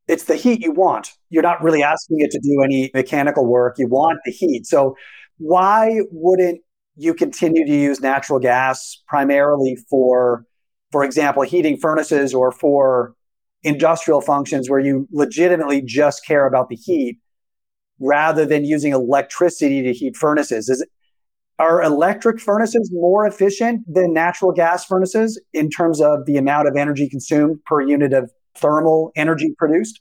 [0.07, 1.11] it's the heat you want.
[1.29, 3.77] You're not really asking it to do any mechanical work.
[3.77, 4.65] You want the heat.
[4.65, 4.95] So
[5.37, 6.61] why wouldn't
[6.95, 10.45] you continue to use natural gas primarily for,
[10.91, 13.13] for example, heating furnaces or for
[13.63, 17.19] industrial functions where you legitimately just care about the heat
[17.99, 20.69] rather than using electricity to heat furnaces?
[20.69, 20.85] Is
[21.59, 26.75] are electric furnaces more efficient than natural gas furnaces in terms of the amount of
[26.75, 29.99] energy consumed per unit of thermal energy produced?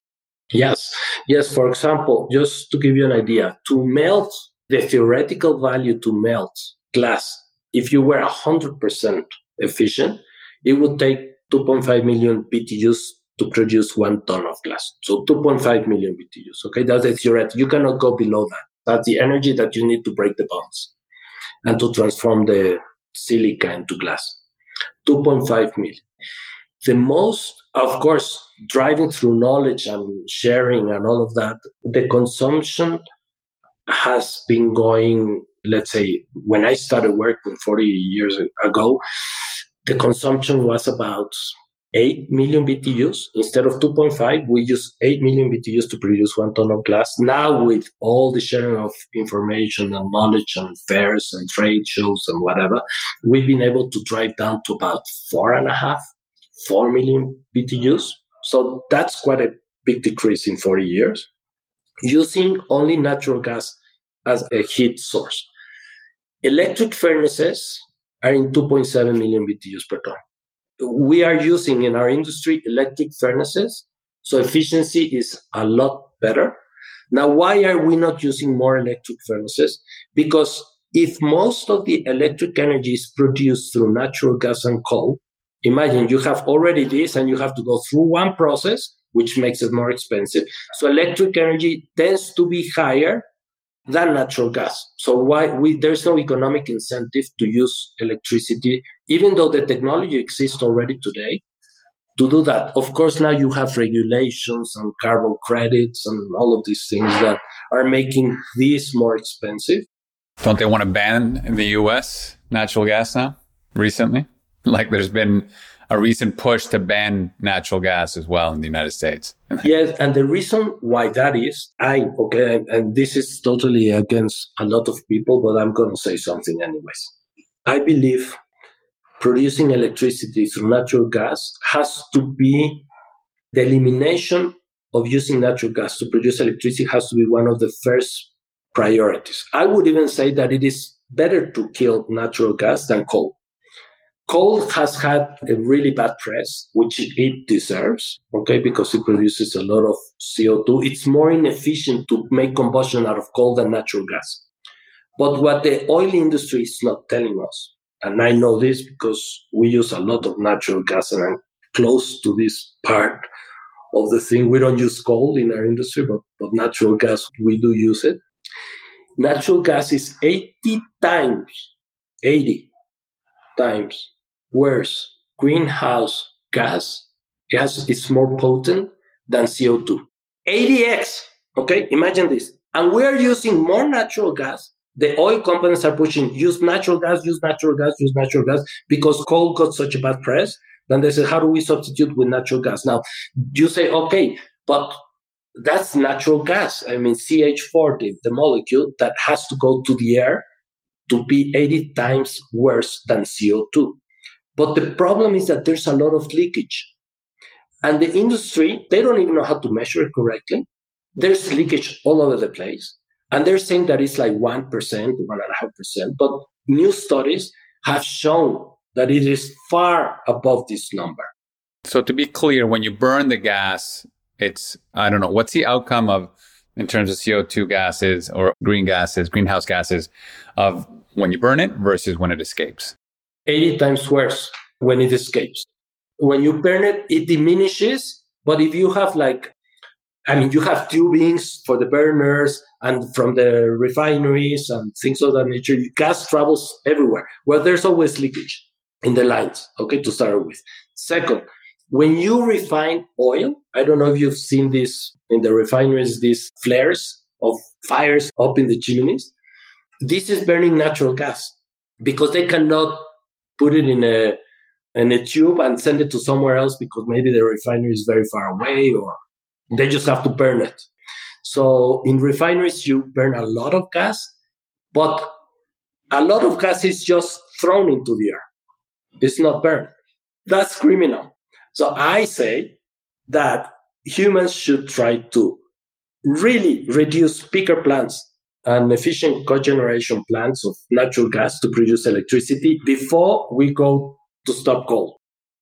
[0.52, 0.94] Yes.
[1.28, 1.52] Yes.
[1.52, 4.32] For example, just to give you an idea, to melt
[4.68, 6.58] the theoretical value to melt
[6.94, 7.42] glass,
[7.72, 9.24] if you were 100%
[9.58, 10.20] efficient,
[10.64, 11.18] it would take
[11.52, 12.98] 2.5 million BTUs
[13.38, 14.94] to produce one ton of glass.
[15.02, 16.66] So 2.5 million BTUs.
[16.66, 17.60] Okay, that's the theoretical.
[17.60, 18.64] You cannot go below that.
[18.86, 20.94] That's the energy that you need to break the bonds
[21.64, 22.78] and to transform the
[23.14, 24.40] silica into glass.
[25.08, 26.00] 2.5 million.
[26.84, 33.00] The most Of course, driving through knowledge and sharing and all of that, the consumption
[33.88, 38.98] has been going, let's say, when I started working 40 years ago,
[39.84, 41.32] the consumption was about
[41.92, 43.26] 8 million BTUs.
[43.34, 47.12] Instead of 2.5, we use 8 million BTUs to produce one ton of glass.
[47.18, 52.40] Now, with all the sharing of information and knowledge and fairs and trade shows and
[52.40, 52.80] whatever,
[53.22, 56.02] we've been able to drive down to about four and a half,
[56.68, 58.10] 4 million BTUs.
[58.44, 59.52] So that's quite a
[59.84, 61.26] big decrease in 40 years
[62.02, 63.74] using only natural gas
[64.26, 65.48] as a heat source.
[66.42, 67.80] Electric furnaces
[68.22, 70.14] are in 2.7 million BTUs per ton.
[70.82, 73.86] We are using in our industry electric furnaces,
[74.22, 76.54] so efficiency is a lot better.
[77.10, 79.80] Now, why are we not using more electric furnaces?
[80.14, 80.62] Because
[80.92, 85.18] if most of the electric energy is produced through natural gas and coal,
[85.66, 89.62] imagine you have already this and you have to go through one process, which makes
[89.62, 90.44] it more expensive.
[90.74, 93.22] So electric energy tends to be higher
[93.86, 94.84] than natural gas.
[94.96, 100.62] So why we there's no economic incentive to use electricity, even though the technology exists
[100.62, 101.42] already today
[102.18, 102.72] to do that.
[102.76, 107.38] Of course, now you have regulations and carbon credits and all of these things that
[107.72, 109.84] are making this more expensive.
[110.42, 113.36] Don't they want to ban in the US natural gas now
[113.74, 114.26] recently?
[114.66, 115.48] Like there's been
[115.90, 119.34] a recent push to ban natural gas as well in the United States.
[119.64, 124.64] yes, and the reason why that is, I okay, and this is totally against a
[124.64, 127.12] lot of people, but I'm going to say something anyways.
[127.66, 128.36] I believe
[129.20, 132.84] producing electricity through natural gas has to be
[133.52, 134.54] the elimination
[134.92, 138.32] of using natural gas to produce electricity has to be one of the first
[138.74, 139.44] priorities.
[139.52, 143.35] I would even say that it is better to kill natural gas than coal
[144.28, 149.62] Coal has had a really bad press, which it deserves, okay, because it produces a
[149.62, 150.84] lot of CO2.
[150.84, 154.44] It's more inefficient to make combustion out of coal than natural gas.
[155.16, 159.68] But what the oil industry is not telling us, and I know this because we
[159.68, 161.38] use a lot of natural gas and I'm
[161.74, 163.24] close to this part
[163.94, 164.50] of the thing.
[164.50, 168.18] We don't use coal in our industry, but, but natural gas, we do use it.
[169.18, 171.74] Natural gas is 80 times,
[172.24, 172.70] 80
[173.56, 174.15] times
[174.56, 175.06] Whereas
[175.38, 177.06] greenhouse gas
[177.50, 178.90] gas is more potent
[179.28, 180.00] than CO2.
[180.48, 181.24] 80x.
[181.58, 182.52] Okay, imagine this.
[182.72, 184.72] And we are using more natural gas.
[184.96, 189.22] The oil companies are pushing use natural gas, use natural gas, use natural gas because
[189.28, 190.56] coal got such a bad press.
[190.88, 192.86] Then they say, how do we substitute with natural gas?
[192.86, 193.02] Now,
[193.52, 194.94] you say, okay, but
[195.64, 196.82] that's natural gas.
[196.88, 200.44] I mean, CH40, the molecule that has to go to the air
[201.10, 203.92] to be 80 times worse than CO2.
[204.56, 206.92] But the problem is that there's a lot of leakage.
[207.82, 210.66] And the industry, they don't even know how to measure it correctly.
[211.14, 212.96] There's leakage all over the place.
[213.30, 216.16] And they're saying that it's like 1%, 1.5%.
[216.18, 216.30] But
[216.68, 217.52] new studies
[217.84, 221.24] have shown that it is far above this number.
[221.84, 224.06] So to be clear, when you burn the gas,
[224.38, 226.28] it's, I don't know, what's the outcome of,
[226.76, 230.08] in terms of CO2 gases or green gases, greenhouse gases,
[230.56, 232.96] of when you burn it versus when it escapes?
[233.46, 235.64] 80 times worse when it escapes.
[236.18, 238.22] When you burn it, it diminishes.
[238.44, 239.54] But if you have like,
[240.26, 245.34] I mean, you have tubings for the burners and from the refineries and things of
[245.34, 247.28] that nature, gas travels everywhere.
[247.46, 248.66] Well, there's always leakage
[249.02, 250.60] in the lines, okay, to start with.
[250.94, 251.42] Second,
[251.90, 256.50] when you refine oil, I don't know if you've seen this in the refineries, these
[256.62, 257.56] flares of
[257.86, 259.32] fires up in the chimneys.
[260.00, 261.52] This is burning natural gas
[262.02, 262.98] because they cannot
[263.58, 264.34] put it in a
[264.94, 268.24] in a tube and send it to somewhere else because maybe the refinery is very
[268.32, 269.14] far away or
[269.76, 270.80] they just have to burn it.
[271.42, 274.26] So in refineries, you burn a lot of gas,
[274.92, 275.22] but
[276.10, 278.42] a lot of gas is just thrown into the air.
[279.20, 279.88] It's not burned.
[280.46, 281.36] That's criminal.
[281.74, 282.78] So I say
[283.28, 283.72] that
[284.04, 285.58] humans should try to
[286.24, 288.24] really reduce peaker plants
[288.66, 294.86] and efficient cogeneration plants of natural gas to produce electricity before we go to stop
[294.88, 295.18] coal.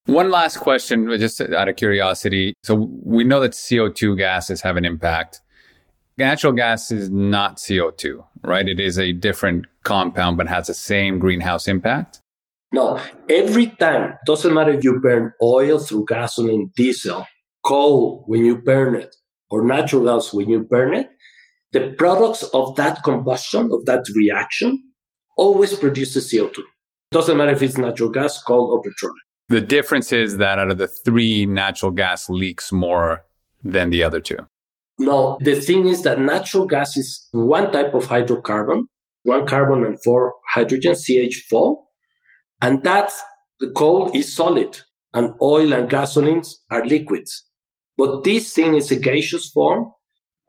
[0.07, 2.55] One last question, just out of curiosity.
[2.63, 5.41] So we know that CO2 gases have an impact.
[6.19, 8.69] Natural gas is not CO2, right?
[8.69, 12.21] It is a different compound, but has the same greenhouse impact.
[12.73, 17.27] No, every time, doesn't matter if you burn oil through gasoline, diesel,
[17.65, 19.15] coal when you burn it,
[19.51, 21.09] or natural gas when you burn it,
[21.75, 24.83] the products of that combustion, of that reaction,
[25.37, 26.63] always produces CO2.
[27.11, 29.17] Doesn't matter if it's natural gas, coal, or petroleum.
[29.49, 33.25] The difference is that out of the three, natural gas leaks more
[33.63, 34.39] than the other two.
[34.99, 38.85] No, the thing is that natural gas is one type of hydrocarbon,
[39.25, 41.77] one carbon and four hydrogen, CH4.
[42.63, 43.11] And that
[43.59, 44.81] the coal is solid
[45.13, 47.45] and oil and gasolines are liquids.
[47.97, 49.93] But this thing is a gaseous form.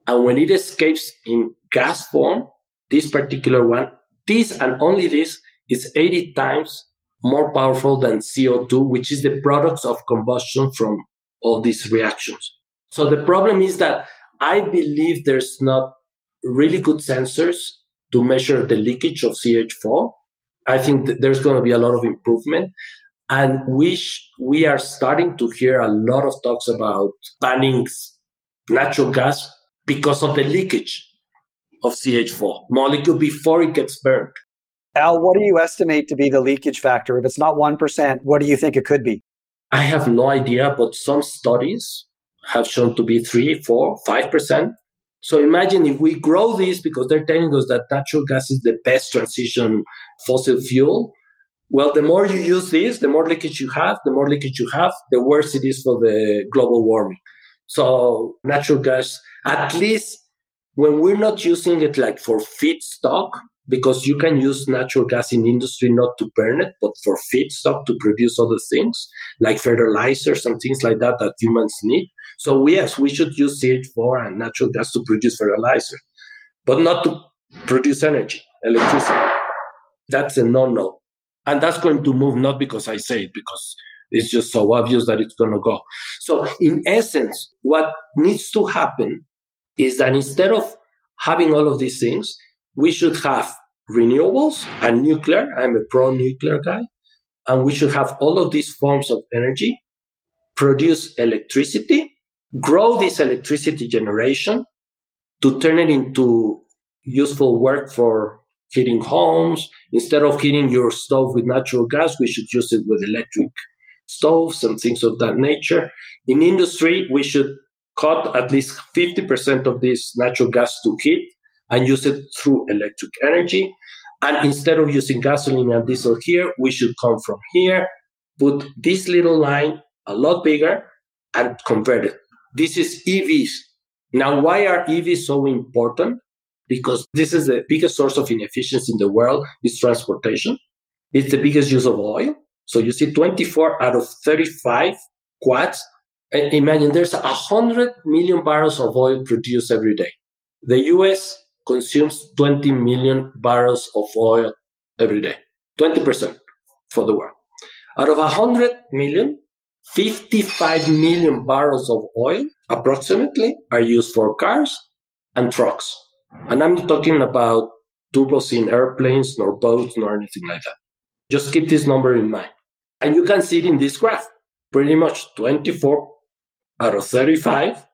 [0.08, 2.48] And when it escapes in gas form,
[2.90, 3.92] this particular one,
[4.28, 6.86] this and only this is 80 times
[7.24, 11.04] more powerful than CO2, which is the products of combustion from
[11.42, 12.54] all these reactions.
[12.92, 14.08] So the problem is that
[14.40, 15.94] I believe there's not
[16.44, 17.58] really good sensors
[18.12, 20.12] to measure the leakage of CH4.
[20.68, 22.72] I think there's going to be a lot of improvement.
[23.30, 27.12] And we, sh- we are starting to hear a lot of talks about
[27.42, 27.88] banning
[28.70, 29.50] natural gas
[29.86, 31.08] because of the leakage
[31.84, 34.34] of CH4 molecule before it gets burned.
[34.96, 37.18] Al, what do you estimate to be the leakage factor?
[37.18, 39.22] If it's not 1%, what do you think it could be?
[39.72, 42.06] I have no idea, but some studies
[42.48, 44.72] have shown to be 3, 4, 5%.
[45.22, 48.78] So imagine if we grow this because they're telling us that natural gas is the
[48.86, 49.84] best transition
[50.26, 51.12] fossil fuel.
[51.70, 54.70] Well, the more you use this, the more leakage you have, the more leakage you
[54.70, 57.18] have, the worse it is for the global warming.
[57.68, 60.20] So natural gas, at least
[60.76, 63.32] when we're not using it like for feedstock,
[63.68, 67.86] because you can use natural gas in industry not to burn it, but for feedstock
[67.86, 69.08] to produce other things
[69.40, 72.08] like fertilizers and things like that that humans need.
[72.38, 75.98] So yes, we should use CH4 and natural gas to produce fertilizer,
[76.66, 77.22] but not to
[77.66, 79.20] produce energy, electricity.
[80.10, 81.00] That's a no-no.
[81.48, 83.76] And that's going to move not because I say it, because
[84.12, 85.82] it's just so obvious that it's going to go.
[86.20, 89.26] So in essence, what needs to happen
[89.78, 90.76] is that instead of
[91.20, 92.36] having all of these things,
[92.76, 93.54] we should have
[93.90, 95.54] renewables and nuclear.
[95.58, 96.82] I'm a pro nuclear guy.
[97.48, 99.80] And we should have all of these forms of energy,
[100.56, 102.12] produce electricity,
[102.60, 104.66] grow this electricity generation
[105.42, 106.62] to turn it into
[107.04, 109.70] useful work for heating homes.
[109.92, 113.52] Instead of heating your stove with natural gas, we should use it with electric
[114.08, 115.92] stoves and things of that nature.
[116.28, 117.56] In industry, we should
[117.98, 121.32] cut at least 50% of this natural gas to heat
[121.70, 123.74] and use it through electric energy.
[124.22, 127.88] And instead of using gasoline and diesel here, we should come from here,
[128.40, 130.84] put this little line a lot bigger
[131.36, 132.18] and convert it.
[132.56, 133.50] This is EVs.
[134.14, 136.20] Now, why are EVs so important?
[136.68, 140.58] Because this is the biggest source of inefficiency in the world is transportation.
[141.14, 142.36] It's the biggest use of oil.
[142.66, 144.96] So you see 24 out of 35
[145.42, 145.84] quads.
[146.32, 150.12] Imagine there's 100 million barrels of oil produced every day.
[150.64, 154.54] The US consumes 20 million barrels of oil
[155.00, 155.36] every day,
[155.80, 156.38] 20%
[156.90, 157.36] for the world.
[157.98, 159.40] Out of 100 million,
[159.94, 164.76] 55 million barrels of oil approximately are used for cars
[165.36, 165.96] and trucks.
[166.50, 167.70] And I'm not talking about
[168.14, 170.76] turbos in airplanes, nor boats, nor anything like that.
[171.32, 172.50] Just keep this number in mind.
[173.06, 174.28] And you can see it in this graph.
[174.72, 176.12] Pretty much 24
[176.82, 177.86] out of 35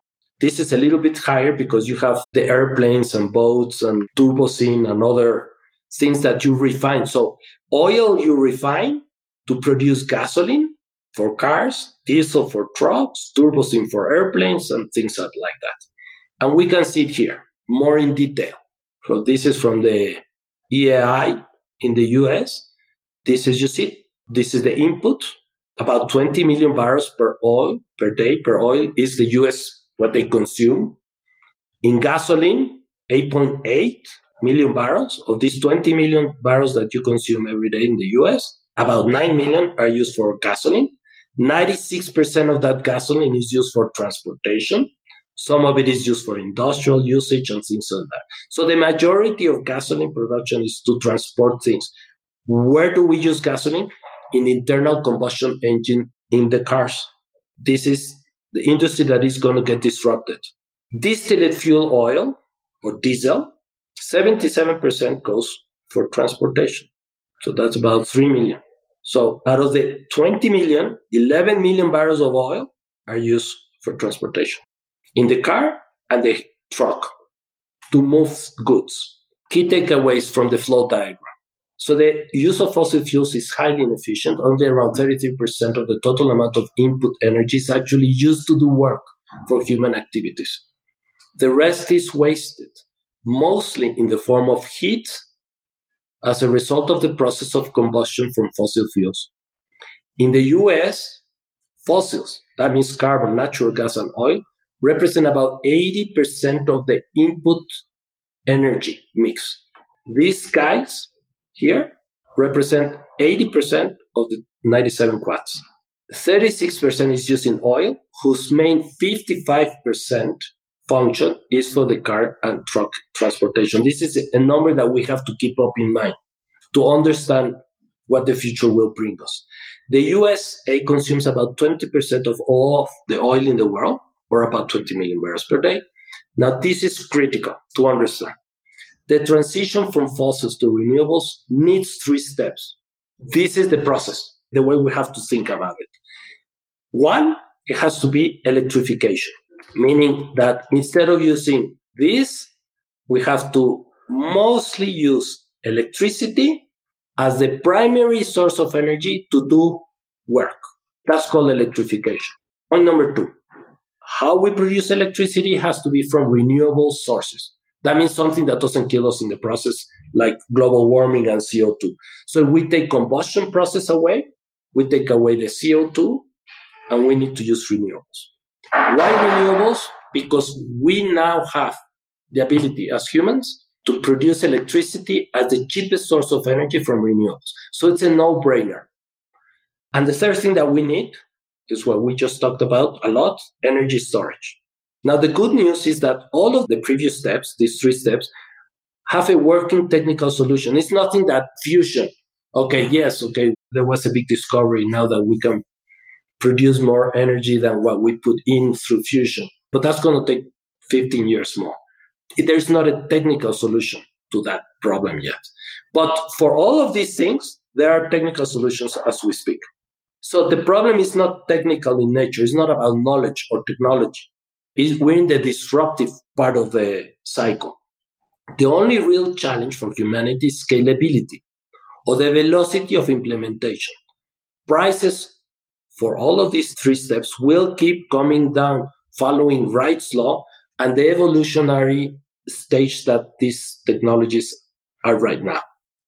[0.41, 4.89] this is a little bit higher because you have the airplanes and boats and turbocene
[4.89, 5.49] and other
[5.93, 7.05] things that you refine.
[7.05, 7.37] So
[7.71, 9.03] oil you refine
[9.47, 10.73] to produce gasoline
[11.13, 15.29] for cars, diesel for trucks, turbocene for airplanes and things like
[15.61, 15.79] that.
[16.39, 18.55] And we can see it here more in detail.
[19.05, 20.17] So this is from the
[20.73, 21.45] EEI
[21.81, 22.67] in the US.
[23.25, 24.00] This is, you see,
[24.31, 25.23] this is the input.
[25.79, 30.23] About 20 million barrels per oil per day per oil is the US what they
[30.23, 30.97] consume.
[31.83, 32.81] In gasoline,
[33.11, 33.97] 8.8
[34.41, 35.23] million barrels.
[35.27, 39.37] Of these 20 million barrels that you consume every day in the US, about 9
[39.37, 40.89] million are used for gasoline.
[41.39, 44.89] 96% of that gasoline is used for transportation.
[45.35, 48.23] Some of it is used for industrial usage and things like that.
[48.49, 51.89] So the majority of gasoline production is to transport things.
[52.47, 53.89] Where do we use gasoline?
[54.33, 57.05] In internal combustion engine in the cars.
[57.57, 58.15] This is
[58.53, 60.39] the industry that is going to get disrupted.
[60.99, 62.37] Distillate fuel oil
[62.83, 63.51] or diesel,
[64.13, 65.57] 77% goes
[65.89, 66.87] for transportation.
[67.41, 68.59] So that's about 3 million.
[69.03, 72.67] So out of the 20 million, 11 million barrels of oil
[73.07, 74.61] are used for transportation
[75.15, 75.79] in the car
[76.09, 77.09] and the truck
[77.91, 79.19] to move goods.
[79.49, 81.30] Key takeaways from the flow diagram.
[81.81, 84.39] So the use of fossil fuels is highly inefficient.
[84.39, 88.67] Only around 33% of the total amount of input energy is actually used to do
[88.67, 89.01] work
[89.47, 90.63] for human activities.
[91.37, 92.69] The rest is wasted,
[93.25, 95.09] mostly in the form of heat
[96.23, 99.31] as a result of the process of combustion from fossil fuels.
[100.19, 101.23] In the US,
[101.87, 104.39] fossils, that means carbon, natural gas, and oil,
[104.83, 107.63] represent about 80% of the input
[108.45, 109.65] energy mix.
[110.13, 111.07] These guys
[111.53, 111.93] here
[112.37, 115.61] represent 80% of the 97 quads.
[116.13, 120.35] 36% is used in oil, whose main 55%
[120.87, 123.83] function is for the car and truck transportation.
[123.83, 126.13] This is a number that we have to keep up in mind
[126.73, 127.55] to understand
[128.07, 129.45] what the future will bring us.
[129.89, 133.99] The USA consumes about 20% of all of the oil in the world,
[134.29, 135.81] or about 20 million barrels per day.
[136.37, 138.33] Now, this is critical to understand.
[139.11, 142.77] The transition from fossils to renewables needs three steps.
[143.19, 145.89] This is the process, the way we have to think about it.
[146.91, 147.35] One,
[147.67, 149.33] it has to be electrification,
[149.75, 152.47] meaning that instead of using this,
[153.09, 156.69] we have to mostly use electricity
[157.17, 159.77] as the primary source of energy to do
[160.27, 160.61] work.
[161.07, 162.33] That's called electrification.
[162.71, 163.29] Point number two,
[163.99, 167.51] how we produce electricity has to be from renewable sources.
[167.83, 171.95] That means something that doesn't kill us in the process, like global warming and CO2.
[172.27, 174.27] So if we take combustion process away,
[174.73, 176.19] we take away the CO2,
[176.91, 178.19] and we need to use renewables.
[178.71, 179.81] Why renewables?
[180.13, 181.75] Because we now have
[182.31, 187.51] the ability as humans to produce electricity as the cheapest source of energy from renewables.
[187.71, 188.83] So it's a no brainer.
[189.93, 191.13] And the third thing that we need
[191.69, 194.60] is what we just talked about a lot energy storage.
[195.03, 198.29] Now, the good news is that all of the previous steps, these three steps,
[199.07, 200.77] have a working technical solution.
[200.77, 202.09] It's nothing that fusion,
[202.55, 205.63] okay, yes, okay, there was a big discovery now that we can
[206.39, 209.49] produce more energy than what we put in through fusion.
[209.71, 210.45] But that's going to take
[210.89, 211.75] 15 years more.
[212.37, 214.01] There's not a technical solution
[214.31, 215.39] to that problem yet.
[215.93, 219.59] But for all of these things, there are technical solutions as we speak.
[220.21, 222.43] So the problem is not technical in nature.
[222.43, 224.21] It's not about knowledge or technology.
[224.75, 227.77] It's, we're in the disruptive part of the cycle.
[228.57, 231.41] The only real challenge for humanity is scalability
[232.05, 233.93] or the velocity of implementation.
[234.67, 235.39] Prices
[235.97, 240.43] for all of these three steps will keep coming down following Wright's law
[240.79, 242.17] and the evolutionary
[242.47, 244.55] stage that these technologies
[245.03, 245.61] are right now.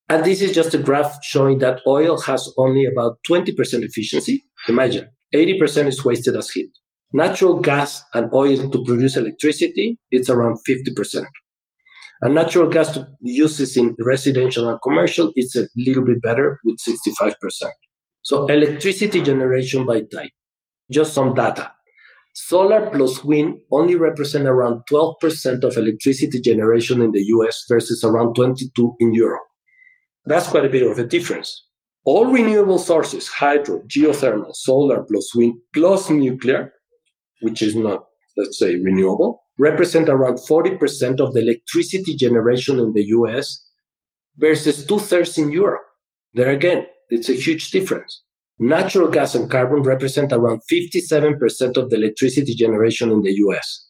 [0.09, 3.49] And this is just a graph showing that oil has only about 20%
[3.83, 4.43] efficiency.
[4.67, 6.69] Imagine 80% is wasted as heat.
[7.13, 11.25] Natural gas and oil to produce electricity, it's around 50%.
[12.21, 17.35] And natural gas uses in residential and commercial, it's a little bit better with 65%.
[18.23, 20.31] So electricity generation by type,
[20.89, 21.71] just some data.
[22.33, 28.33] Solar plus wind only represent around 12% of electricity generation in the US versus around
[28.33, 29.43] 22 in Europe.
[30.25, 31.67] That's quite a bit of a difference.
[32.05, 36.73] All renewable sources, hydro, geothermal, solar plus wind plus nuclear,
[37.43, 38.05] which is not,
[38.37, 43.63] let's say, renewable, represent around 40% of the electricity generation in the US
[44.37, 45.83] versus two thirds in Europe.
[46.33, 48.23] There again, it's a huge difference.
[48.59, 53.89] Natural gas and carbon represent around 57% of the electricity generation in the US.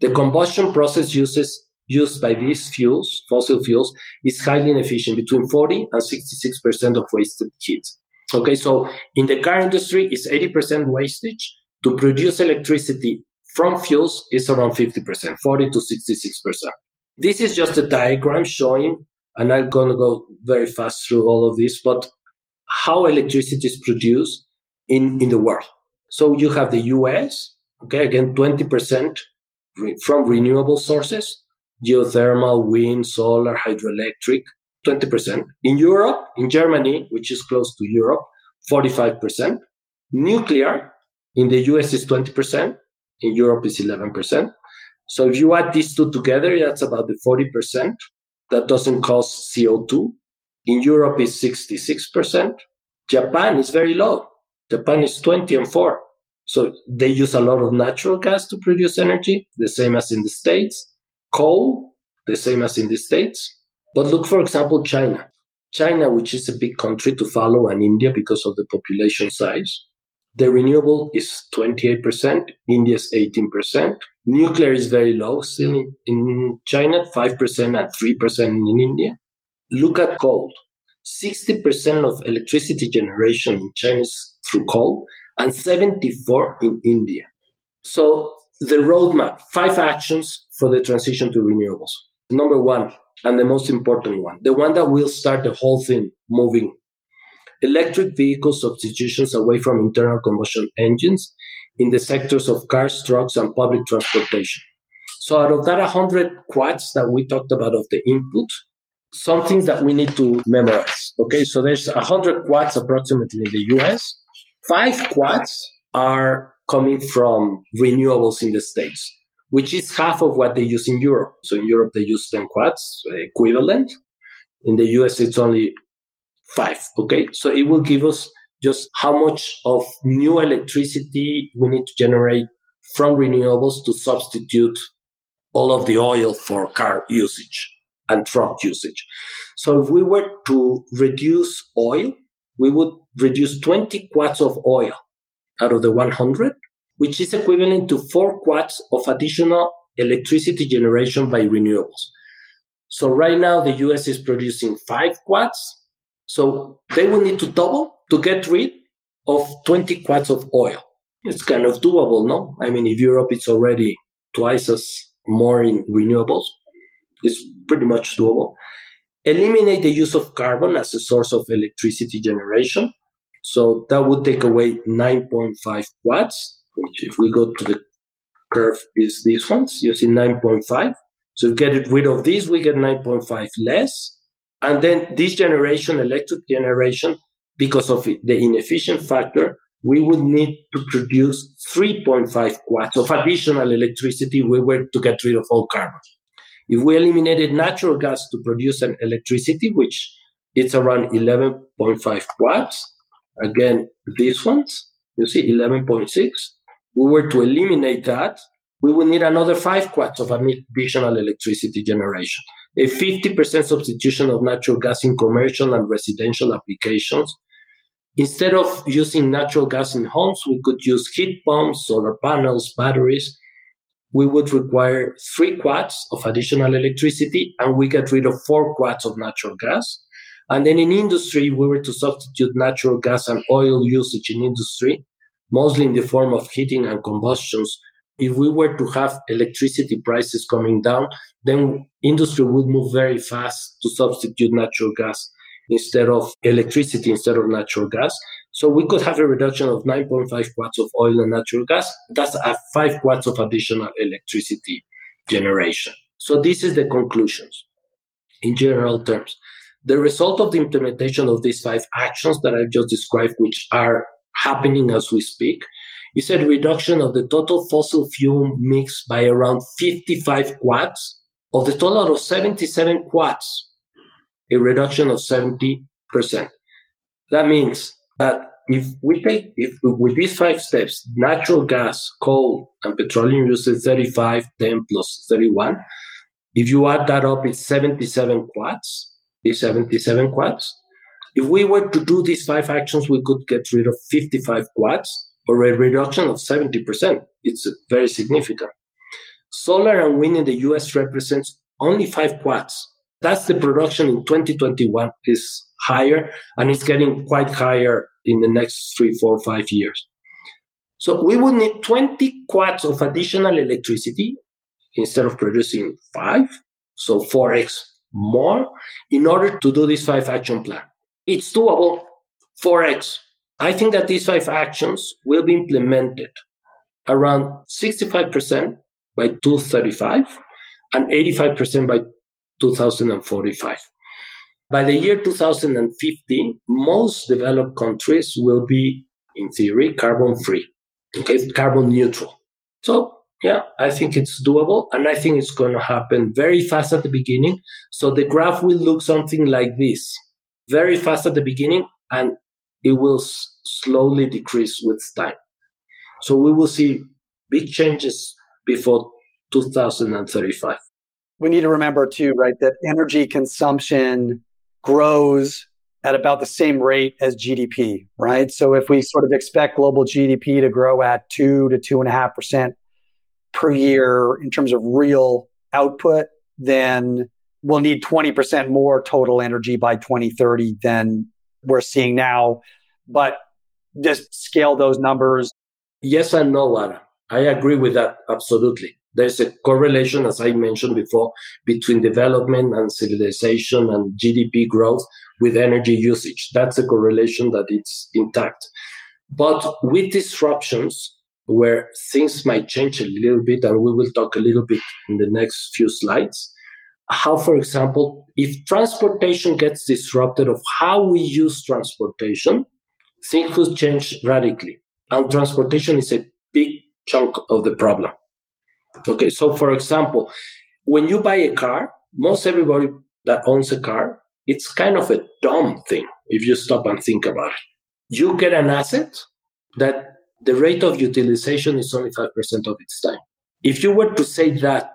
[0.00, 3.94] The combustion process uses used by these fuels, fossil fuels,
[4.24, 7.86] is highly inefficient, between 40 and 66% of wasted heat.
[8.32, 11.54] Okay, so in the car industry, it's 80% wastage.
[11.84, 13.22] To produce electricity
[13.54, 16.54] from fuels is around 50%, 40 to 66%.
[17.18, 19.04] This is just a diagram showing,
[19.36, 22.08] and I'm going to go very fast through all of this, but
[22.68, 24.46] how electricity is produced
[24.88, 25.64] in, in the world.
[26.10, 27.54] So you have the US,
[27.84, 29.18] okay, again, 20%
[30.04, 31.42] from renewable sources,
[31.86, 34.42] geothermal, wind, solar, hydroelectric,
[34.86, 35.44] 20%.
[35.62, 38.22] In Europe, in Germany, which is close to Europe,
[38.70, 39.58] 45%.
[40.12, 40.93] Nuclear
[41.34, 42.76] in the US is 20%,
[43.20, 44.52] in Europe is 11%.
[45.08, 47.94] So if you add these two together, that's about the 40%
[48.50, 50.12] that doesn't cause CO2.
[50.66, 52.54] In Europe is 66%.
[53.08, 54.26] Japan is very low.
[54.70, 56.00] Japan is 20 and 4.
[56.46, 60.22] So they use a lot of natural gas to produce energy, the same as in
[60.22, 60.94] the States.
[61.32, 61.94] Coal,
[62.26, 63.60] the same as in the States.
[63.94, 65.28] But look, for example, China.
[65.72, 69.86] China, which is a big country to follow, and India because of the population size.
[70.36, 73.96] The renewable is 28%, India is 18%.
[74.26, 79.18] Nuclear is very low still in, in China, 5% and 3% in India.
[79.70, 80.52] Look at coal.
[81.04, 85.06] 60% of electricity generation in China is through coal
[85.38, 87.24] and 74 in India.
[87.82, 91.90] So the roadmap, five actions for the transition to renewables.
[92.30, 92.92] Number one,
[93.24, 96.74] and the most important one, the one that will start the whole thing moving,
[97.64, 101.34] electric vehicle substitutions away from internal combustion engines
[101.78, 104.62] in the sectors of cars, trucks, and public transportation.
[105.20, 108.48] So out of that 100 quads that we talked about of the input,
[109.12, 111.14] some things that we need to memorize.
[111.18, 114.14] Okay, so there's 100 quads approximately in the US.
[114.68, 119.00] Five quads are coming from renewables in the States,
[119.50, 121.34] which is half of what they use in Europe.
[121.44, 123.92] So in Europe, they use 10 quads, equivalent.
[124.64, 125.74] In the US, it's only
[126.54, 126.78] five.
[126.98, 128.30] Okay, so it will give us
[128.62, 132.46] just how much of new electricity we need to generate
[132.94, 134.78] from renewables to substitute
[135.52, 137.70] all of the oil for car usage
[138.08, 139.06] and truck usage.
[139.56, 142.12] So if we were to reduce oil,
[142.58, 144.92] we would reduce 20 quads of oil
[145.60, 146.52] out of the 100,
[146.96, 152.10] which is equivalent to four quads of additional electricity generation by renewables.
[152.88, 155.58] So right now the US is producing five quads.
[156.26, 158.72] So they will need to double to get rid
[159.26, 160.82] of 20 quads of oil.
[161.24, 162.56] It's kind of doable, no?
[162.60, 163.96] I mean, if Europe is already
[164.34, 164.86] twice as
[165.26, 166.44] more in renewables.
[167.22, 168.54] It's pretty much doable.
[169.24, 172.92] Eliminate the use of carbon as a source of electricity generation.
[173.42, 177.80] So that would take away 9.5 watts, which if we go to the
[178.52, 180.94] curve is these ones, you see 9.5.
[181.34, 184.13] So if get rid of these, we get 9.5 less.
[184.64, 187.18] And then this generation, electric generation,
[187.58, 194.40] because of the inefficient factor, we would need to produce 3.5 watts of additional electricity
[194.40, 196.00] we were to get rid of all carbon.
[196.68, 200.10] If we eliminated natural gas to produce an electricity, which
[200.54, 202.94] it's around 11.5 watts,
[203.42, 206.30] again, these ones, you see 11.6,
[206.94, 208.40] we were to eliminate that,
[208.80, 212.42] we would need another 5 watts of additional electricity generation.
[212.76, 217.34] A 50% substitution of natural gas in commercial and residential applications
[218.16, 223.36] Instead of using natural gas in homes, we could use heat pumps, solar panels, batteries.
[224.12, 229.04] We would require three quads of additional electricity and we get rid of four quads
[229.04, 230.00] of natural gas.
[230.48, 235.04] And then in industry, we were to substitute natural gas and oil usage in industry,
[235.50, 237.76] mostly in the form of heating and combustions.
[238.18, 241.08] If we were to have electricity prices coming down,
[241.42, 245.30] then industry would move very fast to substitute natural gas
[245.68, 248.16] instead of electricity instead of natural gas.
[248.52, 251.92] So we could have a reduction of 9.5 watts of oil and natural gas.
[252.10, 254.84] That's a 5 watts of additional electricity
[255.28, 255.92] generation.
[256.18, 257.64] So this is the conclusions
[258.42, 259.36] in general terms.
[259.84, 264.06] The result of the implementation of these five actions that I've just described, which are
[264.36, 265.64] happening as we speak,
[266.14, 271.20] is a reduction of the total fossil fuel mix by around 55 quads
[271.52, 273.70] of the total of 77 quads,
[274.50, 275.84] a reduction of 70%.
[277.30, 282.96] That means that if we take, if with these five steps, natural gas, coal, and
[282.96, 285.78] petroleum use is 35, 10 plus 31.
[286.54, 289.12] If you add that up, it's 77 quads.
[289.42, 290.74] It's 77 quads.
[291.34, 295.23] If we were to do these five actions, we could get rid of 55 quads
[295.48, 297.24] or a reduction of 70%.
[297.42, 298.70] It's very significant.
[299.50, 302.94] Solar and wind in the US represents only five quads
[303.24, 308.94] that's the production in 2021 is higher and it's getting quite higher in the next
[308.96, 310.06] three, four, five years.
[310.98, 314.36] So we would need 20 quads of additional electricity
[314.96, 316.48] instead of producing five,
[316.96, 318.70] so 4x more,
[319.10, 320.82] in order to do this five action plan.
[321.26, 322.02] It's doable,
[322.62, 323.18] 4x.
[323.60, 326.30] I think that these five actions will be implemented
[327.08, 328.76] around 65%
[329.16, 330.38] by 235
[330.94, 332.00] and 85% by
[332.60, 333.78] 2045.
[334.70, 339.06] By the year 2015, most developed countries will be,
[339.36, 340.66] in theory, carbon free,
[341.16, 342.40] okay, carbon neutral.
[342.82, 344.88] So, yeah, I think it's doable.
[344.92, 347.60] And I think it's going to happen very fast at the beginning.
[347.92, 350.16] So the graph will look something like this
[350.70, 352.32] very fast at the beginning, and
[352.84, 355.34] it will s- slowly decrease with time.
[356.22, 357.02] So we will see
[357.50, 358.34] big changes
[358.66, 359.10] before
[359.52, 360.78] 2035
[361.38, 364.42] we need to remember too, right, that energy consumption
[364.82, 365.66] grows
[366.02, 368.50] at about the same rate as GDP, right?
[368.50, 372.08] So if we sort of expect global GDP to grow at two to two and
[372.08, 372.74] a half percent
[373.52, 376.26] per year in terms of real output,
[376.58, 377.28] then
[377.62, 381.26] we'll need 20% more total energy by 2030 than
[381.64, 382.62] we're seeing now.
[383.08, 383.36] But
[384.02, 385.52] just scale those numbers.
[386.02, 387.02] Yes and no, Ara.
[387.30, 388.96] I agree with that absolutely.
[389.14, 391.32] There's a correlation, as I mentioned before,
[391.64, 395.04] between development and civilization and GDP growth,
[395.40, 396.50] with energy usage.
[396.52, 398.68] That's a correlation that it's intact.
[399.30, 401.16] But with disruptions,
[401.46, 405.18] where things might change a little bit, and we will talk a little bit in
[405.18, 406.52] the next few slides.
[407.10, 412.64] How, for example, if transportation gets disrupted of how we use transportation,
[413.30, 414.78] things could change radically.
[415.10, 418.12] And transportation is a big chunk of the problem.
[419.06, 420.30] Okay, so for example,
[420.84, 422.88] when you buy a car, most everybody
[423.24, 427.26] that owns a car, it's kind of a dumb thing if you stop and think
[427.26, 427.58] about it.
[428.08, 429.18] You get an asset
[429.76, 432.28] that the rate of utilization is only 5%
[432.66, 433.18] of its time.
[433.62, 434.93] If you were to say that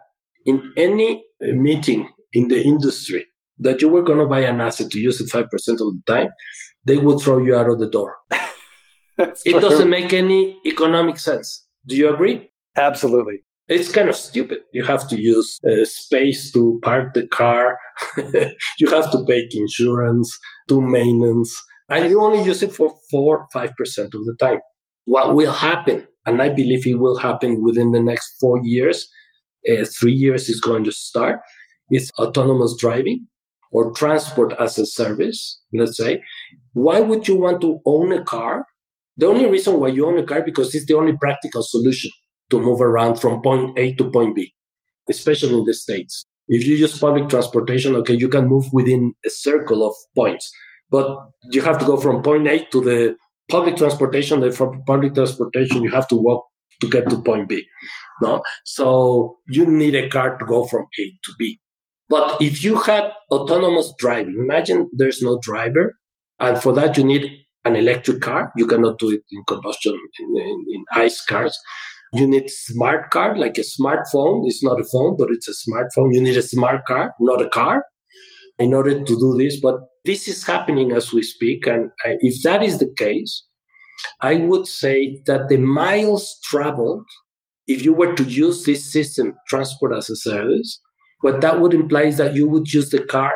[0.50, 3.26] in any meeting in the industry,
[3.60, 6.30] that you were going to buy an asset to use it 5% of the time,
[6.86, 8.16] they would throw you out of the door.
[9.18, 11.66] it doesn't make any economic sense.
[11.86, 12.50] Do you agree?
[12.76, 13.40] Absolutely.
[13.68, 14.60] It's kind of stupid.
[14.74, 17.78] You have to use uh, space to park the car.
[18.80, 20.30] you have to pay insurance,
[20.68, 21.52] do maintenance,
[21.90, 24.60] and you only use it for four, five percent of the time
[25.10, 29.10] what will happen, and I believe it will happen within the next four years,
[29.68, 31.40] uh, three years is going to start,
[31.92, 33.28] is autonomous driving
[33.72, 36.24] or transport as a service, let's say.
[36.74, 38.66] Why would you want to own a car?
[39.18, 42.12] The only reason why you own a car because it's the only practical solution
[42.50, 44.54] to move around from point A to point B,
[45.10, 46.26] especially in the States.
[46.48, 50.52] If you use public transportation, okay, you can move within a circle of points,
[50.90, 51.16] but
[51.52, 53.16] you have to go from point A to the
[53.50, 56.49] public transportation, then from public transportation, you have to walk
[56.82, 57.66] to get to point B.
[58.22, 61.60] No, so you need a car to go from A to B.
[62.10, 65.98] But if you had autonomous driving, imagine there's no driver,
[66.40, 67.32] and for that you need
[67.66, 68.52] an electric car.
[68.56, 71.58] You cannot do it in combustion in, in, in ICE cars.
[72.14, 74.48] You need smart car, like a smartphone.
[74.48, 76.14] It's not a phone, but it's a smartphone.
[76.14, 77.86] You need a smart car, not a car,
[78.58, 79.60] in order to do this.
[79.60, 79.76] But
[80.06, 81.68] this is happening as we speak.
[81.68, 83.46] And uh, if that is the case,
[84.22, 87.06] I would say that the miles traveled,
[87.68, 90.80] if you were to use this system, transport as a service,
[91.22, 93.34] what that would imply is that you would use the car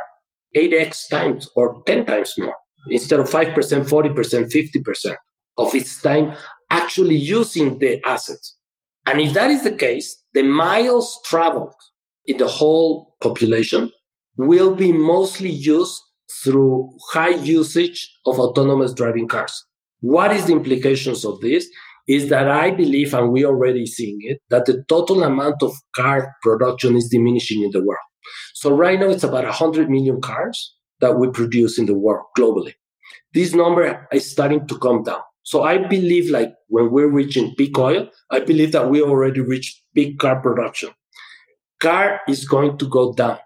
[0.55, 2.55] 8x times or 10 times more.
[2.89, 5.15] Instead of 5%, 40%, 50%
[5.57, 6.35] of its time
[6.69, 8.57] actually using the assets.
[9.05, 11.75] And if that is the case, the miles traveled
[12.25, 13.91] in the whole population
[14.37, 16.01] will be mostly used
[16.43, 19.65] through high usage of autonomous driving cars.
[20.03, 21.65] What is the implications of this?
[22.09, 26.35] Is that I believe, and we're already seeing it, that the total amount of car
[26.41, 28.03] production is diminishing in the world.
[28.53, 32.73] So right now it's about 100 million cars that we produce in the world globally.
[33.33, 35.21] This number is starting to come down.
[35.43, 39.83] So I believe like when we're reaching peak oil, I believe that we already reached
[39.95, 40.89] peak car production.
[41.79, 43.37] Car is going to go down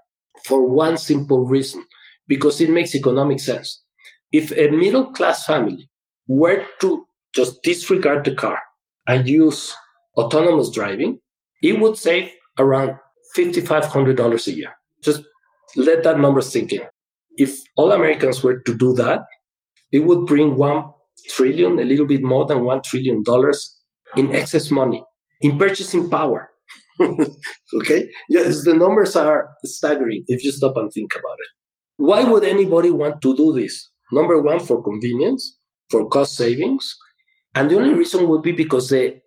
[0.43, 1.85] for one simple reason
[2.27, 3.83] because it makes economic sense.
[4.31, 5.87] If a middle class family
[6.27, 8.59] were to just disregard the car
[9.07, 9.75] and use
[10.17, 11.19] autonomous driving,
[11.61, 12.97] it would save around
[13.37, 14.73] $5,500 a year.
[15.03, 15.23] Just
[15.75, 16.81] let that number sink in.
[17.37, 19.21] If all Americans were to do that,
[19.91, 20.85] it would bring one
[21.29, 23.75] trillion, a little bit more than one trillion dollars
[24.15, 25.03] in excess money,
[25.41, 26.49] in purchasing power.
[27.01, 28.09] okay?
[28.29, 31.47] Yes, the numbers are staggering if you stop and think about it.
[31.97, 33.89] Why would anybody want to do this?
[34.11, 35.56] Number one, for convenience,
[35.89, 36.95] for cost savings.
[37.55, 39.19] And the only reason would be because the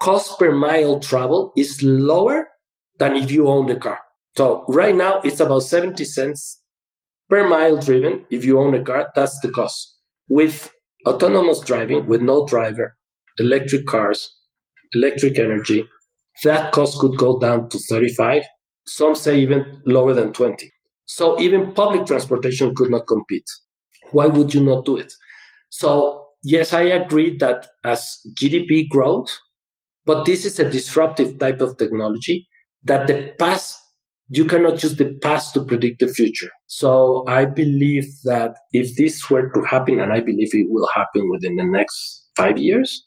[0.00, 2.48] cost per mile travel is lower
[2.98, 3.98] than if you own the car.
[4.36, 6.62] So right now it's about 70 cents
[7.28, 8.24] per mile driven.
[8.30, 9.96] If you own a car, that's the cost.
[10.28, 10.70] With
[11.06, 12.96] autonomous driving, with no driver,
[13.38, 14.28] electric cars,
[14.94, 15.88] electric energy,
[16.44, 18.44] that cost could go down to 35.
[18.86, 20.70] Some say even lower than 20.
[21.06, 23.44] So even public transportation could not compete.
[24.12, 25.12] Why would you not do it?
[25.70, 29.38] So yes, I agree that as GDP grows,
[30.06, 32.48] but this is a disruptive type of technology
[32.84, 33.78] that the past
[34.30, 36.50] you cannot use the past to predict the future.
[36.66, 41.30] So I believe that if this were to happen, and I believe it will happen
[41.30, 43.06] within the next five years,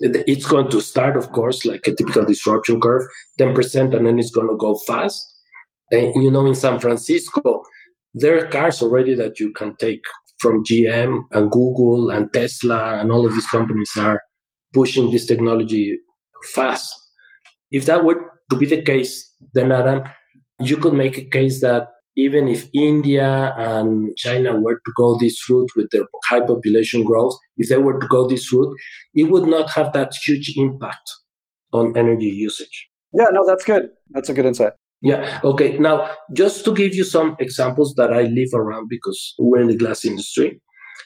[0.00, 3.06] it's going to start, of course, like a typical disruption curve,
[3.38, 5.26] 10%, and then it's going to go fast.
[5.90, 7.62] And, you know, in San Francisco,
[8.14, 10.02] there are cars already that you can take
[10.40, 14.20] from GM and Google and Tesla and all of these companies are
[14.72, 15.98] pushing this technology
[16.54, 16.92] fast.
[17.70, 20.02] If that were to be the case, then Adam,
[20.58, 25.48] you could make a case that even if India and China were to go this
[25.48, 28.76] route with their high population growth, if they were to go this route,
[29.14, 31.10] it would not have that huge impact
[31.72, 32.88] on energy usage.
[33.12, 33.90] Yeah, no, that's good.
[34.10, 34.72] That's a good insight.
[35.02, 35.40] Yeah.
[35.44, 35.78] Okay.
[35.78, 39.76] Now, just to give you some examples that I live around because we're in the
[39.76, 40.60] glass industry.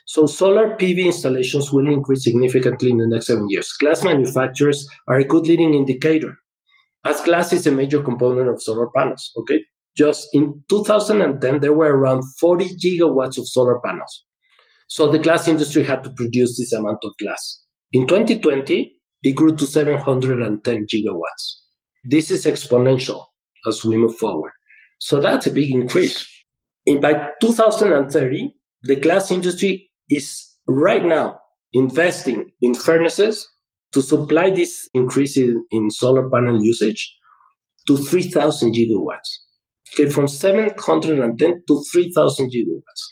[0.06, 3.72] So, solar PV installations will increase significantly in the next seven years.
[3.78, 6.36] Glass manufacturers are a good leading indicator,
[7.04, 9.32] as glass is a major component of solar panels.
[9.38, 9.64] Okay.
[9.96, 14.24] Just in 2010, there were around 40 gigawatts of solar panels.
[14.88, 17.62] So, the glass industry had to produce this amount of glass.
[17.92, 18.92] In 2020,
[19.22, 21.60] it grew to 710 gigawatts.
[22.02, 23.26] This is exponential
[23.66, 24.52] as we move forward.
[24.98, 26.26] So that's a big increase.
[26.86, 31.38] In by 2030, the glass industry is right now
[31.72, 33.48] investing in furnaces
[33.92, 37.16] to supply this increase in, in solar panel usage
[37.86, 39.28] to 3,000 gigawatts.
[39.92, 43.02] Okay, from 710 to 3,000 gigawatts.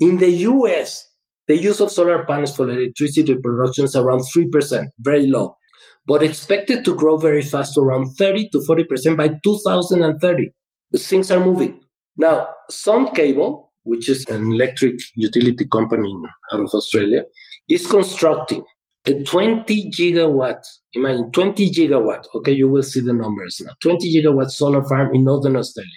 [0.00, 1.06] In the US,
[1.46, 5.56] the use of solar panels for electricity production is around 3%, very low
[6.06, 10.50] but expected to grow very fast around 30 to 40% by 2030.
[10.96, 11.80] Things are moving.
[12.16, 16.12] Now, Sun Cable, which is an electric utility company
[16.52, 17.24] out of Australia,
[17.68, 18.64] is constructing
[19.06, 20.62] a 20 gigawatt,
[20.92, 25.24] imagine 20 gigawatt, okay, you will see the numbers now, 20 gigawatt solar farm in
[25.24, 25.90] Northern Australia.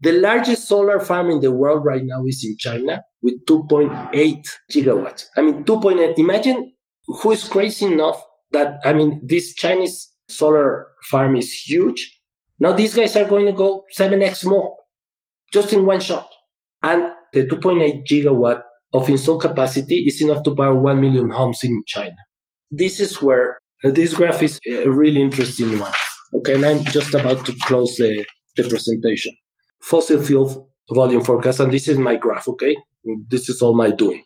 [0.00, 5.26] The largest solar farm in the world right now is in China with 2.8 gigawatts.
[5.36, 6.18] I mean, 2.8.
[6.18, 6.72] Imagine
[7.06, 8.22] who is crazy enough
[8.52, 12.20] that I mean, this Chinese solar farm is huge.
[12.58, 14.76] Now these guys are going to go 7x more
[15.52, 16.28] just in one shot.
[16.82, 18.62] And the 2.8 gigawatt
[18.92, 22.16] of installed capacity is enough to power 1 million homes in China.
[22.70, 25.92] This is where uh, this graph is a really interesting one.
[26.34, 28.24] Okay, and I'm just about to close the,
[28.56, 29.32] the presentation.
[29.80, 32.76] Fossil fuel volume forecast, and this is my graph, okay?
[33.28, 34.24] This is all my doing.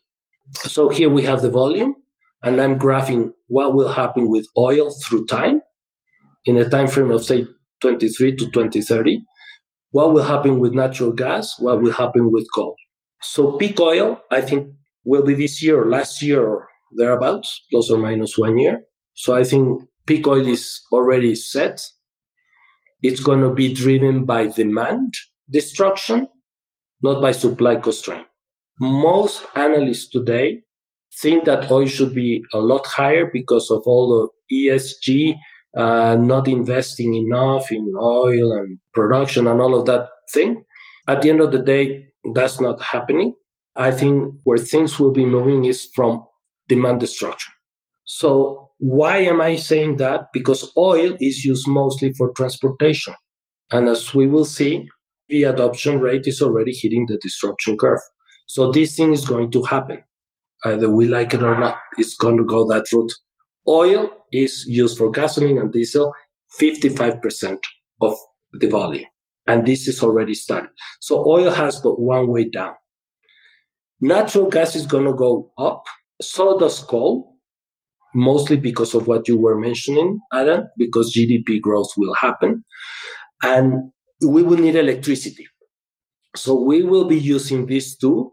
[0.55, 1.95] So here we have the volume,
[2.43, 5.63] and I'm graphing what will happen with oil through time.
[6.45, 7.47] In a time frame of say
[7.81, 9.23] 23 to 2030
[9.93, 11.59] what will happen with natural gas?
[11.59, 12.77] What will happen with coal?
[13.21, 14.69] So peak oil i think
[15.05, 18.83] will be this year or last year or thereabouts plus or minus one year.
[19.15, 21.81] So i think peak oil is already set.
[23.03, 25.15] It's going to be driven by demand
[25.51, 26.29] destruction
[27.03, 28.27] not by supply constraint.
[28.81, 30.63] Most analysts today
[31.21, 35.37] think that oil should be a lot higher because of all the ESG,
[35.77, 40.65] uh, not investing enough in oil and production and all of that thing.
[41.09, 43.35] At the end of the day, that's not happening.
[43.77, 46.25] I think where things will be moving is from
[46.69, 47.53] demand destruction.
[48.05, 50.27] So why am I saying that?
[50.33, 53.15] Because oil is used mostly for transportation.
[53.71, 54.89] And as we will see,
[55.29, 58.01] the adoption rate is already hitting the disruption curve.
[58.47, 60.05] So this thing is going to happen
[60.65, 63.13] either we like it or not, it's going to go that route.
[63.69, 66.13] Oil is used for gasoline and diesel,
[66.61, 67.59] 55%
[68.01, 68.17] of
[68.53, 69.07] the volume.
[69.47, 70.71] And this is already started.
[71.01, 72.75] So oil has got one way down.
[74.01, 75.85] Natural gas is going to go up.
[76.21, 77.37] So does coal,
[78.15, 82.65] mostly because of what you were mentioning, Adam, because GDP growth will happen.
[83.43, 83.93] And
[84.25, 85.47] we will need electricity.
[86.37, 88.33] So we will be using these two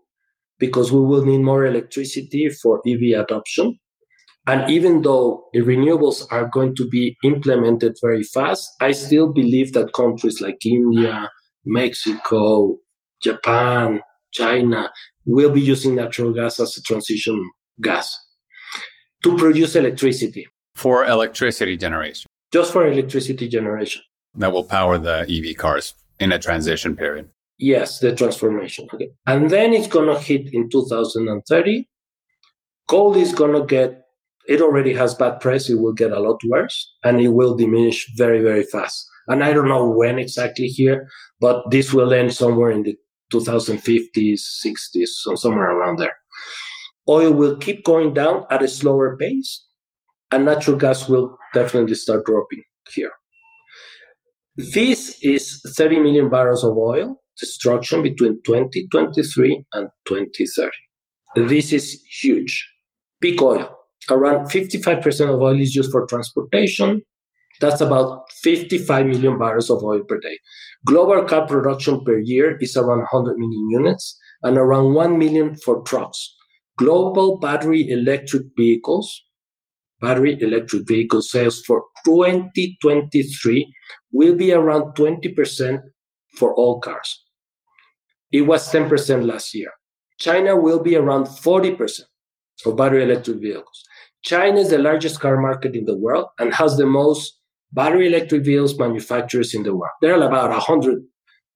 [0.60, 3.80] because we will need more electricity for EV adoption.
[4.48, 9.74] And even though the renewables are going to be implemented very fast, I still believe
[9.74, 11.30] that countries like India,
[11.66, 12.78] Mexico,
[13.22, 14.92] Japan, China
[15.26, 17.50] will be using natural gas as a transition
[17.82, 18.18] gas
[19.24, 20.48] to produce electricity.
[20.76, 22.28] For electricity generation.
[22.52, 24.02] Just for electricity generation.
[24.36, 27.30] That will power the EV cars in a transition period.
[27.60, 28.88] Yes, the transformation.
[28.94, 29.12] Okay.
[29.28, 31.88] And then it's going to hit in 2030.
[32.88, 34.02] Gold is going to get,
[34.48, 35.70] it already has bad press.
[35.70, 39.06] It will get a lot worse and it will diminish very, very fast.
[39.28, 41.10] And I don't know when exactly here,
[41.40, 42.98] but this will end somewhere in the
[43.32, 46.16] 2050s, 60s, so somewhere around there.
[47.08, 49.66] Oil will keep going down at a slower pace
[50.32, 52.64] and natural gas will definitely start dropping
[52.94, 53.12] here.
[54.56, 60.72] This is 30 million barrels of oil destruction between 2023 and 2030.
[61.48, 62.68] This is huge.
[63.22, 63.76] Peak oil.
[64.10, 67.02] Around 55% of oil is used for transportation.
[67.62, 70.40] That's about 55 million barrels of oil per day.
[70.86, 75.82] Global car production per year is around 100 million units and around 1 million for
[75.84, 76.36] trucks.
[76.78, 79.22] Global battery electric vehicles,
[80.00, 83.74] battery electric vehicle sales for 2023
[84.14, 85.82] will be around 20%
[86.38, 87.26] for all cars.
[88.32, 89.72] It was 10% last year.
[90.20, 92.02] China will be around 40%
[92.62, 93.84] for battery electric vehicles.
[94.24, 97.40] China is the largest car market in the world and has the most
[97.72, 99.92] battery electric vehicles manufacturers in the world.
[100.02, 101.04] There are about 100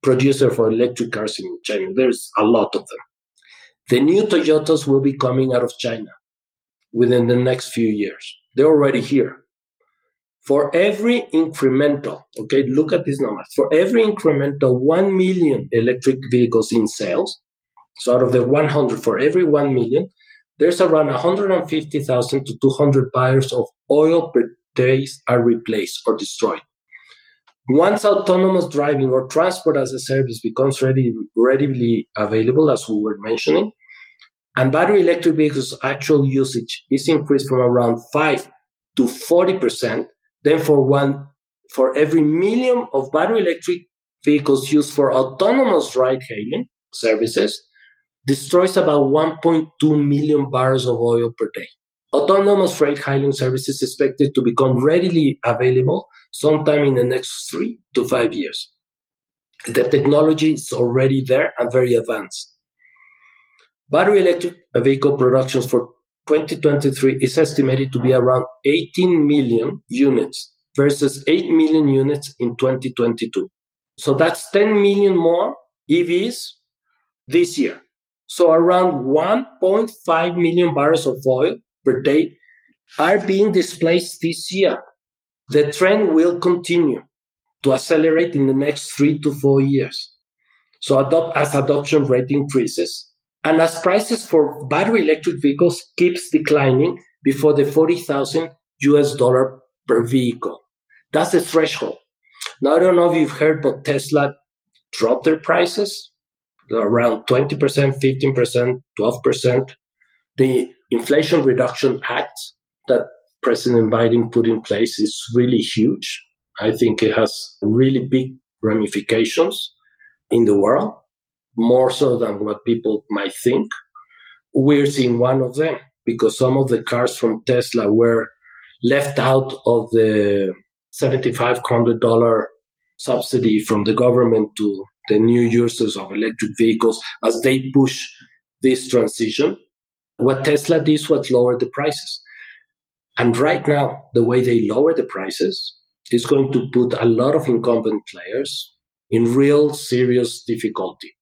[0.02, 1.88] producer for electric cars in China.
[1.94, 2.98] There's a lot of them.
[3.90, 6.10] The new Toyotas will be coming out of China
[6.92, 8.34] within the next few years.
[8.54, 9.43] They're already here.
[10.46, 13.46] For every incremental, okay, look at these numbers.
[13.56, 17.40] For every incremental 1 million electric vehicles in sales,
[17.96, 20.08] so out of the 100, for every 1 million,
[20.58, 26.60] there's around 150,000 to 200 barrels of oil per day are replaced or destroyed.
[27.70, 33.16] Once autonomous driving or transport as a service becomes ready, readily available, as we were
[33.20, 33.72] mentioning,
[34.56, 38.50] and battery electric vehicles' actual usage is increased from around 5
[38.96, 40.06] to 40%,
[40.44, 41.26] then for one
[41.72, 43.82] for every million of battery electric
[44.24, 47.60] vehicles used for autonomous ride hailing services,
[48.26, 49.68] destroys about 1.2
[50.06, 51.68] million barrels of oil per day.
[52.12, 58.06] Autonomous freight hailing services expected to become readily available sometime in the next three to
[58.06, 58.70] five years.
[59.66, 62.54] The technology is already there and very advanced.
[63.90, 65.88] Battery electric vehicle productions for
[66.26, 73.50] 2023 is estimated to be around 18 million units versus 8 million units in 2022.
[73.98, 75.54] So that's 10 million more
[75.90, 76.46] EVs
[77.28, 77.80] this year.
[78.26, 82.36] So around 1.5 million barrels of oil per day
[82.98, 84.82] are being displaced this year.
[85.50, 87.02] The trend will continue
[87.62, 90.12] to accelerate in the next three to four years.
[90.80, 93.10] So adopt, as adoption rate increases,
[93.44, 98.50] and as prices for battery electric vehicles keeps declining before the 40,000
[98.80, 100.60] US dollar per vehicle.
[101.12, 101.98] That's the threshold.
[102.60, 104.34] Now, I don't know if you've heard, but Tesla
[104.92, 106.10] dropped their prices
[106.72, 109.74] around 20%, 15%, 12%.
[110.36, 112.32] The Inflation Reduction Act
[112.88, 113.06] that
[113.42, 116.22] President Biden put in place is really huge.
[116.60, 119.72] I think it has really big ramifications
[120.30, 120.94] in the world,
[121.56, 123.70] more so than what people might think.
[124.54, 128.28] We're seeing one of them because some of the cars from Tesla were
[128.82, 130.54] left out of the
[131.00, 132.44] $7,500
[132.98, 138.06] subsidy from the government to the new users of electric vehicles as they push
[138.62, 139.56] this transition.
[140.16, 142.22] What Tesla did was lower the prices.
[143.18, 145.76] And right now, the way they lower the prices
[146.10, 148.74] is going to put a lot of incumbent players
[149.10, 151.12] in real serious difficulty.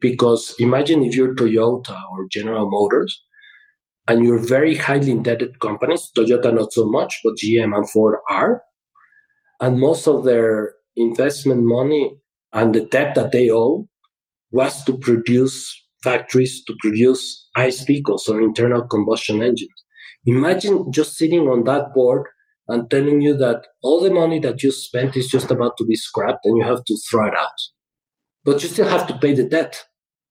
[0.00, 3.22] Because imagine if you're Toyota or General Motors
[4.08, 8.62] and you're very highly indebted companies, Toyota not so much, but GM and Ford are.
[9.60, 12.16] And most of their investment money
[12.52, 13.88] and the debt that they owe
[14.50, 19.84] was to produce factories to produce ICE vehicles or internal combustion engines.
[20.24, 22.26] Imagine just sitting on that board
[22.68, 25.96] and telling you that all the money that you spent is just about to be
[25.96, 27.58] scrapped and you have to throw it out.
[28.46, 29.84] But you still have to pay the debt.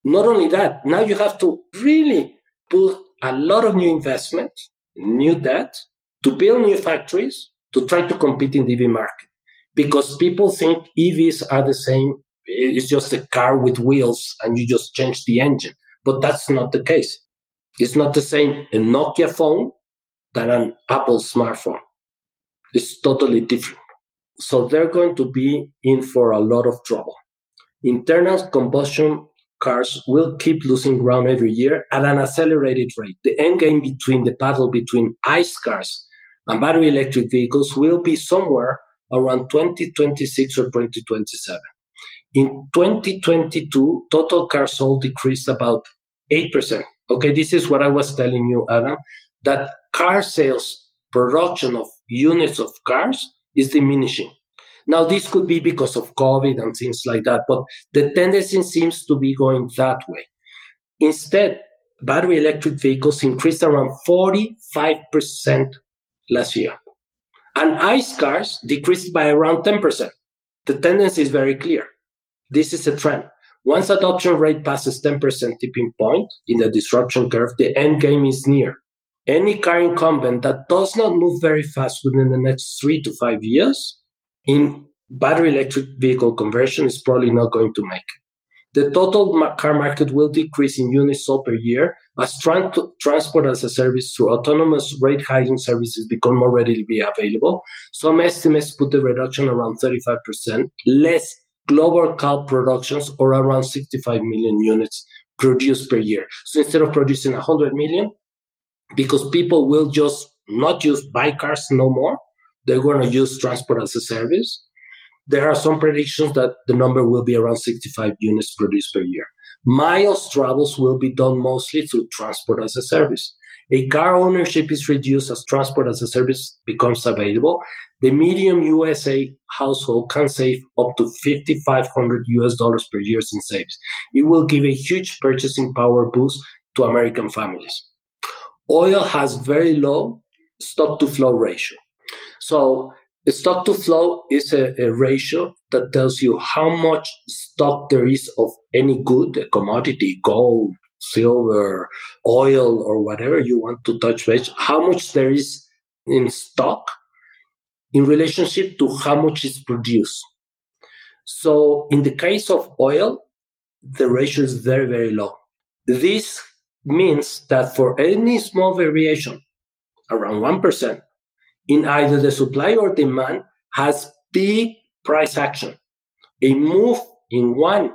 [0.05, 2.35] Not only that, now you have to really
[2.69, 4.51] put a lot of new investment,
[4.95, 5.75] new debt
[6.23, 9.27] to build new factories to try to compete in the EV market
[9.75, 12.15] because people think EVs are the same.
[12.45, 15.73] It's just a car with wheels and you just change the engine.
[16.05, 17.19] But that's not the case.
[17.79, 19.71] It's not the same a Nokia phone
[20.33, 21.79] than an Apple smartphone.
[22.73, 23.79] It's totally different.
[24.39, 27.15] So they're going to be in for a lot of trouble.
[27.85, 29.27] Internal combustion
[29.61, 33.15] cars will keep losing ground every year at an accelerated rate.
[33.23, 36.05] The end game between the battle between ICE cars
[36.47, 38.79] and battery electric vehicles will be somewhere
[39.13, 41.59] around 2026 or 2027.
[42.33, 45.85] In 2022, total cars sold decreased about
[46.33, 46.83] 8%.
[47.11, 48.97] Okay, this is what I was telling you, Adam,
[49.43, 54.31] that car sales production of units of cars is diminishing.
[54.87, 57.63] Now, this could be because of COVID and things like that, but
[57.93, 60.25] the tendency seems to be going that way.
[60.99, 61.61] Instead,
[62.01, 65.73] battery electric vehicles increased around 45%
[66.29, 66.77] last year
[67.55, 70.09] and ICE cars decreased by around 10%.
[70.65, 71.87] The tendency is very clear.
[72.49, 73.25] This is a trend.
[73.63, 78.45] Once adoption rate passes 10% tipping point in the disruption curve, the end game is
[78.45, 78.77] near.
[79.25, 83.43] Any car incumbent that does not move very fast within the next three to five
[83.43, 83.97] years
[84.47, 88.03] in battery electric vehicle conversion is probably not going to make.
[88.73, 93.69] The total car market will decrease in units sold per year as transport as a
[93.69, 97.63] service through autonomous ride hailing services become more readily available.
[97.93, 101.33] Some estimates put the reduction around 35%, less
[101.67, 105.05] global car productions or around 65 million units
[105.39, 106.27] produced per year.
[106.43, 108.11] So instead of producing 100 million,
[108.97, 112.19] because people will just not use buy cars no more,
[112.65, 114.65] they're going to use transport as a service
[115.27, 119.25] there are some predictions that the number will be around 65 units produced per year.
[119.65, 123.35] Miles travels will be done mostly through transport as a service.
[123.71, 127.59] A car ownership is reduced as transport as a service becomes available.
[128.01, 133.75] The medium USA household can save up to 5,500 US dollars per year in saves.
[134.13, 136.39] It will give a huge purchasing power boost
[136.75, 137.85] to American families.
[138.69, 140.21] Oil has very low
[140.61, 141.77] stock to flow ratio.
[142.47, 142.93] So
[143.27, 148.31] stock to flow is a, a, ratio that tells you how much stock there is
[148.37, 151.89] of any good, commodity, gold, silver,
[152.27, 155.65] oil, or whatever you want to touch base, how much there is
[156.05, 156.87] in stock
[157.93, 160.23] in relationship to how much is produced.
[161.23, 163.21] So in the case of oil,
[163.81, 165.33] the ratio is very, very low.
[165.87, 166.43] This
[166.83, 169.41] means that for any small variation,
[170.11, 171.01] around 1%,
[171.67, 173.43] in either the supply or demand
[173.73, 175.77] has big price action.
[176.41, 176.99] A move
[177.31, 177.91] in 1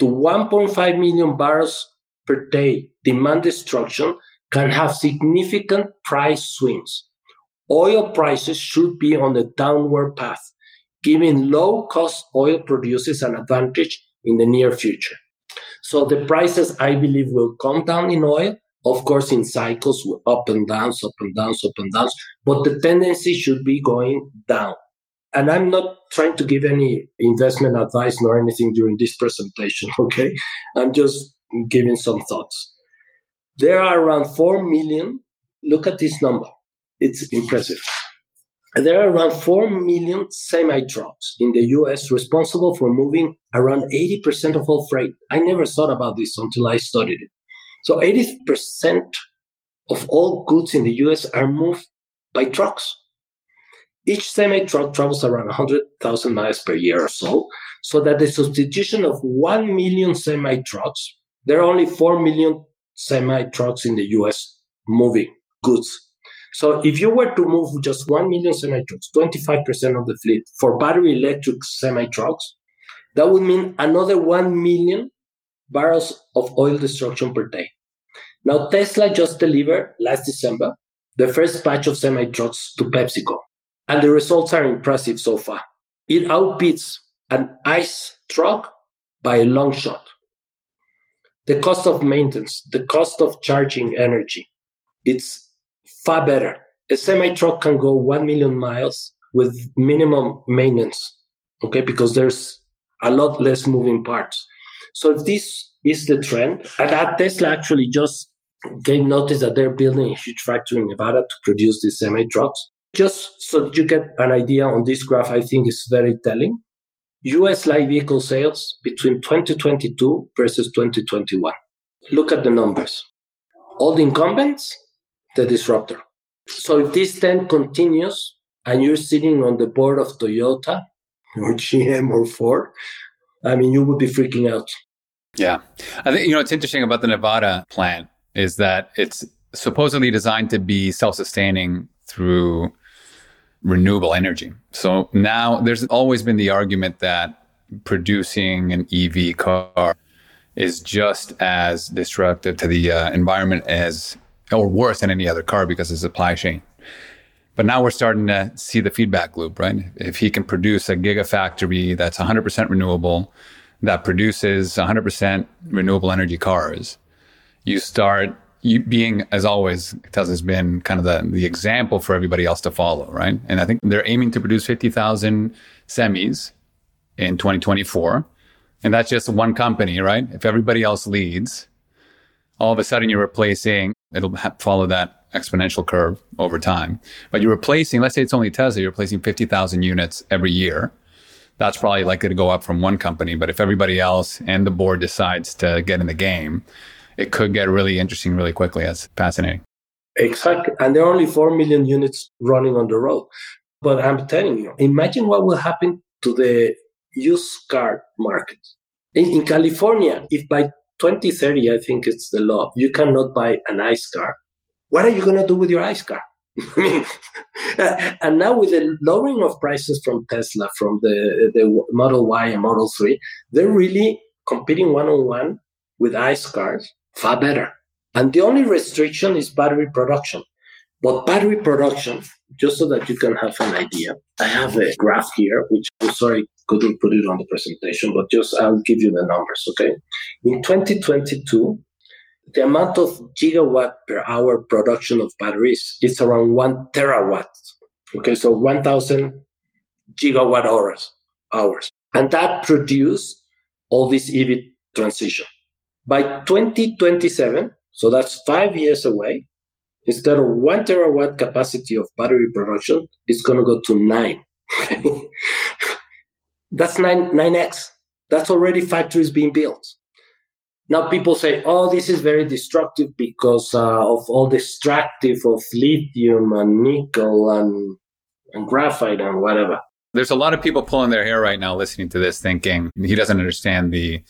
[0.00, 1.88] to 1.5 million barrels
[2.26, 4.16] per day demand destruction
[4.50, 7.04] can have significant price swings.
[7.70, 10.52] Oil prices should be on a downward path,
[11.02, 15.16] giving low cost oil producers an advantage in the near future.
[15.82, 20.48] So the prices, I believe, will come down in oil of course, in cycles, up
[20.48, 24.74] and downs, up and downs, up and downs, but the tendency should be going down.
[25.34, 30.34] And I'm not trying to give any investment advice nor anything during this presentation, okay?
[30.76, 31.34] I'm just
[31.68, 32.72] giving some thoughts.
[33.58, 35.20] There are around 4 million.
[35.62, 36.46] Look at this number.
[37.00, 37.80] It's impressive.
[38.76, 44.56] There are around 4 million semi trucks in the US responsible for moving around 80%
[44.56, 45.12] of all freight.
[45.30, 47.30] I never thought about this until I studied it.
[47.84, 49.14] So 80%
[49.90, 51.86] of all goods in the US are moved
[52.32, 52.94] by trucks.
[54.06, 57.46] Each semi truck travels around 100,000 miles per year or so,
[57.82, 63.44] so that the substitution of 1 million semi trucks, there are only 4 million semi
[63.44, 64.58] trucks in the US
[64.88, 65.90] moving goods.
[66.54, 70.44] So if you were to move just 1 million semi trucks, 25% of the fleet
[70.58, 72.56] for battery electric semi trucks,
[73.16, 75.10] that would mean another 1 million
[75.70, 77.70] barrels of oil destruction per day.
[78.44, 80.74] Now, Tesla just delivered last December
[81.16, 83.38] the first batch of semi trucks to PepsiCo,
[83.88, 85.60] and the results are impressive so far.
[86.08, 86.98] It outbeats
[87.30, 88.72] an ICE truck
[89.22, 90.06] by a long shot.
[91.46, 94.50] The cost of maintenance, the cost of charging energy,
[95.04, 95.50] it's
[96.04, 96.58] far better.
[96.90, 101.16] A semi truck can go 1 million miles with minimum maintenance,
[101.62, 102.60] okay, because there's
[103.02, 104.46] a lot less moving parts.
[104.94, 106.66] So this is the trend.
[106.78, 108.30] And that Tesla actually just
[108.82, 112.70] gave notice that they're building a huge factory in Nevada to produce these semi trucks.
[112.94, 116.58] Just so that you get an idea on this graph, I think is very telling.
[117.24, 121.52] US light vehicle sales between 2022 versus 2021.
[122.12, 123.02] Look at the numbers.
[123.78, 124.76] All the incumbents,
[125.34, 126.00] the disruptor.
[126.46, 130.84] So if this trend continues and you're sitting on the board of Toyota
[131.36, 132.68] or GM or Ford,
[133.44, 134.70] I mean, you would be freaking out.
[135.36, 135.60] Yeah.
[136.04, 140.50] I think, you know, it's interesting about the Nevada plant is that it's supposedly designed
[140.50, 142.72] to be self sustaining through
[143.62, 144.52] renewable energy.
[144.72, 147.46] So now there's always been the argument that
[147.84, 149.96] producing an EV car
[150.54, 154.16] is just as disruptive to the uh, environment as,
[154.52, 156.62] or worse than any other car because of supply chain.
[157.56, 159.76] But now we're starting to see the feedback loop, right?
[159.96, 163.32] If he can produce a gigafactory that's 100% renewable,
[163.84, 166.98] that produces 100% renewable energy cars,
[167.64, 172.46] you start you being, as always, Tesla's been kind of the, the example for everybody
[172.46, 173.38] else to follow, right?
[173.46, 175.54] And I think they're aiming to produce 50,000
[175.86, 176.52] semis
[177.18, 178.24] in 2024.
[178.82, 180.26] And that's just one company, right?
[180.32, 181.68] If everybody else leads,
[182.58, 187.00] all of a sudden you're replacing, it'll ha- follow that exponential curve over time.
[187.30, 190.90] But you're replacing, let's say it's only Tesla, you're replacing 50,000 units every year
[191.58, 193.34] that's probably likely to go up from one company.
[193.34, 196.64] But if everybody else and the board decides to get in the game,
[197.16, 198.84] it could get really interesting really quickly.
[198.84, 199.60] That's fascinating.
[200.16, 200.74] Exactly.
[200.80, 203.26] And there are only 4 million units running on the road.
[203.82, 206.74] But I'm telling you, imagine what will happen to the
[207.14, 208.58] used car market.
[209.14, 213.80] In, in California, if by 2030, I think it's the law, you cannot buy an
[213.80, 214.36] ICE car,
[214.88, 216.22] what are you going to do with your ICE car?
[216.76, 217.04] I mean,
[217.78, 222.46] uh, and now with the lowering of prices from Tesla, from the, the Model Y
[222.46, 223.18] and Model 3,
[223.50, 225.58] they're really competing one on one
[225.98, 227.72] with ICE cars far better.
[228.14, 230.42] And the only restriction is battery production.
[231.02, 232.22] But battery production,
[232.56, 236.12] just so that you can have an idea, I have a graph here, which I'm
[236.12, 239.96] sorry couldn't put it on the presentation, but just I'll give you the numbers, okay?
[240.44, 241.78] In 2022,
[242.52, 243.08] the amount of
[243.40, 247.46] gigawatt per hour production of batteries is around one terawatt.
[248.16, 249.40] Okay, so 1,000
[250.20, 251.12] gigawatt hours,
[251.52, 251.90] hours.
[252.14, 253.42] And that produced
[253.90, 254.58] all this EV
[254.94, 255.46] transition.
[256.06, 259.46] By 2027, so that's five years away,
[260.06, 264.44] instead of one terawatt capacity of battery production, it's going to go to nine.
[266.70, 267.88] that's nine, 9x.
[268.30, 269.86] That's already factories being built.
[270.88, 275.62] Now people say, oh, this is very destructive because uh, of all the extractive of
[275.72, 277.96] lithium and nickel and,
[278.52, 279.80] and graphite and whatever.
[280.12, 283.14] There's a lot of people pulling their hair right now listening to this thinking he
[283.14, 284.22] doesn't understand the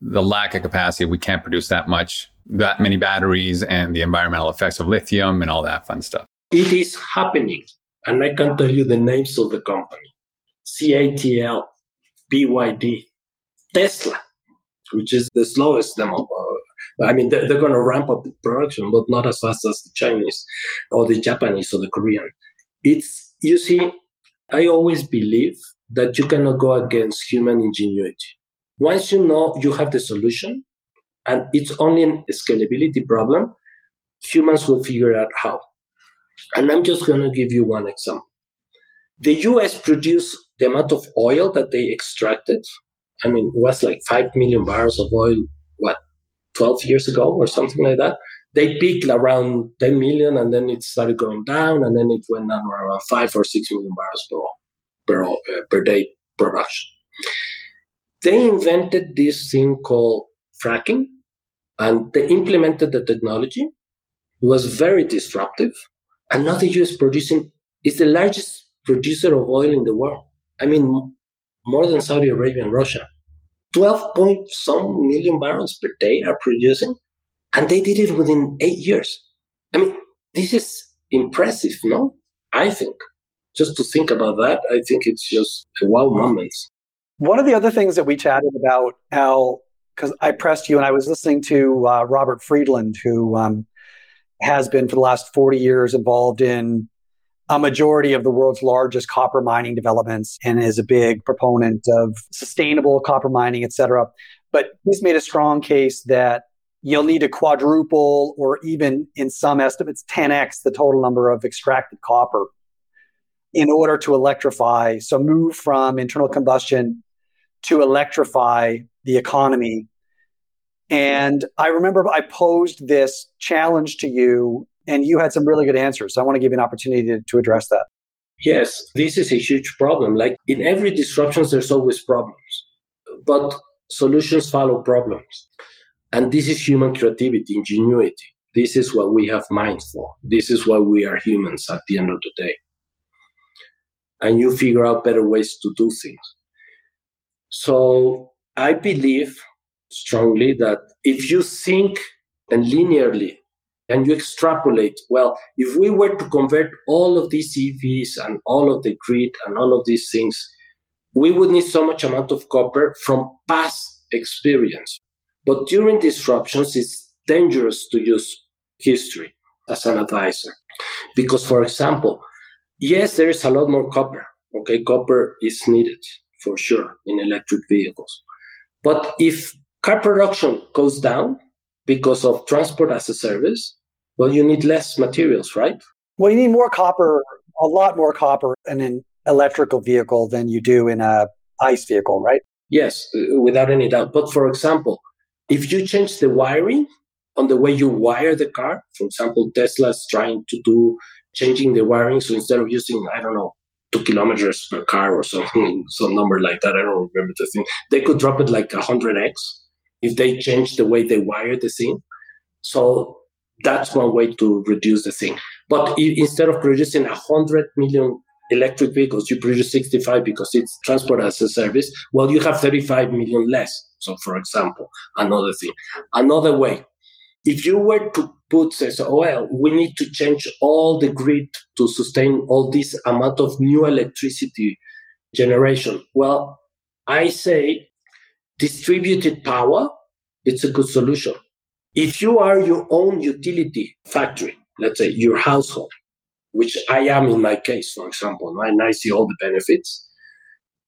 [0.00, 1.06] the lack of capacity.
[1.06, 5.50] We can't produce that much, that many batteries and the environmental effects of lithium and
[5.50, 6.26] all that fun stuff.
[6.50, 7.64] It is happening.
[8.06, 10.14] And I can tell you the names of the company.
[10.66, 11.64] CATL,
[12.30, 13.06] BYD,
[13.74, 14.20] Tesla
[14.92, 16.28] which is the slowest demo.
[17.02, 19.82] I mean, they're, they're going to ramp up the production, but not as fast as
[19.82, 20.44] the Chinese
[20.90, 22.28] or the Japanese or the Korean.
[22.82, 23.92] It's, you see,
[24.50, 25.58] I always believe
[25.90, 28.26] that you cannot go against human ingenuity.
[28.78, 30.64] Once you know you have the solution
[31.26, 33.54] and it's only a scalability problem,
[34.22, 35.60] humans will figure out how.
[36.54, 38.26] And I'm just going to give you one example.
[39.18, 42.64] The US produced the amount of oil that they extracted
[43.24, 45.36] I mean, it was like 5 million barrels of oil,
[45.78, 45.96] what,
[46.54, 48.18] 12 years ago or something like that.
[48.54, 52.48] They peaked around 10 million and then it started going down and then it went
[52.48, 54.26] down around 5 or 6 million barrels
[55.06, 56.90] per, per, uh, per day production.
[58.22, 60.26] They invented this thing called
[60.64, 61.06] fracking
[61.78, 63.62] and they implemented the technology.
[64.42, 65.72] It was very disruptive.
[66.32, 67.52] And now the US producing
[67.84, 70.24] is the largest producer of oil in the world.
[70.60, 71.14] I mean,
[71.66, 73.06] more than Saudi Arabia and Russia.
[73.74, 76.94] 12 point some million barrels per day are producing,
[77.54, 79.22] and they did it within eight years.
[79.74, 79.96] I mean,
[80.34, 82.14] this is impressive, no?
[82.52, 82.96] I think.
[83.56, 86.52] Just to think about that, I think it's just a wow moment.
[87.18, 89.62] One of the other things that we chatted about, Al,
[89.94, 93.66] because I pressed you and I was listening to uh, Robert Friedland, who um,
[94.42, 96.88] has been for the last 40 years involved in
[97.48, 102.16] a majority of the world's largest copper mining developments and is a big proponent of
[102.32, 104.06] sustainable copper mining, et cetera.
[104.52, 106.44] But he's made a strong case that
[106.82, 112.00] you'll need to quadruple or even in some estimates 10x the total number of extracted
[112.00, 112.46] copper
[113.52, 114.98] in order to electrify.
[114.98, 117.02] So move from internal combustion
[117.62, 119.86] to electrify the economy.
[120.90, 125.76] And I remember I posed this challenge to you and you had some really good
[125.76, 126.16] answers.
[126.16, 127.86] I want to give you an opportunity to, to address that.
[128.44, 130.14] Yes, this is a huge problem.
[130.14, 132.66] Like in every disruption, there's always problems,
[133.24, 133.54] but
[133.90, 135.48] solutions follow problems.
[136.12, 138.14] And this is human creativity, ingenuity.
[138.54, 140.14] This is what we have minds for.
[140.22, 142.54] This is why we are humans at the end of the day.
[144.20, 146.20] And you figure out better ways to do things.
[147.48, 149.38] So I believe
[149.90, 151.98] strongly that if you think
[152.50, 153.36] and linearly
[153.88, 158.74] and you extrapolate, well, if we were to convert all of these EVs and all
[158.74, 160.36] of the grid and all of these things,
[161.14, 165.00] we would need so much amount of copper from past experience.
[165.44, 168.44] But during disruptions, it's dangerous to use
[168.78, 169.34] history
[169.68, 170.52] as an advisor.
[171.14, 172.20] Because, for example,
[172.78, 174.26] yes, there is a lot more copper.
[174.54, 175.98] Okay, copper is needed
[176.40, 178.22] for sure in electric vehicles.
[178.82, 179.52] But if
[179.82, 181.38] car production goes down,
[181.86, 183.76] because of transport as a service,
[184.18, 185.82] well, you need less materials, right?
[186.18, 187.22] Well, you need more copper,
[187.60, 191.28] a lot more copper in an electrical vehicle than you do in a
[191.60, 192.40] ICE vehicle, right?
[192.70, 194.12] Yes, uh, without any doubt.
[194.12, 195.00] But for example,
[195.48, 196.86] if you change the wiring
[197.36, 200.98] on the way you wire the car, for example, Tesla's trying to do
[201.34, 202.20] changing the wiring.
[202.20, 203.52] So instead of using, I don't know,
[203.92, 207.64] two kilometers per car or something, some number like that, I don't remember the thing,
[207.90, 209.32] they could drop it like 100x
[210.02, 212.02] if they change the way they wire the thing.
[212.62, 213.18] So
[213.64, 215.38] that's one way to reduce the thing.
[215.68, 218.20] But if, instead of producing 100 million
[218.50, 223.12] electric vehicles, you produce 65 because it's transport as a service, well, you have 35
[223.12, 223.72] million less.
[223.98, 225.72] So, for example, another thing.
[226.12, 226.84] Another way,
[227.44, 231.48] if you were to put, says, oh, well, we need to change all the grid
[231.76, 234.78] to sustain all this amount of new electricity
[235.34, 236.04] generation.
[236.14, 236.60] Well,
[237.06, 237.88] I say
[238.58, 239.90] distributed power,
[240.44, 241.34] it's a good solution.
[241.94, 245.92] If you are your own utility factory, let's say your household,
[246.52, 250.06] which I am in my case, for example, and I see all the benefits,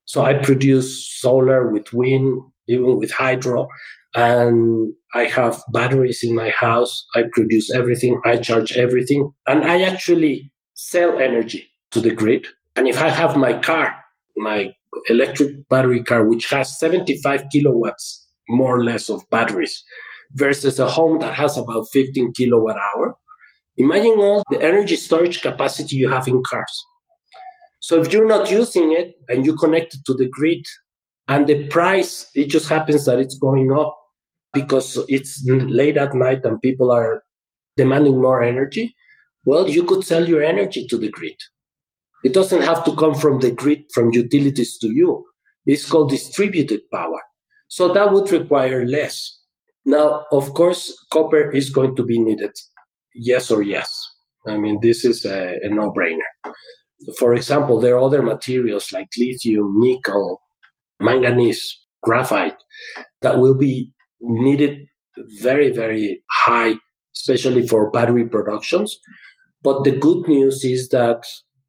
[0.08, 3.68] So I produce solar with wind, even with hydro,
[4.14, 7.06] and I have batteries in my house.
[7.14, 8.18] I produce everything.
[8.24, 12.46] I charge everything, and I actually sell energy to the grid.
[12.74, 13.94] And if I have my car,
[14.34, 14.72] my
[15.08, 19.84] electric battery car, which has 75 kilowatts more or less of batteries,
[20.32, 23.16] versus a home that has about 15 kilowatt hour,
[23.76, 26.84] imagine all the energy storage capacity you have in cars.
[27.80, 30.64] So if you're not using it and you connect it to the grid
[31.28, 33.96] and the price, it just happens that it's going up
[34.52, 37.22] because it's late at night and people are
[37.76, 38.94] demanding more energy.
[39.44, 41.36] Well, you could sell your energy to the grid.
[42.24, 45.24] It doesn't have to come from the grid, from utilities to you.
[45.66, 47.20] It's called distributed power.
[47.68, 49.38] So that would require less.
[49.84, 52.52] Now, of course, copper is going to be needed.
[53.14, 53.90] Yes or yes.
[54.46, 56.52] I mean, this is a, a no brainer.
[57.18, 60.40] For example, there are other materials like lithium, nickel,
[61.00, 62.56] manganese, graphite
[63.22, 64.86] that will be needed
[65.40, 66.74] very, very high,
[67.14, 68.98] especially for battery productions.
[69.62, 71.24] But the good news is that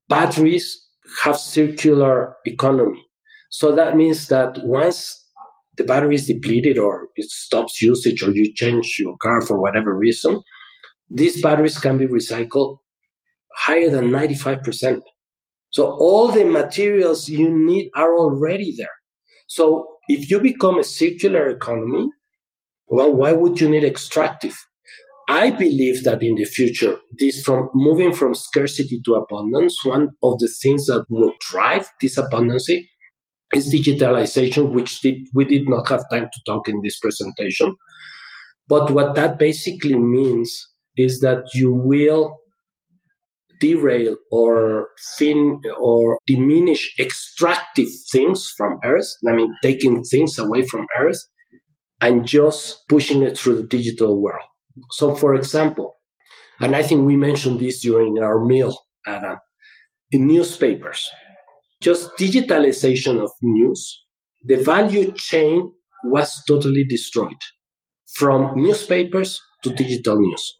[0.10, 0.88] batteries
[1.24, 3.06] have circular economy.
[3.50, 5.16] So that means that once
[5.78, 9.96] the battery is depleted or it stops usage or you change your car for whatever
[9.96, 10.42] reason,
[11.10, 12.78] these batteries can be recycled
[13.56, 15.02] higher than 95%.
[15.72, 18.88] So all the materials you need are already there.
[19.48, 22.10] So if you become a circular economy,
[22.88, 24.58] well, why would you need extractive?
[25.30, 30.40] I believe that in the future, this from moving from scarcity to abundance, one of
[30.40, 36.10] the things that will drive this abundance is digitalization, which did, we did not have
[36.10, 37.76] time to talk in this presentation.
[38.68, 42.36] But what that basically means is that you will
[43.60, 44.88] derail or
[45.20, 49.14] thin or diminish extractive things from Earth.
[49.28, 51.24] I mean, taking things away from Earth
[52.02, 54.49] and just pushing it through the digital world.
[54.92, 55.96] So, for example,
[56.60, 58.78] and I think we mentioned this during our meal,
[59.08, 59.38] Adam,
[60.12, 61.10] in newspapers,
[61.82, 64.04] just digitalization of news,
[64.44, 65.72] the value chain
[66.04, 67.42] was totally destroyed
[68.14, 70.56] from newspapers to digital news.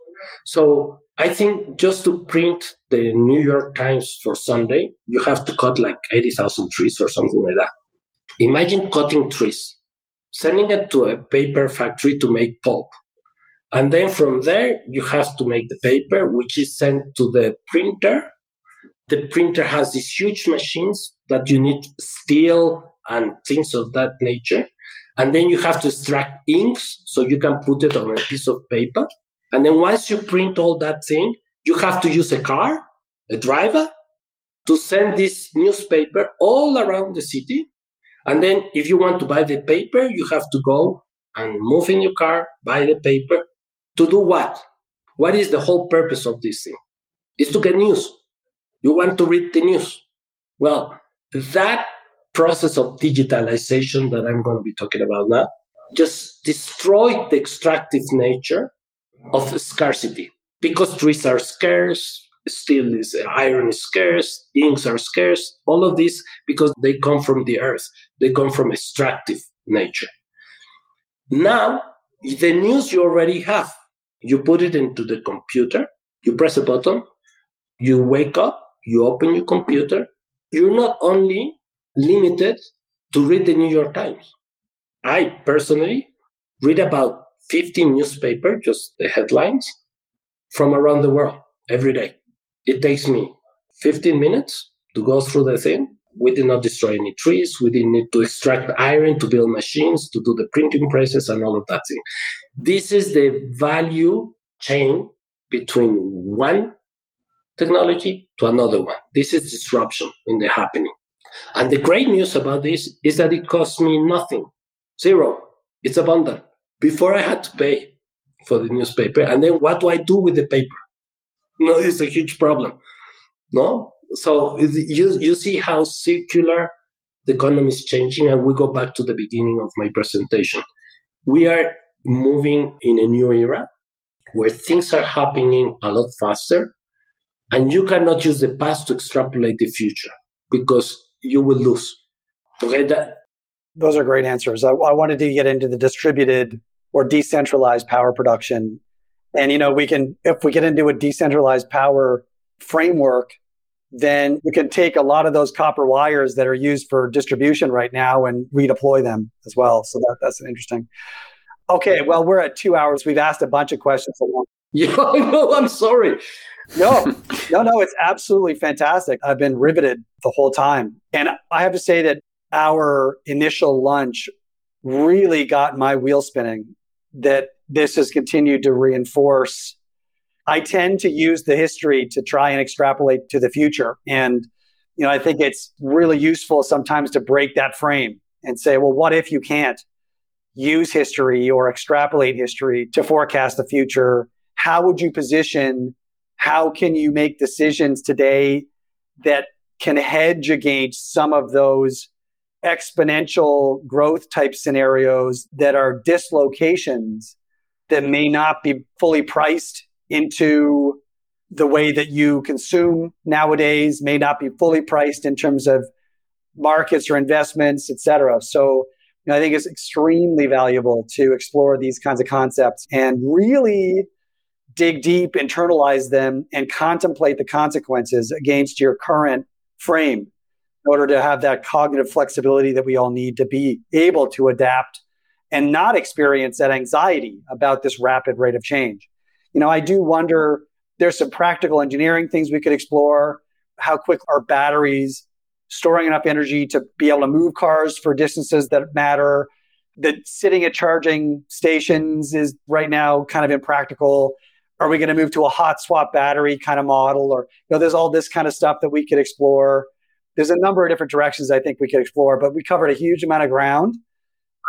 [0.46, 5.56] So I think just to print the New York Times for Sunday, you have to
[5.56, 7.72] cut like 80,000 trees or something like that.
[8.40, 9.78] Imagine cutting trees,
[10.32, 12.88] sending it to a paper factory to make pulp.
[13.72, 17.56] And then from there, you have to make the paper, which is sent to the
[17.68, 18.32] printer.
[19.10, 24.68] The printer has these huge machines that you need steel and things of that nature.
[25.18, 28.48] And then you have to extract inks so you can put it on a piece
[28.48, 29.08] of paper.
[29.52, 31.36] And then once you print all that thing,
[31.66, 32.84] you have to use a car,
[33.30, 33.90] a driver,
[34.68, 37.70] to send this newspaper all around the city.
[38.26, 41.04] And then if you want to buy the paper, you have to go
[41.36, 43.46] and move in your car, buy the paper.
[43.98, 44.62] To do what?
[45.18, 46.78] What is the whole purpose of this thing?
[47.38, 48.10] Is to get news.
[48.82, 50.02] You want to read the news.
[50.60, 51.00] Well,
[51.34, 51.86] that
[52.34, 55.48] process of digitalization that I'm going to be talking about now
[55.96, 58.72] just destroyed the extractive nature
[59.34, 65.84] of scarcity because trees are scarce, steel is iron is scarce, inks are scarce, all
[65.84, 67.88] of this because they come from the earth,
[68.20, 70.08] they come from extractive nature.
[71.30, 71.82] Now,
[72.24, 73.74] the news you already have,
[74.22, 75.88] you put it into the computer,
[76.24, 77.04] you press a button,
[77.80, 80.08] you wake up, you open your computer,
[80.52, 81.56] you're not only
[81.96, 82.60] limited
[83.14, 84.34] to read the New York Times.
[85.04, 86.10] I personally
[86.62, 89.68] read about 15 newspaper, just the headlines
[90.52, 91.40] from around the world
[91.70, 92.16] every day.
[92.66, 93.34] It takes me
[93.82, 95.96] 15 minutes to go through the thing.
[96.20, 97.62] We did not destroy any trees.
[97.62, 101.44] We didn't need to extract iron to build machines, to do the printing presses and
[101.44, 102.02] all of that thing.
[102.56, 105.10] This is the value chain
[105.50, 106.74] between one
[107.58, 108.96] technology to another one.
[109.14, 110.94] This is disruption in the happening.
[111.56, 114.46] And the great news about this is that it costs me nothing.
[115.00, 115.42] Zero.
[115.84, 116.44] It's abundant
[116.80, 117.94] before I had to pay
[118.46, 119.22] for the newspaper.
[119.22, 120.76] And then what do I do with the paper?
[121.60, 122.74] No, it's a huge problem.
[123.52, 123.94] No?
[124.14, 126.72] So you, you see how circular
[127.26, 128.30] the economy is changing.
[128.30, 130.64] And we go back to the beginning of my presentation.
[131.26, 131.74] We are
[132.06, 133.68] moving in a new era
[134.34, 136.76] where things are happening a lot faster.
[137.52, 140.12] And you cannot use the past to extrapolate the future
[140.52, 141.96] because you will lose.
[142.62, 142.88] Okay,
[143.76, 144.64] those are great answers.
[144.64, 146.60] I, I, wanted to get into the distributed
[146.92, 148.80] or decentralized power production.
[149.38, 152.26] And, you know, we can, if we get into a decentralized power
[152.60, 153.32] framework,
[153.92, 157.72] then you can take a lot of those copper wires that are used for distribution
[157.72, 159.84] right now and redeploy them as well.
[159.84, 160.88] So that, that's interesting.
[161.70, 163.06] Okay, well, we're at two hours.
[163.06, 164.46] We've asked a bunch of questions along.
[164.72, 166.20] Yeah, no, I'm sorry.
[166.78, 167.04] no,
[167.52, 169.20] no, no, it's absolutely fantastic.
[169.24, 171.02] I've been riveted the whole time.
[171.12, 172.20] And I have to say that
[172.52, 174.30] our initial lunch
[174.84, 176.76] really got my wheel spinning
[177.16, 179.76] that this has continued to reinforce.
[180.46, 183.98] I tend to use the history to try and extrapolate to the future.
[184.08, 184.46] And,
[184.98, 188.94] you know, I think it's really useful sometimes to break that frame and say, well,
[188.94, 189.82] what if you can't
[190.54, 194.28] use history or extrapolate history to forecast the future?
[194.56, 195.96] How would you position?
[196.38, 198.66] How can you make decisions today
[199.24, 199.48] that
[199.80, 202.10] can hedge against some of those
[202.64, 207.38] exponential growth type scenarios that are dislocations
[207.90, 211.00] that may not be fully priced into
[211.52, 215.86] the way that you consume nowadays may not be fully priced in terms of
[216.56, 218.84] markets or investments et cetera so
[219.30, 224.06] i think it's extremely valuable to explore these kinds of concepts and really
[224.74, 229.46] dig deep internalize them and contemplate the consequences against your current
[229.78, 230.28] frame
[230.86, 234.48] in order to have that cognitive flexibility that we all need to be able to
[234.48, 235.02] adapt
[235.52, 239.10] and not experience that anxiety about this rapid rate of change.
[239.54, 240.62] You know, I do wonder
[241.00, 243.42] there's some practical engineering things we could explore.
[243.80, 245.26] How quick are batteries
[245.70, 249.48] storing enough energy to be able to move cars for distances that matter?
[249.98, 254.34] That sitting at charging stations is right now kind of impractical.
[254.80, 257.32] Are we going to move to a hot swap battery kind of model?
[257.32, 259.88] Or, you know, there's all this kind of stuff that we could explore
[260.40, 262.94] there's a number of different directions I think we could explore, but we covered a
[262.94, 263.98] huge amount of ground.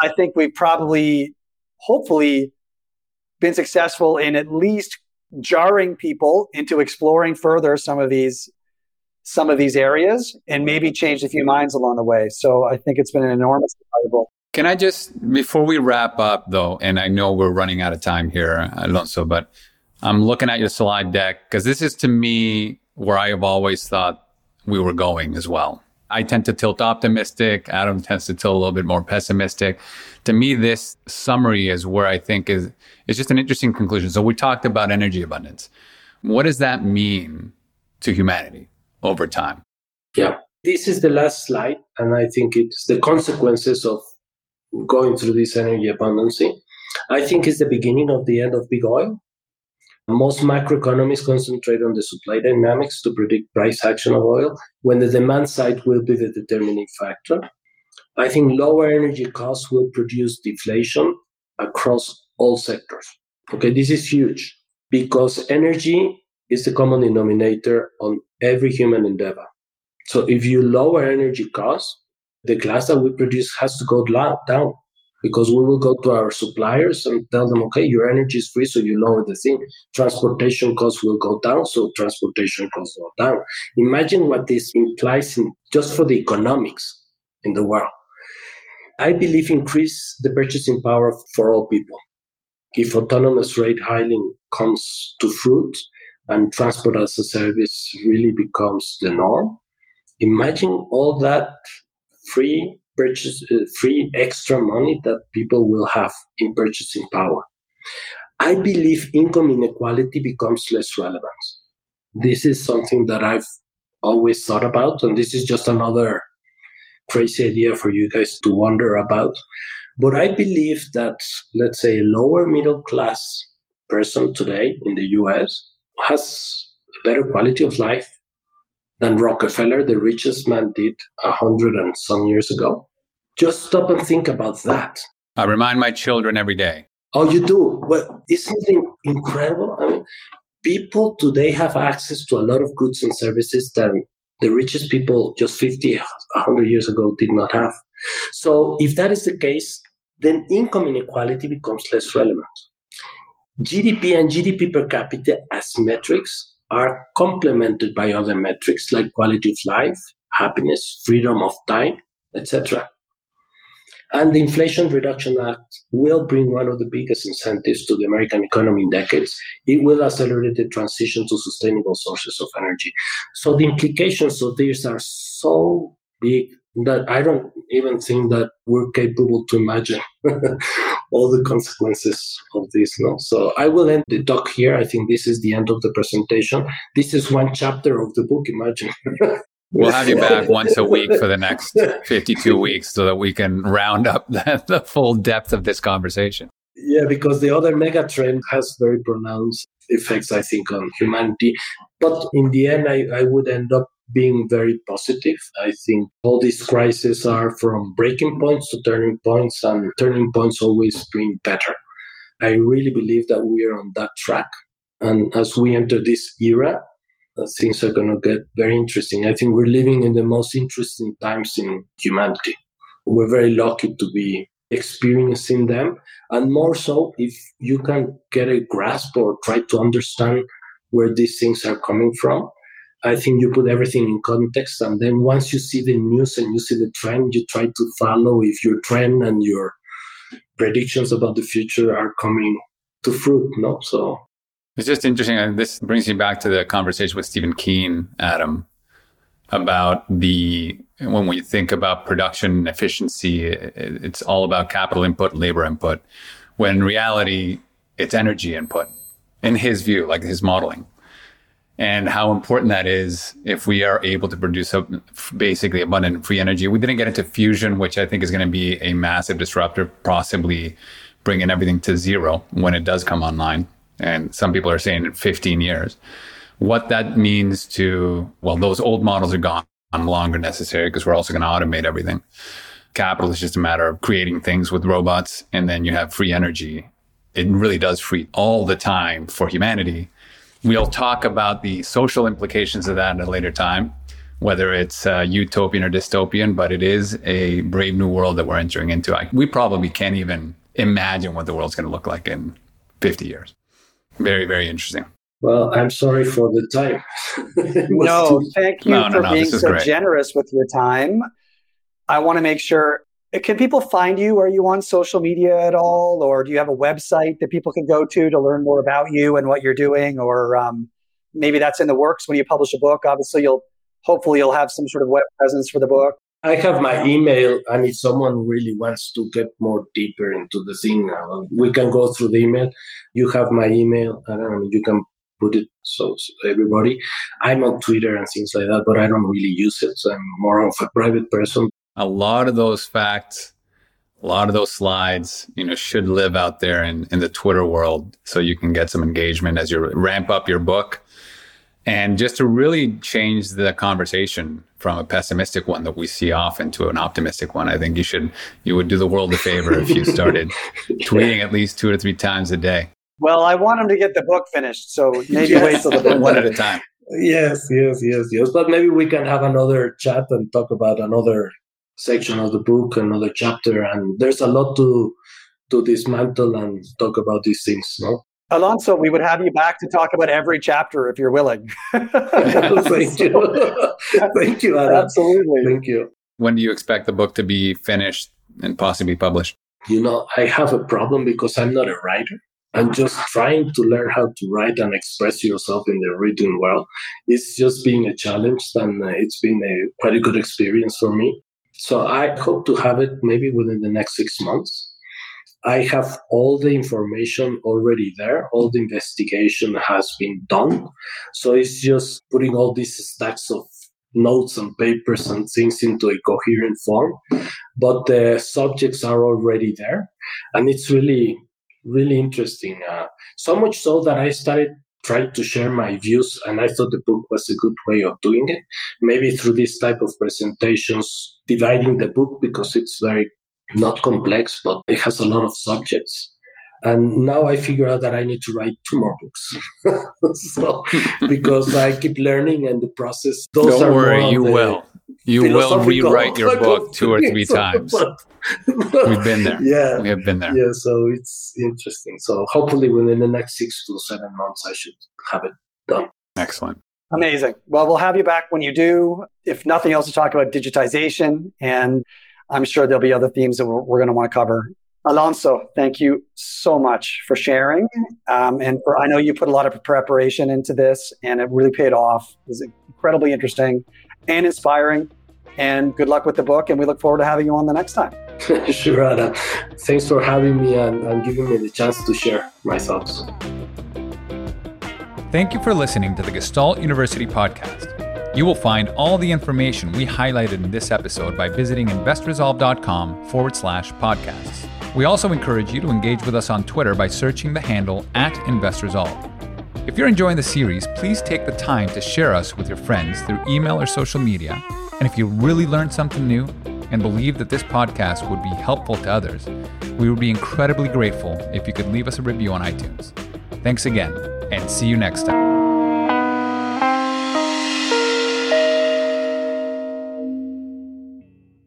[0.02, 1.36] I think we've probably,
[1.76, 2.50] hopefully,
[3.38, 4.98] been successful in at least
[5.38, 8.50] jarring people into exploring further some of these
[9.22, 12.28] some of these areas and maybe changed a few minds along the way.
[12.30, 14.32] So I think it's been an enormous valuable.
[14.52, 18.00] Can I just before we wrap up though, and I know we're running out of
[18.00, 19.52] time here, Alonso, but
[20.02, 23.88] I'm looking at your slide deck because this is to me where I have always
[23.88, 24.26] thought
[24.66, 25.82] we were going as well.
[26.12, 27.68] I tend to tilt optimistic.
[27.68, 29.78] Adam tends to tilt a little bit more pessimistic.
[30.24, 32.72] To me, this summary is where I think is
[33.06, 34.10] is just an interesting conclusion.
[34.10, 35.70] So we talked about energy abundance.
[36.22, 37.52] What does that mean
[38.00, 38.69] to humanity
[39.02, 39.62] over time?
[40.16, 44.00] Yeah, this is the last slide, and I think it's the consequences of
[44.86, 46.40] going through this energy abundance.
[47.08, 49.20] I think it's the beginning of the end of big oil.
[50.08, 55.08] Most macroeconomists concentrate on the supply dynamics to predict price action of oil when the
[55.08, 57.40] demand side will be the determining factor.
[58.16, 61.14] I think lower energy costs will produce deflation
[61.58, 63.06] across all sectors.
[63.54, 64.56] Okay, this is huge
[64.90, 69.46] because energy is the common denominator on every human endeavor.
[70.06, 71.96] So if you lower energy costs,
[72.44, 74.04] the glass that we produce has to go
[74.46, 74.72] down
[75.22, 78.64] because we will go to our suppliers and tell them, okay, your energy is free,
[78.64, 79.58] so you lower the thing.
[79.94, 83.38] Transportation costs will go down, so transportation costs go down.
[83.76, 87.04] Imagine what this implies in, just for the economics
[87.44, 87.90] in the world.
[88.98, 91.98] I believe increase the purchasing power for all people.
[92.74, 95.76] If autonomous ride hailing comes to fruit
[96.30, 99.58] and transport as a service really becomes the norm,
[100.20, 101.48] imagine all that
[102.32, 107.42] free purchase uh, free extra money that people will have in purchasing power.
[108.38, 111.42] I believe income inequality becomes less relevant.
[112.14, 113.46] This is something that I've
[114.02, 116.22] always thought about, and this is just another
[117.10, 119.34] crazy idea for you guys to wonder about.
[119.98, 121.16] But I believe that,
[121.54, 123.20] let's say, a lower middle class
[123.88, 125.69] person today in the US
[126.06, 126.66] has
[127.04, 128.10] a better quality of life
[129.00, 132.88] than Rockefeller, the richest man, did a hundred and some years ago.
[133.38, 135.00] Just stop and think about that.
[135.36, 136.86] I remind my children every day.
[137.14, 137.80] Oh, you do?
[137.86, 139.76] Well, isn't it incredible?
[139.80, 140.04] I mean,
[140.62, 143.90] people today have access to a lot of goods and services that
[144.40, 147.72] the richest people just 50, 100 years ago did not have.
[148.32, 149.80] So, if that is the case,
[150.20, 152.46] then income inequality becomes less relevant.
[153.62, 159.58] GDP and GDP per capita as metrics are complemented by other metrics like quality of
[159.66, 159.98] life,
[160.32, 161.96] happiness, freedom of time,
[162.34, 162.88] etc.
[164.12, 168.44] And the Inflation Reduction Act will bring one of the biggest incentives to the American
[168.44, 169.38] economy in decades.
[169.66, 172.92] It will accelerate the transition to sustainable sources of energy.
[173.34, 176.48] So the implications of this are so big
[176.84, 180.00] that I don't even think that we're capable to imagine
[181.12, 182.98] all the consequences of this.
[183.00, 184.76] No, so I will end the talk here.
[184.76, 186.66] I think this is the end of the presentation.
[186.94, 188.46] This is one chapter of the book.
[188.48, 188.92] Imagine.
[189.72, 193.32] We'll have you back once a week for the next 52 weeks so that we
[193.32, 196.50] can round up the, the, full depth of this conversation.
[196.74, 201.54] Yeah, because the other mega trend has very pronounced effects, I think, on humanity.
[202.00, 205.38] But in the end, I, I would end up being very positive.
[205.62, 210.62] I think all these crises are from breaking points to turning points, and turning points
[210.62, 211.74] always bring better.
[212.42, 214.48] I really believe that we are on that track.
[215.00, 216.80] And as we enter this era,
[217.38, 219.26] uh, things are going to get very interesting.
[219.26, 222.54] I think we're living in the most interesting times in humanity.
[223.06, 225.96] We're very lucky to be experiencing them.
[226.30, 230.44] And more so, if you can get a grasp or try to understand
[230.90, 232.48] where these things are coming from,
[233.02, 234.80] I think you put everything in context.
[234.80, 237.92] And then once you see the news and you see the trend, you try to
[237.98, 239.74] follow if your trend and your
[240.58, 242.60] predictions about the future are coming
[243.02, 243.50] to fruit.
[243.56, 244.18] No, so
[244.76, 245.38] it's just interesting.
[245.38, 248.66] And this brings me back to the conversation with Stephen Keen, Adam,
[249.48, 256.02] about the when we think about production efficiency, it's all about capital input, labor input.
[256.56, 257.60] When reality,
[257.96, 258.88] it's energy input,
[259.42, 260.86] in his view, like his modeling,
[261.80, 264.86] and how important that is if we are able to produce a,
[265.34, 266.68] basically abundant free energy.
[266.68, 269.86] We didn't get into fusion, which I think is going to be a massive disruptor,
[270.04, 270.76] possibly
[271.24, 273.66] bringing everything to zero when it does come online.
[273.98, 275.96] And some people are saying in 15 years.
[276.58, 281.14] What that means to, well, those old models are gone no longer necessary because we're
[281.14, 282.22] also going to automate everything.
[282.92, 286.32] Capital is just a matter of creating things with robots, and then you have free
[286.32, 286.86] energy.
[287.34, 290.10] It really does free all the time for humanity.
[290.62, 293.94] We'll talk about the social implications of that at a later time,
[294.40, 298.58] whether it's uh, utopian or dystopian, but it is a brave new world that we're
[298.58, 299.16] entering into.
[299.16, 302.56] I, we probably can't even imagine what the world's going to look like in
[303.00, 303.54] 50 years.
[304.18, 305.06] Very, very interesting.
[305.40, 307.02] Well, I'm sorry for the time.
[307.88, 309.84] no, too- thank you no, no, for no, being so great.
[309.84, 311.22] generous with your time.
[312.08, 313.04] I want to make sure.
[313.32, 314.38] Can people find you?
[314.38, 317.72] Are you on social media at all, or do you have a website that people
[317.72, 320.18] can go to to learn more about you and what you're doing?
[320.18, 320.88] Or um,
[321.32, 323.04] maybe that's in the works when you publish a book.
[323.06, 323.62] Obviously, you'll
[324.04, 326.16] hopefully you'll have some sort of web presence for the book.
[326.42, 330.76] I have my email, and if someone really wants to get more deeper into the
[330.82, 332.70] thing, uh, we can go through the email.
[333.14, 335.04] You have my email, and you can
[335.40, 336.98] put it so, so, everybody.
[337.42, 339.96] I'm on Twitter and things like that, but I don't really use it.
[339.96, 341.69] So I'm more of a private person.
[342.00, 343.52] A lot of those facts,
[344.22, 347.66] a lot of those slides, you know, should live out there in, in the Twitter
[347.66, 351.02] world so you can get some engagement as you ramp up your book.
[351.84, 356.70] And just to really change the conversation from a pessimistic one that we see often
[356.70, 358.32] to an optimistic one, I think you should
[358.64, 360.50] you would do the world a favor if you started
[361.02, 362.88] tweeting at least two or three times a day.
[363.18, 365.62] Well, I want him to get the book finished, so maybe yes.
[365.62, 366.80] wait till the book one at a time.
[367.10, 368.50] Yes, yes, yes, yes.
[368.50, 371.50] But maybe we can have another chat and talk about another
[372.00, 375.14] section of the book, another chapter, and there's a lot to
[375.70, 377.96] to dismantle and talk about these things.
[378.00, 378.22] No.
[378.50, 381.70] Alonso, we would have you back to talk about every chapter if you're willing.
[381.92, 383.92] Thank you.
[384.36, 384.96] Thank you, Adam.
[384.96, 385.64] Absolutely.
[385.64, 386.10] Thank you.
[386.38, 389.56] When do you expect the book to be finished and possibly published?
[389.88, 392.36] You know, I have a problem because I'm not a writer
[392.74, 396.86] and just trying to learn how to write and express yourself in the written world
[397.26, 401.14] it's just being a challenge and uh, it's been a quite a good experience for
[401.14, 401.42] me
[401.86, 404.86] so i hope to have it maybe within the next six months.
[405.64, 408.48] I have all the information already there.
[408.50, 410.88] All the investigation has been done.
[411.34, 413.66] So it's just putting all these stacks of
[414.14, 417.12] notes and papers and things into a coherent form.
[417.76, 420.10] But the subjects are already there.
[420.54, 421.36] And it's really
[421.84, 422.80] really interesting.
[422.88, 424.70] Uh, so much so that I started
[425.04, 428.20] trying to share my views, and I thought the book was a good way of
[428.20, 428.62] doing it.
[429.00, 433.30] Maybe through this type of presentations, dividing the book because it's very
[433.74, 436.34] not complex, but it has a lot of subjects.
[436.82, 439.56] And now I figure out that I need to write two more books.
[440.54, 440.84] so,
[441.28, 443.46] because I keep learning and the process.
[443.52, 444.84] Those Don't worry, you will.
[445.24, 447.94] You will rewrite your book two or three times.
[448.66, 449.62] We've been there.
[449.62, 449.98] Yeah.
[450.00, 450.56] We have been there.
[450.56, 450.72] Yeah.
[450.72, 452.18] So it's interesting.
[452.18, 454.94] So hopefully within the next six to seven months, I should
[455.30, 455.52] have it
[455.88, 456.08] done.
[456.36, 456.80] Excellent.
[457.12, 457.54] Amazing.
[457.66, 459.24] Well, we'll have you back when you do.
[459.44, 461.52] If nothing else, to talk about digitization.
[461.60, 462.04] And
[462.48, 464.70] I'm sure there'll be other themes that we're, we're going to want to cover.
[465.06, 467.88] Alonso, thank you so much for sharing.
[468.28, 471.48] Um, and for, I know you put a lot of preparation into this and it
[471.50, 472.36] really paid off.
[472.46, 473.84] It was incredibly interesting
[474.28, 475.10] and inspiring.
[475.56, 476.70] And good luck with the book.
[476.70, 478.14] And we look forward to having you on the next time.
[478.72, 479.34] sure, Adam.
[479.80, 483.22] Thanks for having me and, and giving me the chance to share my thoughts.
[485.32, 488.36] Thank you for listening to the Gestalt University podcast.
[488.36, 493.56] You will find all the information we highlighted in this episode by visiting investresolve.com forward
[493.56, 494.68] slash podcasts.
[494.94, 498.34] We also encourage you to engage with us on Twitter by searching the handle at
[498.34, 499.88] InvestResolve.
[499.88, 503.22] If you're enjoying the series, please take the time to share us with your friends
[503.22, 504.62] through email or social media.
[504.98, 506.46] And if you really learned something new
[506.90, 509.46] and believe that this podcast would be helpful to others,
[509.98, 513.12] we would be incredibly grateful if you could leave us a review on iTunes.
[513.62, 514.12] Thanks again,
[514.50, 515.59] and see you next time.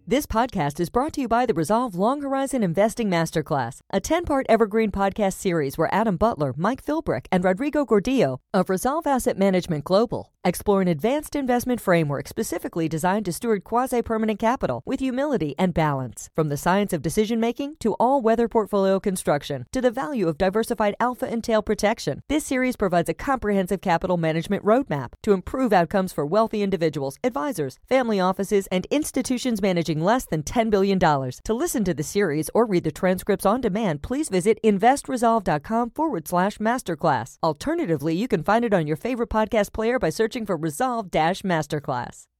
[0.05, 4.25] This podcast is brought to you by the Resolve Long Horizon Investing Masterclass, a 10
[4.25, 9.37] part evergreen podcast series where Adam Butler, Mike Philbrick, and Rodrigo Gordillo of Resolve Asset
[9.37, 14.99] Management Global explore an advanced investment framework specifically designed to steward quasi permanent capital with
[14.99, 16.29] humility and balance.
[16.35, 20.37] From the science of decision making to all weather portfolio construction to the value of
[20.37, 25.71] diversified alpha and tail protection, this series provides a comprehensive capital management roadmap to improve
[25.71, 30.99] outcomes for wealthy individuals, advisors, family offices, and institutions managing less than $10 billion.
[30.99, 36.27] To listen to the series or read the transcripts on demand, please visit investresolve.com forward
[36.27, 37.37] slash masterclass.
[37.41, 41.41] Alternatively, you can find it on your favorite podcast player by searching for Resolve Dash
[41.41, 42.32] Masterclass.